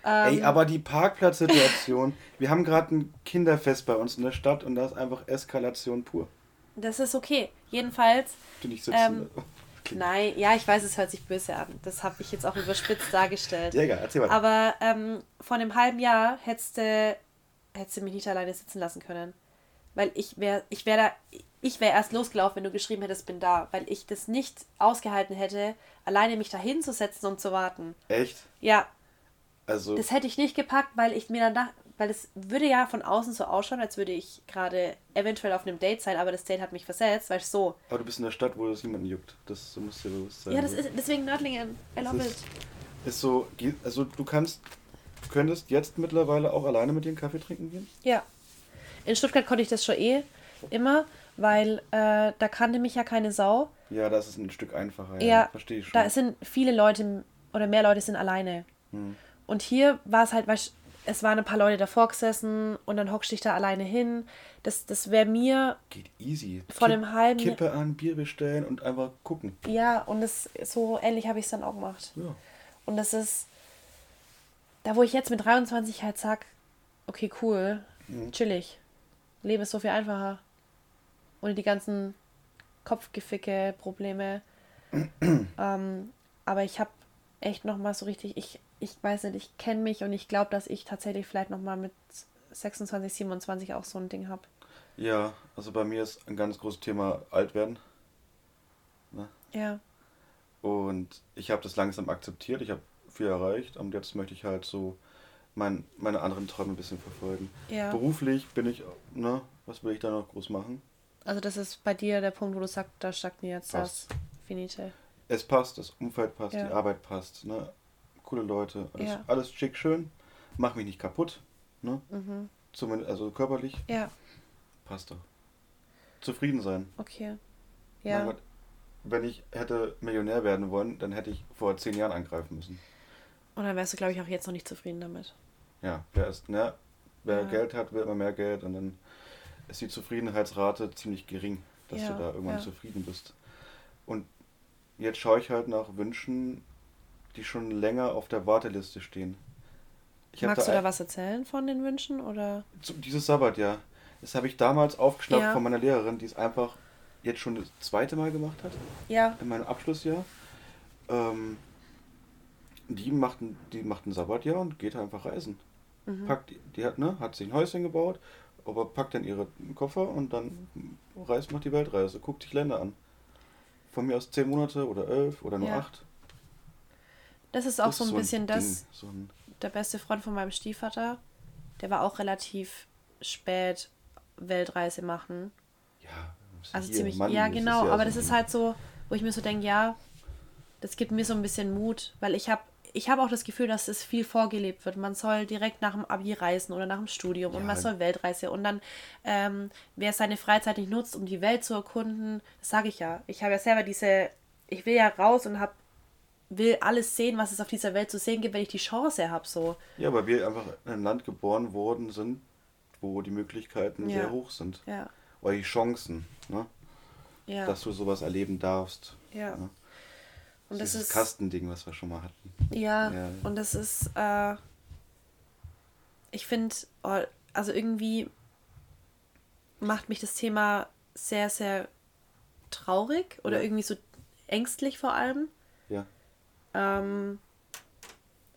Ey, 0.03 0.39
Ähm, 0.39 0.45
aber 0.45 0.65
die 0.67 0.79
Parkplatzsituation. 0.79 2.15
wir 2.39 2.51
haben 2.51 2.65
gerade 2.65 2.95
ein 2.95 3.15
Kinderfest 3.25 3.87
bei 3.87 3.95
uns 3.95 4.17
in 4.17 4.23
der 4.25 4.33
Stadt 4.33 4.63
und 4.65 4.75
da 4.75 4.87
ist 4.87 4.97
einfach 4.97 5.27
Eskalation 5.29 6.03
pur. 6.05 6.29
Das 6.77 6.99
ist 7.01 7.15
okay. 7.15 7.51
Jedenfalls, 7.71 8.33
Du 8.63 8.69
nicht 8.69 8.85
sitzen. 8.85 8.99
Ähm, 8.99 9.31
Okay. 9.87 9.97
nein, 9.97 10.33
ja, 10.39 10.55
ich 10.55 10.67
weiß, 10.67 10.83
es 10.83 10.97
hört 10.97 11.11
sich 11.11 11.23
böse 11.27 11.55
an. 11.55 11.67
Das 11.83 12.03
habe 12.03 12.15
ich 12.21 12.33
jetzt 12.33 12.47
auch 12.47 12.57
überspitzt 12.57 13.13
dargestellt. 13.13 13.75
Ja, 13.75 13.83
egal, 13.83 13.99
erzähl 14.01 14.23
weiter. 14.23 14.33
Aber 14.33 14.73
ähm, 14.81 15.23
vor 15.43 15.57
einem 15.59 15.75
halben 15.75 15.99
Jahr 15.99 16.39
hättest 16.43 16.79
du, 16.79 17.15
hättest 17.77 17.97
du 17.97 18.01
mich 18.03 18.15
nicht 18.15 18.29
alleine 18.29 18.55
sitzen 18.55 18.79
lassen 18.79 19.01
können. 19.03 19.35
Weil 19.95 20.11
ich 20.15 20.39
wäre 20.39 20.63
ich 20.71 20.87
wär 20.87 20.97
da, 20.97 21.13
ich 21.61 21.81
wäre 21.81 21.93
erst 21.93 22.13
losgelaufen, 22.13 22.57
wenn 22.57 22.65
du 22.65 22.71
geschrieben 22.71 23.03
hättest, 23.03 23.27
bin 23.27 23.39
da. 23.41 23.69
Weil 23.71 23.85
ich 23.89 24.07
das 24.07 24.27
nicht 24.29 24.65
ausgehalten 24.79 25.37
hätte, 25.37 25.75
alleine 26.05 26.37
mich 26.37 26.51
da 26.51 26.59
hinzusetzen 26.59 27.29
und 27.29 27.41
zu 27.41 27.53
warten. 27.53 27.95
Echt? 28.09 28.37
Ja, 28.61 28.87
Also, 29.67 29.97
das 29.97 30.11
hätte 30.11 30.27
ich 30.27 30.37
nicht 30.37 30.57
gepackt, 30.57 30.91
weil 30.97 31.13
ich 31.13 31.31
mir 31.31 31.41
dann 31.41 31.55
dachte, 31.55 31.75
weil 31.97 32.11
es 32.11 32.29
würde 32.35 32.67
ja 32.67 32.87
von 32.89 33.03
außen 33.03 33.33
so 33.35 33.45
ausschauen, 33.45 33.81
als 33.81 33.97
würde 33.97 34.11
ich 34.11 34.43
gerade 34.49 34.97
eventuell 35.15 35.53
auf 35.53 35.65
einem 35.65 35.79
Date 35.79 36.03
sein, 36.03 36.17
aber 36.17 36.33
das 36.33 36.43
Date 36.43 36.61
hat 36.61 36.73
mich 36.73 36.85
versetzt, 36.85 37.31
weil 37.31 37.39
ich 37.39 37.47
so. 37.47 37.77
aber 37.89 37.99
du 37.99 38.05
bist 38.05 38.19
in 38.19 38.25
der 38.25 38.33
Stadt, 38.33 38.59
wo 38.59 38.69
das 38.69 38.83
niemanden 38.83 39.07
juckt. 39.07 39.37
Das 39.47 39.77
muss 39.77 40.03
dir 40.03 40.09
bewusst 40.11 40.43
sein. 40.43 40.55
Ja, 40.55 40.61
das 40.61 40.73
ist 40.73 40.91
deswegen 40.97 41.25
Nördlingen. 41.25 41.79
I 41.97 42.01
love 42.01 42.19
Das 42.19 42.27
it. 42.27 42.33
ist- 42.33 42.45
Ist 43.07 43.21
so, 43.21 43.47
also 43.85 44.03
du 44.05 44.25
kannst, 44.25 44.61
du 45.27 45.33
könntest 45.33 45.71
jetzt 45.71 45.99
mittlerweile 45.99 46.53
auch 46.53 46.65
alleine 46.65 46.93
mit 46.93 47.05
dir 47.05 47.09
einen 47.11 47.17
Kaffee 47.19 47.39
trinken 47.41 47.71
gehen? 47.71 47.89
Ja. 48.03 48.23
In 49.05 49.17
Stuttgart 49.17 49.47
konnte 49.47 49.63
ich 49.63 49.69
das 49.69 49.85
schon 49.85 49.97
eh 49.97 50.23
immer, 50.71 51.05
weil 51.37 51.79
äh, 51.91 52.33
da 52.39 52.49
kannte 52.51 52.79
mich 52.79 52.95
ja 52.95 53.05
keine 53.05 53.33
Sau. 53.33 53.69
Ja, 53.91 54.09
das 54.09 54.29
ist 54.29 54.39
ein 54.39 54.51
Stück 54.51 54.75
einfacher. 54.75 55.21
Ja, 55.21 55.27
Ja, 55.27 55.49
verstehe 55.51 55.81
ich 55.81 55.89
schon. 55.89 55.93
da 55.93 56.09
sind 56.09 56.37
viele 56.43 56.73
Leute 56.75 57.25
oder 57.53 57.67
mehr 57.67 57.83
Leute 57.83 58.01
sind 58.01 58.17
alleine. 58.17 58.65
Hm. 58.93 59.17
Und 59.47 59.63
hier 59.63 59.99
war 60.07 60.25
es 60.25 60.33
halt, 60.33 60.47
es 61.07 61.23
waren 61.23 61.39
ein 61.39 61.45
paar 61.45 61.59
Leute 61.59 61.77
davor 61.77 62.09
gesessen 62.09 62.79
und 62.87 62.97
dann 62.97 63.13
hockst 63.13 63.31
du 63.31 63.35
dich 63.37 63.43
da 63.43 63.55
alleine 63.55 63.85
hin. 63.85 64.27
Das, 64.63 64.87
das 64.87 65.11
wäre 65.11 65.27
mir, 65.27 65.77
Geht 65.91 66.07
easy. 66.19 66.63
Vor 66.71 66.89
einem 66.89 67.13
halben- 67.13 67.39
Kippe 67.39 67.73
an, 67.73 67.95
Bier 67.95 68.17
bestellen 68.17 68.65
und 68.65 68.83
einfach 68.83 69.11
gucken. 69.23 69.55
ja, 69.67 70.01
und 70.03 70.23
das 70.23 70.49
so 70.63 70.99
ähnlich 71.03 71.27
habe 71.27 71.39
ich 71.39 71.45
es 71.45 71.51
dann 71.51 71.63
auch 71.63 71.75
gemacht. 71.75 72.13
Ja. 72.17 72.35
Und 72.87 72.97
das 72.97 73.13
ist, 73.13 73.47
da 74.85 74.97
wo 74.97 75.03
ich 75.03 75.13
jetzt 75.13 75.31
mit 75.31 75.45
23 75.45 76.03
halt 76.03 76.19
sag, 76.19 76.47
okay, 77.07 77.31
cool, 77.43 77.85
Mhm. 78.09 78.33
chillig. 78.33 78.79
Leben 79.43 79.63
ist 79.63 79.71
so 79.71 79.81
viel 79.81 79.91
einfacher. 79.91 80.39
Ohne 81.43 81.55
die 81.55 81.63
ganzen 81.63 82.15
Kopfgeficke, 82.85 83.75
Probleme. 83.79 84.43
ähm, 85.59 86.13
aber 86.45 86.65
ich 86.65 86.81
habe 86.81 86.91
echt 87.41 87.65
noch 87.65 87.79
mal 87.79 87.95
so 87.95 88.07
richtig, 88.07 88.37
ich, 88.37 88.61
ich 88.81 88.97
weiß 89.03 89.25
nicht, 89.25 89.37
ich 89.37 89.59
kenne 89.59 89.83
mich 89.83 90.03
und 90.05 90.13
ich 90.13 90.29
glaube, 90.29 90.51
dass 90.51 90.67
ich 90.67 90.85
tatsächlich 90.85 91.27
vielleicht 91.27 91.51
noch 91.51 91.61
mal 91.61 91.77
mit 91.77 91.93
26, 92.53 93.13
27 93.13 93.75
auch 93.75 93.85
so 93.85 93.99
ein 93.99 94.09
Ding 94.09 94.29
habe. 94.29 94.43
Ja, 94.97 95.33
also 95.57 95.73
bei 95.73 95.85
mir 95.85 96.03
ist 96.03 96.27
ein 96.29 96.37
ganz 96.37 96.59
großes 96.59 96.81
Thema 96.81 97.23
alt 97.31 97.55
werden. 97.55 97.79
Ja, 99.53 99.81
Und 100.63 101.21
ich 101.35 101.51
habe 101.51 101.63
das 101.63 101.77
langsam 101.77 102.09
akzeptiert. 102.09 102.63
Ich 102.63 102.71
habe 102.71 102.81
viel 103.15 103.27
erreicht 103.27 103.77
und 103.77 103.95
jetzt 103.95 104.15
möchte 104.15 104.35
ich 104.35 104.45
halt 104.45 104.65
so 104.65 104.97
mein, 105.55 105.85
meine 105.97 106.21
anderen 106.21 106.49
Träume 106.49 106.73
ein 106.73 106.77
bisschen 106.77 106.99
verfolgen. 106.99 107.49
ja. 107.69 107.91
Beruflich 107.91 108.47
bin 108.49 108.67
ich, 108.67 108.83
ne, 109.15 109.41
was 109.67 109.85
will 109.85 109.93
ich 109.95 110.01
da 110.01 110.11
noch 110.11 110.29
groß 110.29 110.51
machen? 110.51 110.83
Also 111.25 111.41
das 111.41 111.57
ist 111.57 111.83
bei 111.85 111.95
dir 111.95 112.21
der 112.21 112.33
Punkt, 112.33 112.55
wo 112.57 112.61
du 112.61 112.67
sagst, 112.69 112.93
da 112.99 113.13
stagniert 113.13 113.63
das 113.65 113.71
Passt. 113.71 114.15
Finite. 114.47 114.93
Es 115.29 115.43
passt, 115.43 115.79
das 115.79 115.91
Umfeld 116.01 116.37
passt, 116.37 116.55
Ja. 116.55 116.67
die 116.67 116.73
Arbeit 116.73 117.03
passt, 117.03 117.45
ne? 117.47 117.73
Coole 118.25 118.43
Leute, 118.43 118.89
alles, 118.93 119.09
Ja. 119.11 119.25
alles 119.27 119.51
schick, 119.53 119.77
schön. 119.77 120.11
Mach 120.59 120.75
mich 120.75 120.85
nicht 120.87 120.99
kaputt, 120.99 121.41
ne? 121.83 122.01
Mhm. 122.11 122.49
Zumindest, 122.73 123.11
also 123.11 123.31
körperlich, 123.31 123.75
Ja, 123.89 124.11
passt 124.85 125.11
doch. 125.13 125.17
Zufrieden 126.21 126.61
sein. 126.63 126.89
okay. 126.99 127.37
Ja. 128.03 128.25
Gott, 128.25 128.37
wenn 129.05 129.25
ich 129.25 129.43
hätte 129.53 129.97
Millionär 130.01 130.45
werden 130.45 130.71
wollen, 130.71 130.99
dann 130.99 131.13
hätte 131.13 131.31
ich 131.31 131.43
vor 131.55 131.77
zehn 131.77 131.95
Jahren 131.97 132.13
angreifen 132.13 132.57
müssen. 132.57 132.79
Und 133.55 133.65
dann 133.65 133.77
wärst 133.77 133.93
du, 133.93 133.97
glaube 133.97 134.13
ich, 134.13 134.21
auch 134.21 134.27
jetzt 134.27 134.47
noch 134.47 134.53
nicht 134.53 134.67
zufrieden 134.69 135.01
damit. 135.01 135.33
Ja, 135.83 136.05
wer 136.15 136.27
ist, 136.29 136.49
ne? 136.49 136.75
Wer 137.25 137.43
Ja. 137.43 137.49
Geld 137.49 137.75
hat, 137.75 137.93
will 137.93 138.03
immer 138.03 138.15
mehr 138.15 138.33
Geld 138.33 138.65
und 138.65 138.75
dann 138.75 138.99
ist 139.69 139.81
die 139.81 139.89
Zufriedenheitsrate 139.89 140.91
ziemlich 140.95 141.27
gering, 141.27 141.63
dass 141.89 142.01
Ja, 142.03 142.09
du 142.13 142.19
da 142.19 142.27
irgendwann 142.33 142.57
ja. 142.57 142.63
zufrieden 142.63 143.05
bist. 143.05 143.33
Und 144.07 144.27
jetzt 144.99 145.19
schaue 145.19 145.39
ich 145.39 145.51
halt 145.51 145.69
nach 145.69 145.97
Wünschen, 145.97 146.63
die 147.37 147.45
schon 147.45 147.71
länger 147.71 148.13
auf 148.13 148.29
der 148.29 148.47
Warteliste 148.47 149.01
stehen. 149.01 149.37
Ich 150.33 150.43
Magst 150.43 150.67
du 150.69 150.73
da 150.73 150.83
was 150.83 150.99
erzählen 151.01 151.45
von 151.45 151.67
den 151.67 151.85
Wünschen? 151.85 152.21
Oder? 152.21 152.65
Dieses 152.97 153.27
Sabbatjahr, 153.27 153.79
das 154.21 154.35
habe 154.35 154.49
ich 154.49 154.57
damals 154.57 154.99
aufgeschnappt 154.99 155.43
Ja. 155.43 155.53
von 155.53 155.63
meiner 155.63 155.79
Lehrerin, 155.79 156.19
die 156.19 156.25
es 156.27 156.35
einfach 156.37 156.77
jetzt 157.23 157.39
schon 157.39 157.55
das 157.55 157.69
zweite 157.81 158.17
Mal 158.17 158.31
gemacht 158.33 158.57
hat. 158.65 158.73
Ja. 159.09 159.37
in 159.41 159.49
meinem 159.49 159.65
Abschlussjahr. 159.65 160.25
Ähm, 161.09 161.57
die 162.89 163.11
macht, 163.13 163.41
ein- 163.41 163.57
die 163.73 163.83
macht 163.83 164.07
ein 164.07 164.13
Sabbatjahr 164.13 164.61
und 164.61 164.79
geht 164.79 164.97
einfach 164.97 165.25
reisen. 165.25 165.59
Mhm. 166.07 166.27
Packt, 166.27 166.53
die 166.77 166.85
hat, 166.85 166.99
ne, 166.99 167.19
hat 167.19 167.35
sich 167.37 167.49
ein 167.49 167.55
Häuschen 167.55 167.83
gebaut, 167.83 168.19
aber 168.67 168.85
packt 168.87 169.15
dann 169.15 169.25
ihre 169.25 169.47
Koffer 169.75 170.09
und 170.09 170.33
dann 170.33 170.69
reist, 171.27 171.53
macht 171.53 171.65
die 171.65 171.73
Weltreise, 171.73 172.21
guckt 172.21 172.43
sich 172.43 172.53
Länder 172.53 172.81
an. 172.81 172.93
Von 173.93 174.07
mir 174.07 174.17
aus 174.17 174.31
zehn 174.31 174.49
Monate 174.49 174.87
oder 174.89 175.09
elf 175.09 175.43
oder 175.45 175.59
nur 175.59 175.69
Ja. 175.69 175.79
acht. 175.79 176.05
Das 177.53 177.67
ist 177.67 177.81
auch 177.81 177.87
Das 177.87 177.99
so 177.99 178.05
ein 178.05 178.15
bisschen 178.15 178.47
das, 178.47 178.65
Ding, 178.81 178.87
so 178.93 179.07
ein, 179.07 179.31
der 179.63 179.69
beste 179.69 179.99
Freund 179.99 180.23
von 180.25 180.35
meinem 180.35 180.51
Stiefvater. 180.51 181.19
Der 181.81 181.91
war 181.91 182.03
auch 182.03 182.19
relativ 182.19 182.87
spät 183.21 183.89
Weltreise 184.37 185.03
machen. 185.03 185.53
ja, 186.03 186.35
Also 186.73 186.91
ziemlich, 186.93 187.17
Mann, 187.17 187.31
ja 187.31 187.47
das 187.49 187.55
genau, 187.55 187.83
aber 187.89 187.99
so 188.01 188.05
das 188.05 188.17
ein- 188.17 188.21
ist 188.21 188.31
halt 188.33 188.51
so, 188.51 188.75
wo 189.09 189.15
ich 189.15 189.23
mir 189.23 189.33
so 189.33 189.41
denke, 189.41 189.65
ja, 189.65 189.97
das 190.81 190.97
gibt 190.97 191.13
mir 191.13 191.25
so 191.25 191.33
ein 191.35 191.43
bisschen 191.43 191.73
Mut, 191.75 192.15
weil 192.21 192.35
ich 192.35 192.49
habe 192.51 192.63
ich 192.97 193.11
habe 193.11 193.21
auch 193.23 193.29
das 193.29 193.43
Gefühl, 193.45 193.67
dass 193.67 193.89
es 193.89 194.03
viel 194.05 194.25
vorgelebt 194.25 194.87
wird. 194.87 194.97
Man 194.97 195.15
soll 195.17 195.47
direkt 195.47 195.83
nach 195.83 195.93
dem 195.95 196.05
Abi 196.05 196.33
reisen 196.33 196.73
oder 196.73 196.87
nach 196.87 196.97
dem 196.99 197.09
Studium 197.09 197.53
und 197.55 197.63
Ja. 197.63 197.67
man 197.67 197.77
soll 197.77 197.99
Weltreise. 197.99 198.51
Und 198.53 198.63
dann, 198.65 198.81
ähm, 199.25 199.71
wer 199.97 200.13
seine 200.13 200.37
Freizeit 200.37 200.79
nicht 200.79 200.89
nutzt, 200.91 201.17
um 201.17 201.27
die 201.27 201.41
Welt 201.41 201.65
zu 201.65 201.75
erkunden, 201.75 202.41
das 202.61 202.71
sage 202.71 202.89
ich 202.89 203.01
ja. 203.01 203.21
Ich 203.27 203.43
habe 203.43 203.53
ja 203.53 203.59
selber 203.59 203.83
diese, 203.83 204.31
ich 204.69 204.87
will 204.87 204.95
ja 204.95 205.09
raus 205.09 205.45
und 205.45 205.59
hab, 205.59 205.75
will 206.51 206.79
alles 206.81 207.17
sehen, 207.17 207.37
was 207.37 207.51
es 207.51 207.61
auf 207.61 207.67
dieser 207.67 207.95
Welt 207.95 208.11
zu 208.13 208.19
sehen 208.19 208.41
gibt, 208.41 208.55
wenn 208.55 208.63
ich 208.63 208.69
die 208.69 208.79
Chance 208.79 209.29
habe. 209.29 209.47
So. 209.47 209.75
Ja, 209.99 210.13
weil 210.13 210.27
wir 210.29 210.47
einfach 210.47 210.65
in 210.87 210.93
einem 210.93 211.03
Land 211.03 211.25
geboren 211.25 211.73
worden 211.73 212.11
sind, 212.13 212.41
wo 213.01 213.23
die 213.23 213.31
Möglichkeiten 213.33 214.09
Ja. 214.09 214.15
sehr 214.21 214.31
hoch 214.31 214.51
sind. 214.51 214.81
Ja, 214.87 215.11
Oder 215.43 215.55
die 215.55 215.63
Chancen, 215.63 216.27
ne? 216.49 216.65
ja. 217.47 217.67
dass 217.67 217.81
du 217.83 217.91
sowas 217.91 218.23
erleben 218.23 218.61
darfst. 218.61 219.17
ja. 219.33 219.57
ne? 219.57 219.69
Und 220.75 220.81
das 220.81 220.91
Dieses 220.93 221.07
ist. 221.09 221.13
Kastending, 221.13 221.71
was 221.71 221.87
wir 221.87 221.93
schon 221.93 222.09
mal 222.09 222.23
hatten. 222.23 222.53
Ja, 222.75 223.11
Ja. 223.13 223.29
und 223.45 223.55
das 223.57 223.75
ist, 223.75 224.11
äh, 224.17 224.57
ich 226.33 226.47
finde, 226.47 226.75
oh, 227.05 227.21
also 227.53 227.73
irgendwie 227.73 228.29
macht 229.81 230.09
mich 230.09 230.19
das 230.21 230.35
Thema 230.35 230.89
sehr, 231.15 231.49
sehr 231.49 231.89
traurig 232.71 233.39
oder 233.45 233.59
Ja. 233.59 233.63
irgendwie 233.63 233.83
so 233.85 233.95
ängstlich 234.49 234.99
vor 234.99 235.13
allem. 235.15 235.49
Ja. 235.89 236.07
Ähm, 236.75 237.39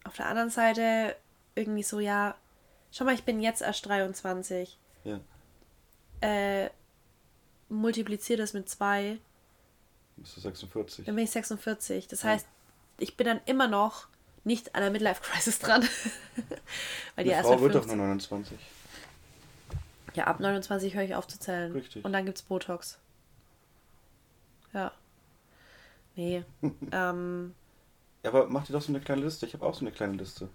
auf 0.03 0.15
der 0.15 0.27
anderen 0.27 0.49
Seite 0.49 1.15
irgendwie 1.53 1.83
so, 1.83 1.99
ja, 1.99 2.35
schau 2.91 3.05
mal, 3.05 3.13
ich 3.13 3.25
bin 3.25 3.39
jetzt 3.41 3.61
erst 3.61 3.85
23. 3.85 4.77
Ja. 5.03 5.19
Äh, 6.21 6.69
multipliziere 7.69 8.39
das 8.39 8.53
mit 8.53 8.67
zwei, 8.69 9.19
Bist 10.17 10.35
du 10.37 10.41
46? 10.41 11.05
dann 11.05 11.15
bin 11.15 11.23
ich 11.23 11.31
46. 11.31 12.07
Das 12.07 12.23
Ja. 12.23 12.29
heißt, 12.29 12.47
ich 12.99 13.15
bin 13.17 13.27
dann 13.27 13.41
immer 13.45 13.67
noch 13.67 14.07
nicht 14.43 14.75
an 14.75 14.81
der 14.81 14.91
Midlife-Crisis 14.91 15.59
dran. 15.59 15.83
Weil 17.15 17.25
die 17.25 17.33
Eine 17.33 17.43
Frau 17.43 17.61
wird 17.61 17.75
doch 17.75 17.81
15 17.81 17.97
nur 17.97 18.07
29. 18.07 18.57
Ja, 20.13 20.25
ab 20.25 20.39
29 20.39 20.95
höre 20.95 21.03
ich 21.03 21.15
auf 21.15 21.27
zu 21.27 21.39
zählen. 21.39 21.71
Richtig. 21.71 22.03
Und 22.03 22.13
dann 22.13 22.25
gibt's 22.25 22.41
Botox. 22.41 22.97
Ja. 24.73 24.91
Nee. 26.15 26.43
ähm, 26.91 27.53
Ja, 28.23 28.29
aber 28.31 28.47
mach 28.47 28.65
dir 28.65 28.73
doch 28.73 28.81
so 28.81 28.91
eine 28.91 28.99
kleine 29.01 29.21
Liste. 29.21 29.45
Ich 29.45 29.53
habe 29.53 29.65
auch 29.65 29.75
so 29.75 29.81
eine 29.81 29.91
kleine 29.91 30.13
Liste. 30.13 30.49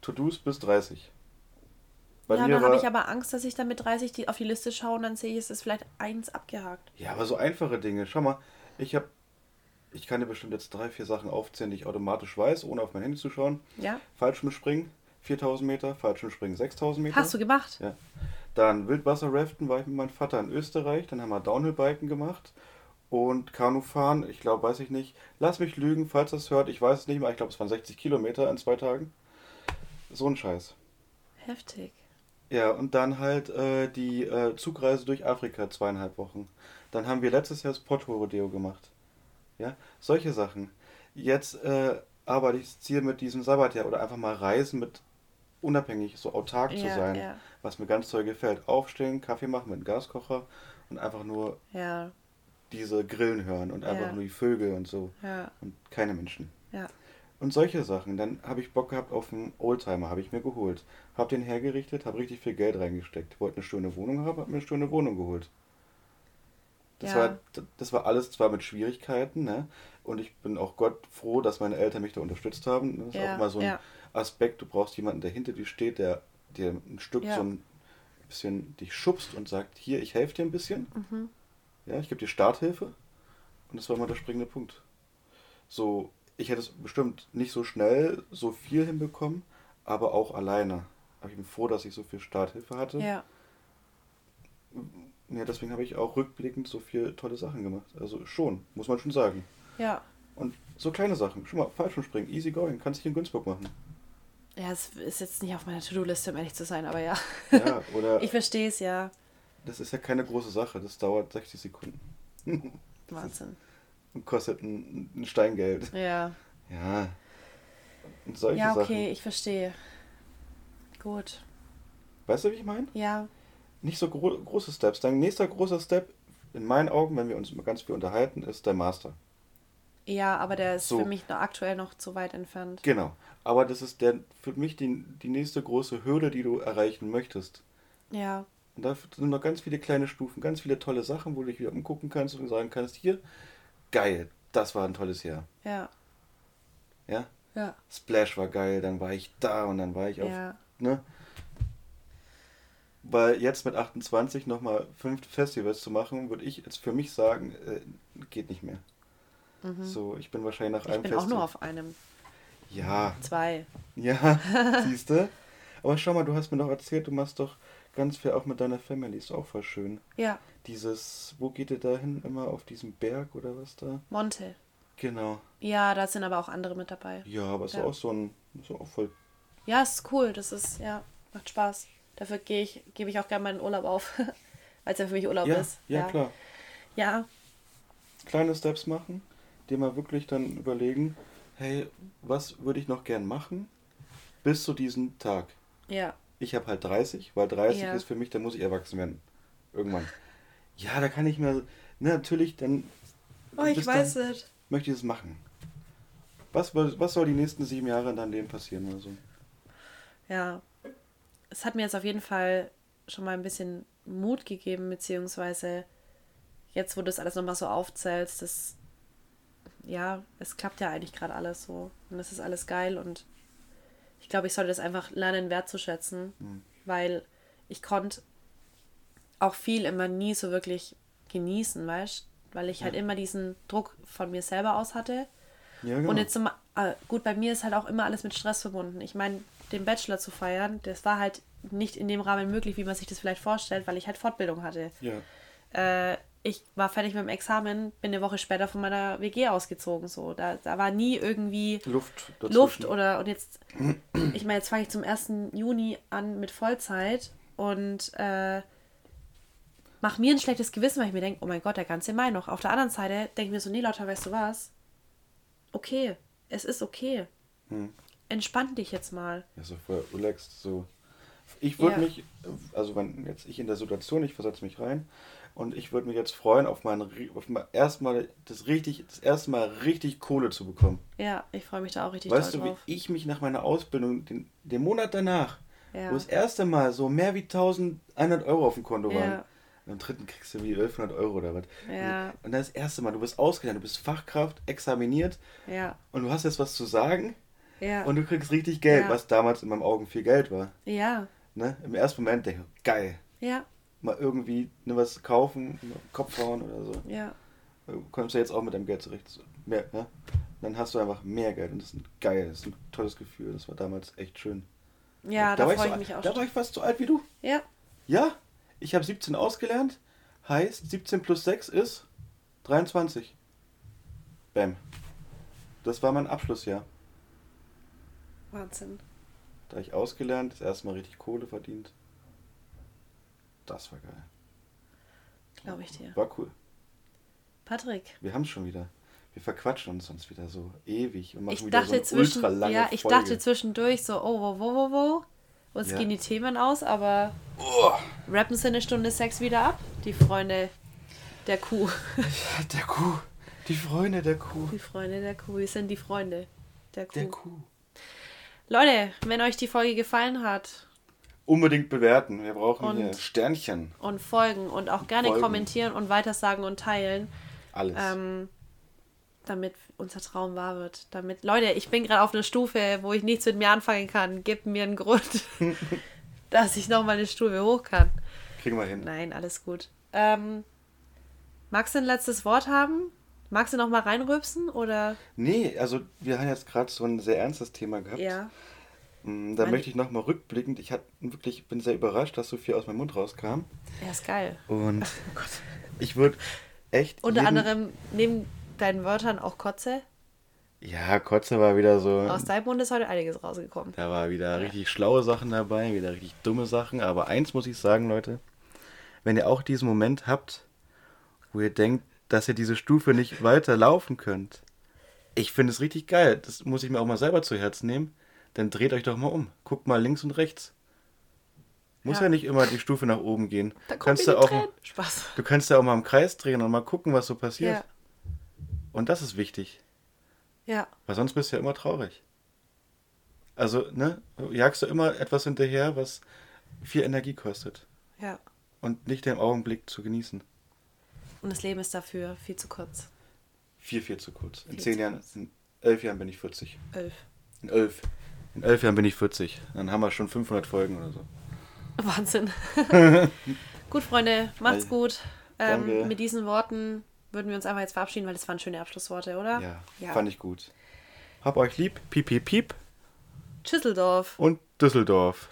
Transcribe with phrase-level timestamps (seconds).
[0.00, 1.10] To-Dos bis 30.
[2.26, 4.38] Bei ja, mir dann habe ich aber Angst, dass ich dann mit 30 die, auf
[4.38, 6.90] die Liste schaue und dann sehe ich, es ist vielleicht eins abgehakt.
[6.96, 8.06] ja, aber so einfache Dinge.
[8.06, 8.38] Schau mal,
[8.78, 9.08] ich habe,
[9.92, 12.94] ich kann dir bestimmt jetzt drei, vier Sachen aufzählen, die ich automatisch weiß, ohne auf
[12.94, 13.60] mein Handy zu schauen.
[13.76, 14.00] Ja?
[14.16, 14.90] Fallschirmspringen
[15.22, 17.16] 4000 Meter, Fallschirmspringen 6000 Meter.
[17.16, 17.78] Hast du gemacht?
[17.80, 17.96] Ja.
[18.54, 21.06] Dann Wildwasserraften war ich mit meinem Vater in Österreich.
[21.06, 22.52] Dann haben wir Downhillbiken gemacht.
[23.10, 25.14] Und Kanufahren, ich glaube, weiß ich nicht.
[25.38, 26.68] Lass mich lügen, falls das hört.
[26.68, 27.30] Ich weiß es nicht mehr.
[27.30, 29.12] Ich glaube, es waren 60 Kilometer in zwei Tagen.
[30.10, 30.74] So ein Scheiß.
[31.36, 31.92] Heftig.
[32.50, 36.48] Ja, und dann halt äh, die äh, Zugreise durch Afrika, zweieinhalb Wochen.
[36.94, 38.88] Dann haben wir letztes Jahr das Porto-Rodeo gemacht.
[39.58, 40.70] Ja, solche Sachen.
[41.16, 45.00] Jetzt äh, arbeite ich das Ziel mit diesem Sabbatjahr oder einfach mal reisen mit
[45.60, 47.14] unabhängig, so autark zu Ja, sein.
[47.16, 47.36] ja.
[47.62, 48.68] Was mir ganz toll gefällt.
[48.68, 50.46] Aufstehen, Kaffee machen mit einem Gaskocher
[50.88, 52.12] und einfach nur Ja,
[52.70, 55.10] diese Grillen hören und einfach nur die Vögel und so.
[55.60, 56.50] Und keine Menschen.
[56.70, 56.86] ja.
[57.40, 58.16] Und solche Sachen.
[58.16, 60.84] Dann habe ich Bock gehabt auf einen Oldtimer, habe ich mir geholt.
[61.18, 63.38] Habe den hergerichtet, habe richtig viel Geld reingesteckt.
[63.40, 65.50] Wollte eine schöne Wohnung haben, habe mir eine schöne Wohnung geholt.
[67.04, 67.20] Das, Ja.
[67.20, 67.38] war,
[67.78, 69.68] das war alles zwar mit Schwierigkeiten, ne?
[70.04, 72.98] Und ich bin auch Gott froh, dass meine Eltern mich da unterstützt haben.
[72.98, 73.80] Das ist Ja, auch immer so ein ja.
[74.12, 76.22] Aspekt, du brauchst jemanden, der hinter dir steht, der
[76.56, 77.62] dir ein Stück so ein
[78.28, 80.88] bisschen dich schubst und sagt, hier, ich helfe dir ein bisschen.
[80.94, 81.28] Mhm.
[81.86, 82.86] Ja, ich gebe dir Starthilfe.
[83.70, 84.82] Und das war immer der springende Punkt.
[85.68, 89.42] So, ich hätte es bestimmt nicht so schnell so viel hinbekommen,
[89.84, 90.86] aber auch alleine.
[91.20, 93.06] Aber ich bin froh, dass ich so viel Starthilfe hatte.
[93.06, 93.24] Ja,
[95.30, 97.86] Ja, deswegen habe ich auch rückblickend so viele tolle Sachen gemacht.
[97.98, 99.44] Also schon, muss man schon sagen.
[99.78, 100.02] ja.
[100.36, 101.46] Und so kleine Sachen.
[101.46, 103.68] Schon mal Fallschirmspringen, easy going, kannst dich in Günzburg machen.
[104.56, 107.16] Ja, es ist jetzt nicht auf meiner To-Do-Liste, um ehrlich zu sein, aber ja.
[107.52, 109.12] Ja, oder Ich verstehe es, ja.
[109.64, 112.00] das ist ja keine große Sache, das dauert 60 Sekunden.
[113.10, 113.54] Wahnsinn.
[114.12, 115.92] Und kostet ein, ein Steingeld.
[115.92, 116.32] Ja.
[116.68, 117.08] Ja.
[118.26, 118.96] Und solche Ja, okay, Sachen.
[118.96, 119.72] ich verstehe.
[121.00, 121.42] Gut.
[122.26, 122.88] Weißt du, wie ich meine?
[122.94, 123.28] Ja,
[123.84, 124.98] Nicht so gro große Steps.
[125.00, 126.12] Dein nächster großer Step,
[126.54, 129.14] in meinen Augen, wenn wir uns ganz viel unterhalten, ist der Master.
[130.06, 130.98] ja, aber der ist So.
[131.00, 132.82] für mich noch aktuell noch zu weit entfernt.
[132.82, 133.16] Genau.
[133.42, 137.62] Aber das ist der für mich die, die nächste große Hürde, die du erreichen möchtest.
[138.10, 141.48] Ja, Und da sind noch ganz viele kleine Stufen, ganz viele tolle Sachen, wo du
[141.50, 143.18] dich wieder umgucken kannst und sagen kannst, hier,
[143.92, 145.44] geil, das war ein tolles Jahr.
[145.64, 145.88] ja,
[147.06, 147.26] Ja?
[147.54, 151.02] ja, Splash war geil, dann war ich da und dann war ich auf, ja, ne?
[153.06, 157.54] Weil jetzt mit 28 nochmal fünf Festivals zu machen, würde ich jetzt für mich sagen,
[157.66, 157.80] äh,
[158.30, 158.78] geht nicht mehr.
[159.80, 160.90] So, ich bin wahrscheinlich nach Mhm.
[160.90, 161.34] Ich einem bin auch Festival.
[161.36, 161.94] nur auf einem.
[162.70, 163.64] Ja, Zwei.
[163.96, 164.38] ja,
[164.86, 165.28] siehst du?
[165.82, 167.56] Aber schau mal, du hast mir doch erzählt, du machst doch
[167.94, 170.00] ganz viel auch mit deiner Family, ist auch voll schön.
[170.16, 172.20] Ja, Dieses, wo geht ihr da hin?
[172.24, 174.00] Immer auf diesem Berg oder was da?
[174.10, 174.54] Monte.
[174.96, 175.40] Genau.
[175.60, 177.22] Ja, da sind aber auch andere mit dabei.
[177.26, 177.84] Ja, aber ist Ja.
[177.84, 179.10] auch so ein, ist auch voll.
[179.66, 180.32] Ja, ist cool.
[180.34, 181.02] Das ist, ja,
[181.32, 181.86] macht Spaß.
[182.16, 184.18] Dafür gehe ich, gebe ich auch gerne meinen Urlaub auf.
[184.84, 185.78] Weil es ja für mich Urlaub Ja, ist.
[185.88, 186.32] ja, klar.
[186.96, 187.24] Ja,
[188.26, 189.22] Kleine Steps machen,
[189.68, 191.16] dir mal wirklich dann überlegen,
[191.56, 191.86] hey,
[192.22, 193.68] was würde ich noch gern machen
[194.44, 195.46] bis zu diesem Tag?
[195.88, 197.94] ja, Ich habe halt 30, weil 30 Ja.
[197.94, 199.20] ist für mich, da muss ich erwachsen werden.
[199.72, 200.06] Irgendwann.
[200.76, 201.62] Ja, da kann ich mir,
[202.00, 202.84] ne, natürlich, dann.
[203.56, 204.50] Oh, ich weiß dann nicht.
[204.70, 205.36] Möchte ich es machen.
[206.52, 209.10] Was, was soll die nächsten sieben Jahre in deinem Leben passieren oder so?
[210.28, 210.62] Ja.
[211.54, 212.68] Es hat mir jetzt auf jeden Fall
[213.06, 215.84] schon mal ein bisschen Mut gegeben, beziehungsweise
[216.72, 218.74] jetzt, wo du das alles nochmal so aufzählst, das,
[219.84, 221.92] ja, es klappt ja eigentlich gerade alles so.
[222.10, 223.24] Und es ist alles geil und
[224.20, 226.32] ich glaube, ich sollte das einfach lernen wertzuschätzen,
[226.86, 227.24] weil
[227.68, 228.20] ich konnte
[229.38, 230.96] auch viel immer nie so wirklich
[231.28, 233.00] genießen, weißt Weil ich halt Ja.
[233.00, 235.28] immer diesen Druck von mir selber aus hatte.
[235.82, 236.10] Ja, genau.
[236.10, 239.00] Und jetzt zum, äh, gut, bei mir ist halt auch immer alles mit Stress verbunden.
[239.00, 239.40] Ich meine,
[239.74, 243.06] den Bachelor zu feiern, das war halt nicht in dem Rahmen möglich, wie man sich
[243.06, 244.90] das vielleicht vorstellt, weil ich halt Fortbildung hatte.
[245.00, 245.14] ja.
[245.72, 246.16] Äh,
[246.46, 250.08] ich war fertig mit dem Examen, bin eine Woche später von meiner WG ausgezogen.
[250.08, 250.34] So.
[250.34, 252.54] Da, da war nie irgendwie Luft dazwischen.
[252.60, 253.60] Luft oder und jetzt,
[254.34, 255.32] ich meine, jetzt fange ich zum 1.
[255.52, 258.60] Juni an mit Vollzeit und äh,
[260.02, 262.28] mach mir ein schlechtes Gewissen, weil ich mir denke, oh mein Gott, der ganze Mai
[262.28, 262.48] noch.
[262.48, 264.70] Auf der anderen Seite denke ich mir so, nee, Lotta, weißt du was?
[265.72, 266.16] Okay,
[266.50, 267.26] es ist okay.
[267.70, 267.94] Hm.
[268.28, 269.44] Entspann dich jetzt mal.
[269.56, 270.86] Ja, so voll relaxed, so.
[271.60, 272.06] Ich würde Ja.
[272.06, 272.24] mich,
[272.72, 275.06] also wenn jetzt ich in der Situation, ich versetze mich rein
[275.54, 279.50] und ich würde mich jetzt freuen, auf mein, auf mein erstmal das richtig, das erste
[279.50, 280.98] Mal richtig Kohle zu bekommen.
[281.18, 282.78] Ja, ich freue mich da auch richtig weißt doll du, drauf.
[282.86, 285.58] wie ich mich nach meiner Ausbildung, den, den Monat danach,
[285.92, 286.10] Ja.
[286.10, 289.16] wo das erste Mal so mehr wie 1100 Euro auf dem Konto Ja.
[289.20, 289.44] waren,
[289.86, 291.64] Und am dritten kriegst du wie 1100 Euro oder was.
[291.90, 292.30] Ja.
[292.42, 295.98] Und dann das erste Mal, du bist ausgelernt, du bist Fachkraft, examiniert Ja.
[296.10, 297.34] und du hast jetzt was zu sagen
[297.80, 298.04] Ja.
[298.04, 299.08] und du kriegst richtig Geld, Ja.
[299.10, 300.72] was damals in meinen Augen viel Geld war.
[300.84, 301.26] ja.
[301.56, 301.76] Ne?
[301.84, 303.64] Im ersten Moment denke ich, geil, Ja.
[304.02, 305.78] mal irgendwie ne, was kaufen,
[306.12, 307.02] Kopf hauen oder so.
[307.06, 307.32] Ja.
[307.86, 309.28] Du kommst ja jetzt auch mit deinem Geld zurecht.
[309.28, 310.06] So, Mehr, ne?
[310.62, 313.16] Dann hast du einfach mehr Geld und das ist ein geil, das ist ein tolles
[313.16, 313.52] Gefühl.
[313.52, 314.64] Das war damals echt schön.
[315.22, 316.36] Ja, da, war freue so, ich mich auch Da schon.
[316.38, 317.22] war ich fast so alt wie du.
[317.42, 317.60] Ja.
[318.08, 318.34] Ja,
[318.80, 319.98] ich habe 17 ausgelernt.
[320.48, 322.06] Heißt, 17 plus 6 ist
[322.64, 323.34] 23.
[324.54, 324.76] Bam.
[325.84, 326.84] Das war mein Abschlussjahr.
[328.54, 328.98] Wahnsinn.
[329.68, 331.92] Da ich ausgelernt, das erste Mal richtig Kohle verdient.
[333.66, 334.22] Das war geil.
[335.62, 336.14] Glaube ich dir.
[336.16, 336.50] War cool.
[337.64, 338.16] Patrick.
[338.20, 338.88] Wir haben es schon wieder.
[339.32, 342.44] Wir verquatschen uns sonst wieder so ewig und machen Ich wieder dachte, so eine zwischen,
[342.44, 343.16] ultra lange ja, ich Folge.
[343.18, 345.24] dachte zwischendurch so, oh, wo, wo, wo, wo.
[345.72, 345.98] Uns Ja.
[345.98, 347.90] gehen die Themen aus, aber Oh,
[348.30, 349.80] rappen sie eine Stunde Sex wieder ab.
[350.04, 350.68] Die Freunde
[351.48, 351.88] der Kuh.
[352.72, 353.18] der Kuh.
[353.66, 354.68] Die Freunde der Kuh.
[354.70, 355.56] Die Freunde der Kuh.
[355.56, 356.46] Wir sind die Freunde
[356.94, 357.12] der Kuh.
[357.14, 357.58] Der Kuh.
[358.68, 360.86] Leute, wenn euch die Folge gefallen hat
[361.46, 362.42] Unbedingt bewerten.
[362.42, 363.92] Wir brauchen Und- hier Sternchen.
[363.98, 365.42] und folgen und auch gerne Folgen.
[365.42, 367.28] kommentieren und weitersagen und teilen,
[367.72, 367.96] Alles.
[368.00, 368.48] ähm,
[369.44, 371.06] damit unser Traum wahr wird.
[371.10, 374.42] Damit, Leute, ich bin gerade auf einer Stufe, wo ich nichts mit mir anfangen kann.
[374.42, 375.44] Gebt mir einen Grund,
[376.50, 378.10] dass ich noch mal eine Stufe hoch kann.
[378.62, 379.02] Kriegen wir hin.
[379.04, 379.90] Nein, alles gut.
[380.14, 380.64] Ähm,
[381.70, 383.10] magst du ein letztes Wort haben?
[383.54, 385.14] Magst du noch mal reinrübsen oder?
[385.36, 388.18] Nee, also wir haben jetzt gerade so ein sehr ernstes Thema gehabt.
[388.20, 388.50] Ja.
[389.22, 392.56] Mm, Da Meine- möchte ich nochmal rückblickend, ich hat, wirklich bin sehr überrascht, dass so
[392.56, 393.60] viel aus meinem Mund rauskam.
[394.04, 394.58] Ja, ist geil.
[394.66, 395.06] Und
[396.00, 396.36] ich würde
[396.90, 397.22] echt.
[397.22, 398.44] Unter anderem neben
[398.78, 400.02] deinen Wörtern auch Kotze.
[400.80, 402.22] Ja, Kotze war wieder so.
[402.22, 403.94] Aus deinem Mund ist heute einiges rausgekommen.
[403.96, 407.00] Da war wieder richtig schlaue Sachen dabei, wieder richtig dumme Sachen.
[407.00, 408.40] Aber eins muss ich sagen, Leute.
[409.22, 410.66] Wenn ihr auch diesen Moment habt,
[411.52, 412.04] wo ihr denkt,
[412.34, 414.62] dass ihr diese Stufe nicht weiter laufen könnt.
[415.36, 416.36] Ich finde es richtig geil.
[416.44, 418.12] Das muss ich mir auch mal selber zu Herzen nehmen.
[418.54, 419.52] Dann dreht euch doch mal um.
[419.62, 420.72] Guckt mal links und rechts.
[422.02, 422.28] Muss ja, Ja.
[422.30, 423.72] nicht immer die Stufe nach oben gehen.
[423.86, 424.68] Da kannst du auch, Tränen.
[424.82, 425.26] Spaß.
[425.36, 427.76] du kannst ja auch mal im Kreis drehen und mal gucken, was so passiert.
[427.76, 427.84] Ja.
[428.92, 429.80] Und das ist wichtig.
[430.66, 430.88] Ja.
[431.06, 432.22] Weil sonst bist du ja immer traurig.
[433.54, 434.20] Also, ne,
[434.50, 436.20] jagst du immer etwas hinterher, was
[436.82, 437.86] viel Energie kostet.
[438.20, 438.40] Ja.
[438.80, 440.42] Und nicht den Augenblick zu genießen.
[441.44, 443.08] Und das Leben ist dafür viel zu kurz.
[443.78, 444.64] Viel, viel zu kurz.
[444.64, 445.36] In Viel zehn Jahren, kurz.
[445.36, 445.50] in
[445.82, 446.78] elf Jahren bin ich 40.
[446.92, 447.12] Elf.
[447.60, 448.00] In elf.
[448.54, 449.60] In elf Jahren bin ich 40.
[449.74, 451.20] Dann haben wir schon 500 Folgen oder so.
[452.02, 452.50] Wahnsinn.
[453.90, 455.20] gut, Freunde, macht's gut.
[455.58, 459.36] Ähm, mit diesen Worten würden wir uns einfach jetzt verabschieden, weil das waren schöne Abschlussworte,
[459.36, 459.82] oder?
[460.00, 460.70] Ja, fand ich gut.
[461.42, 462.00] Hab euch lieb.
[462.08, 462.74] Piep, piep, piep.
[463.64, 464.38] Tschüsseldorf.
[464.38, 465.50] Und Düsseldorf.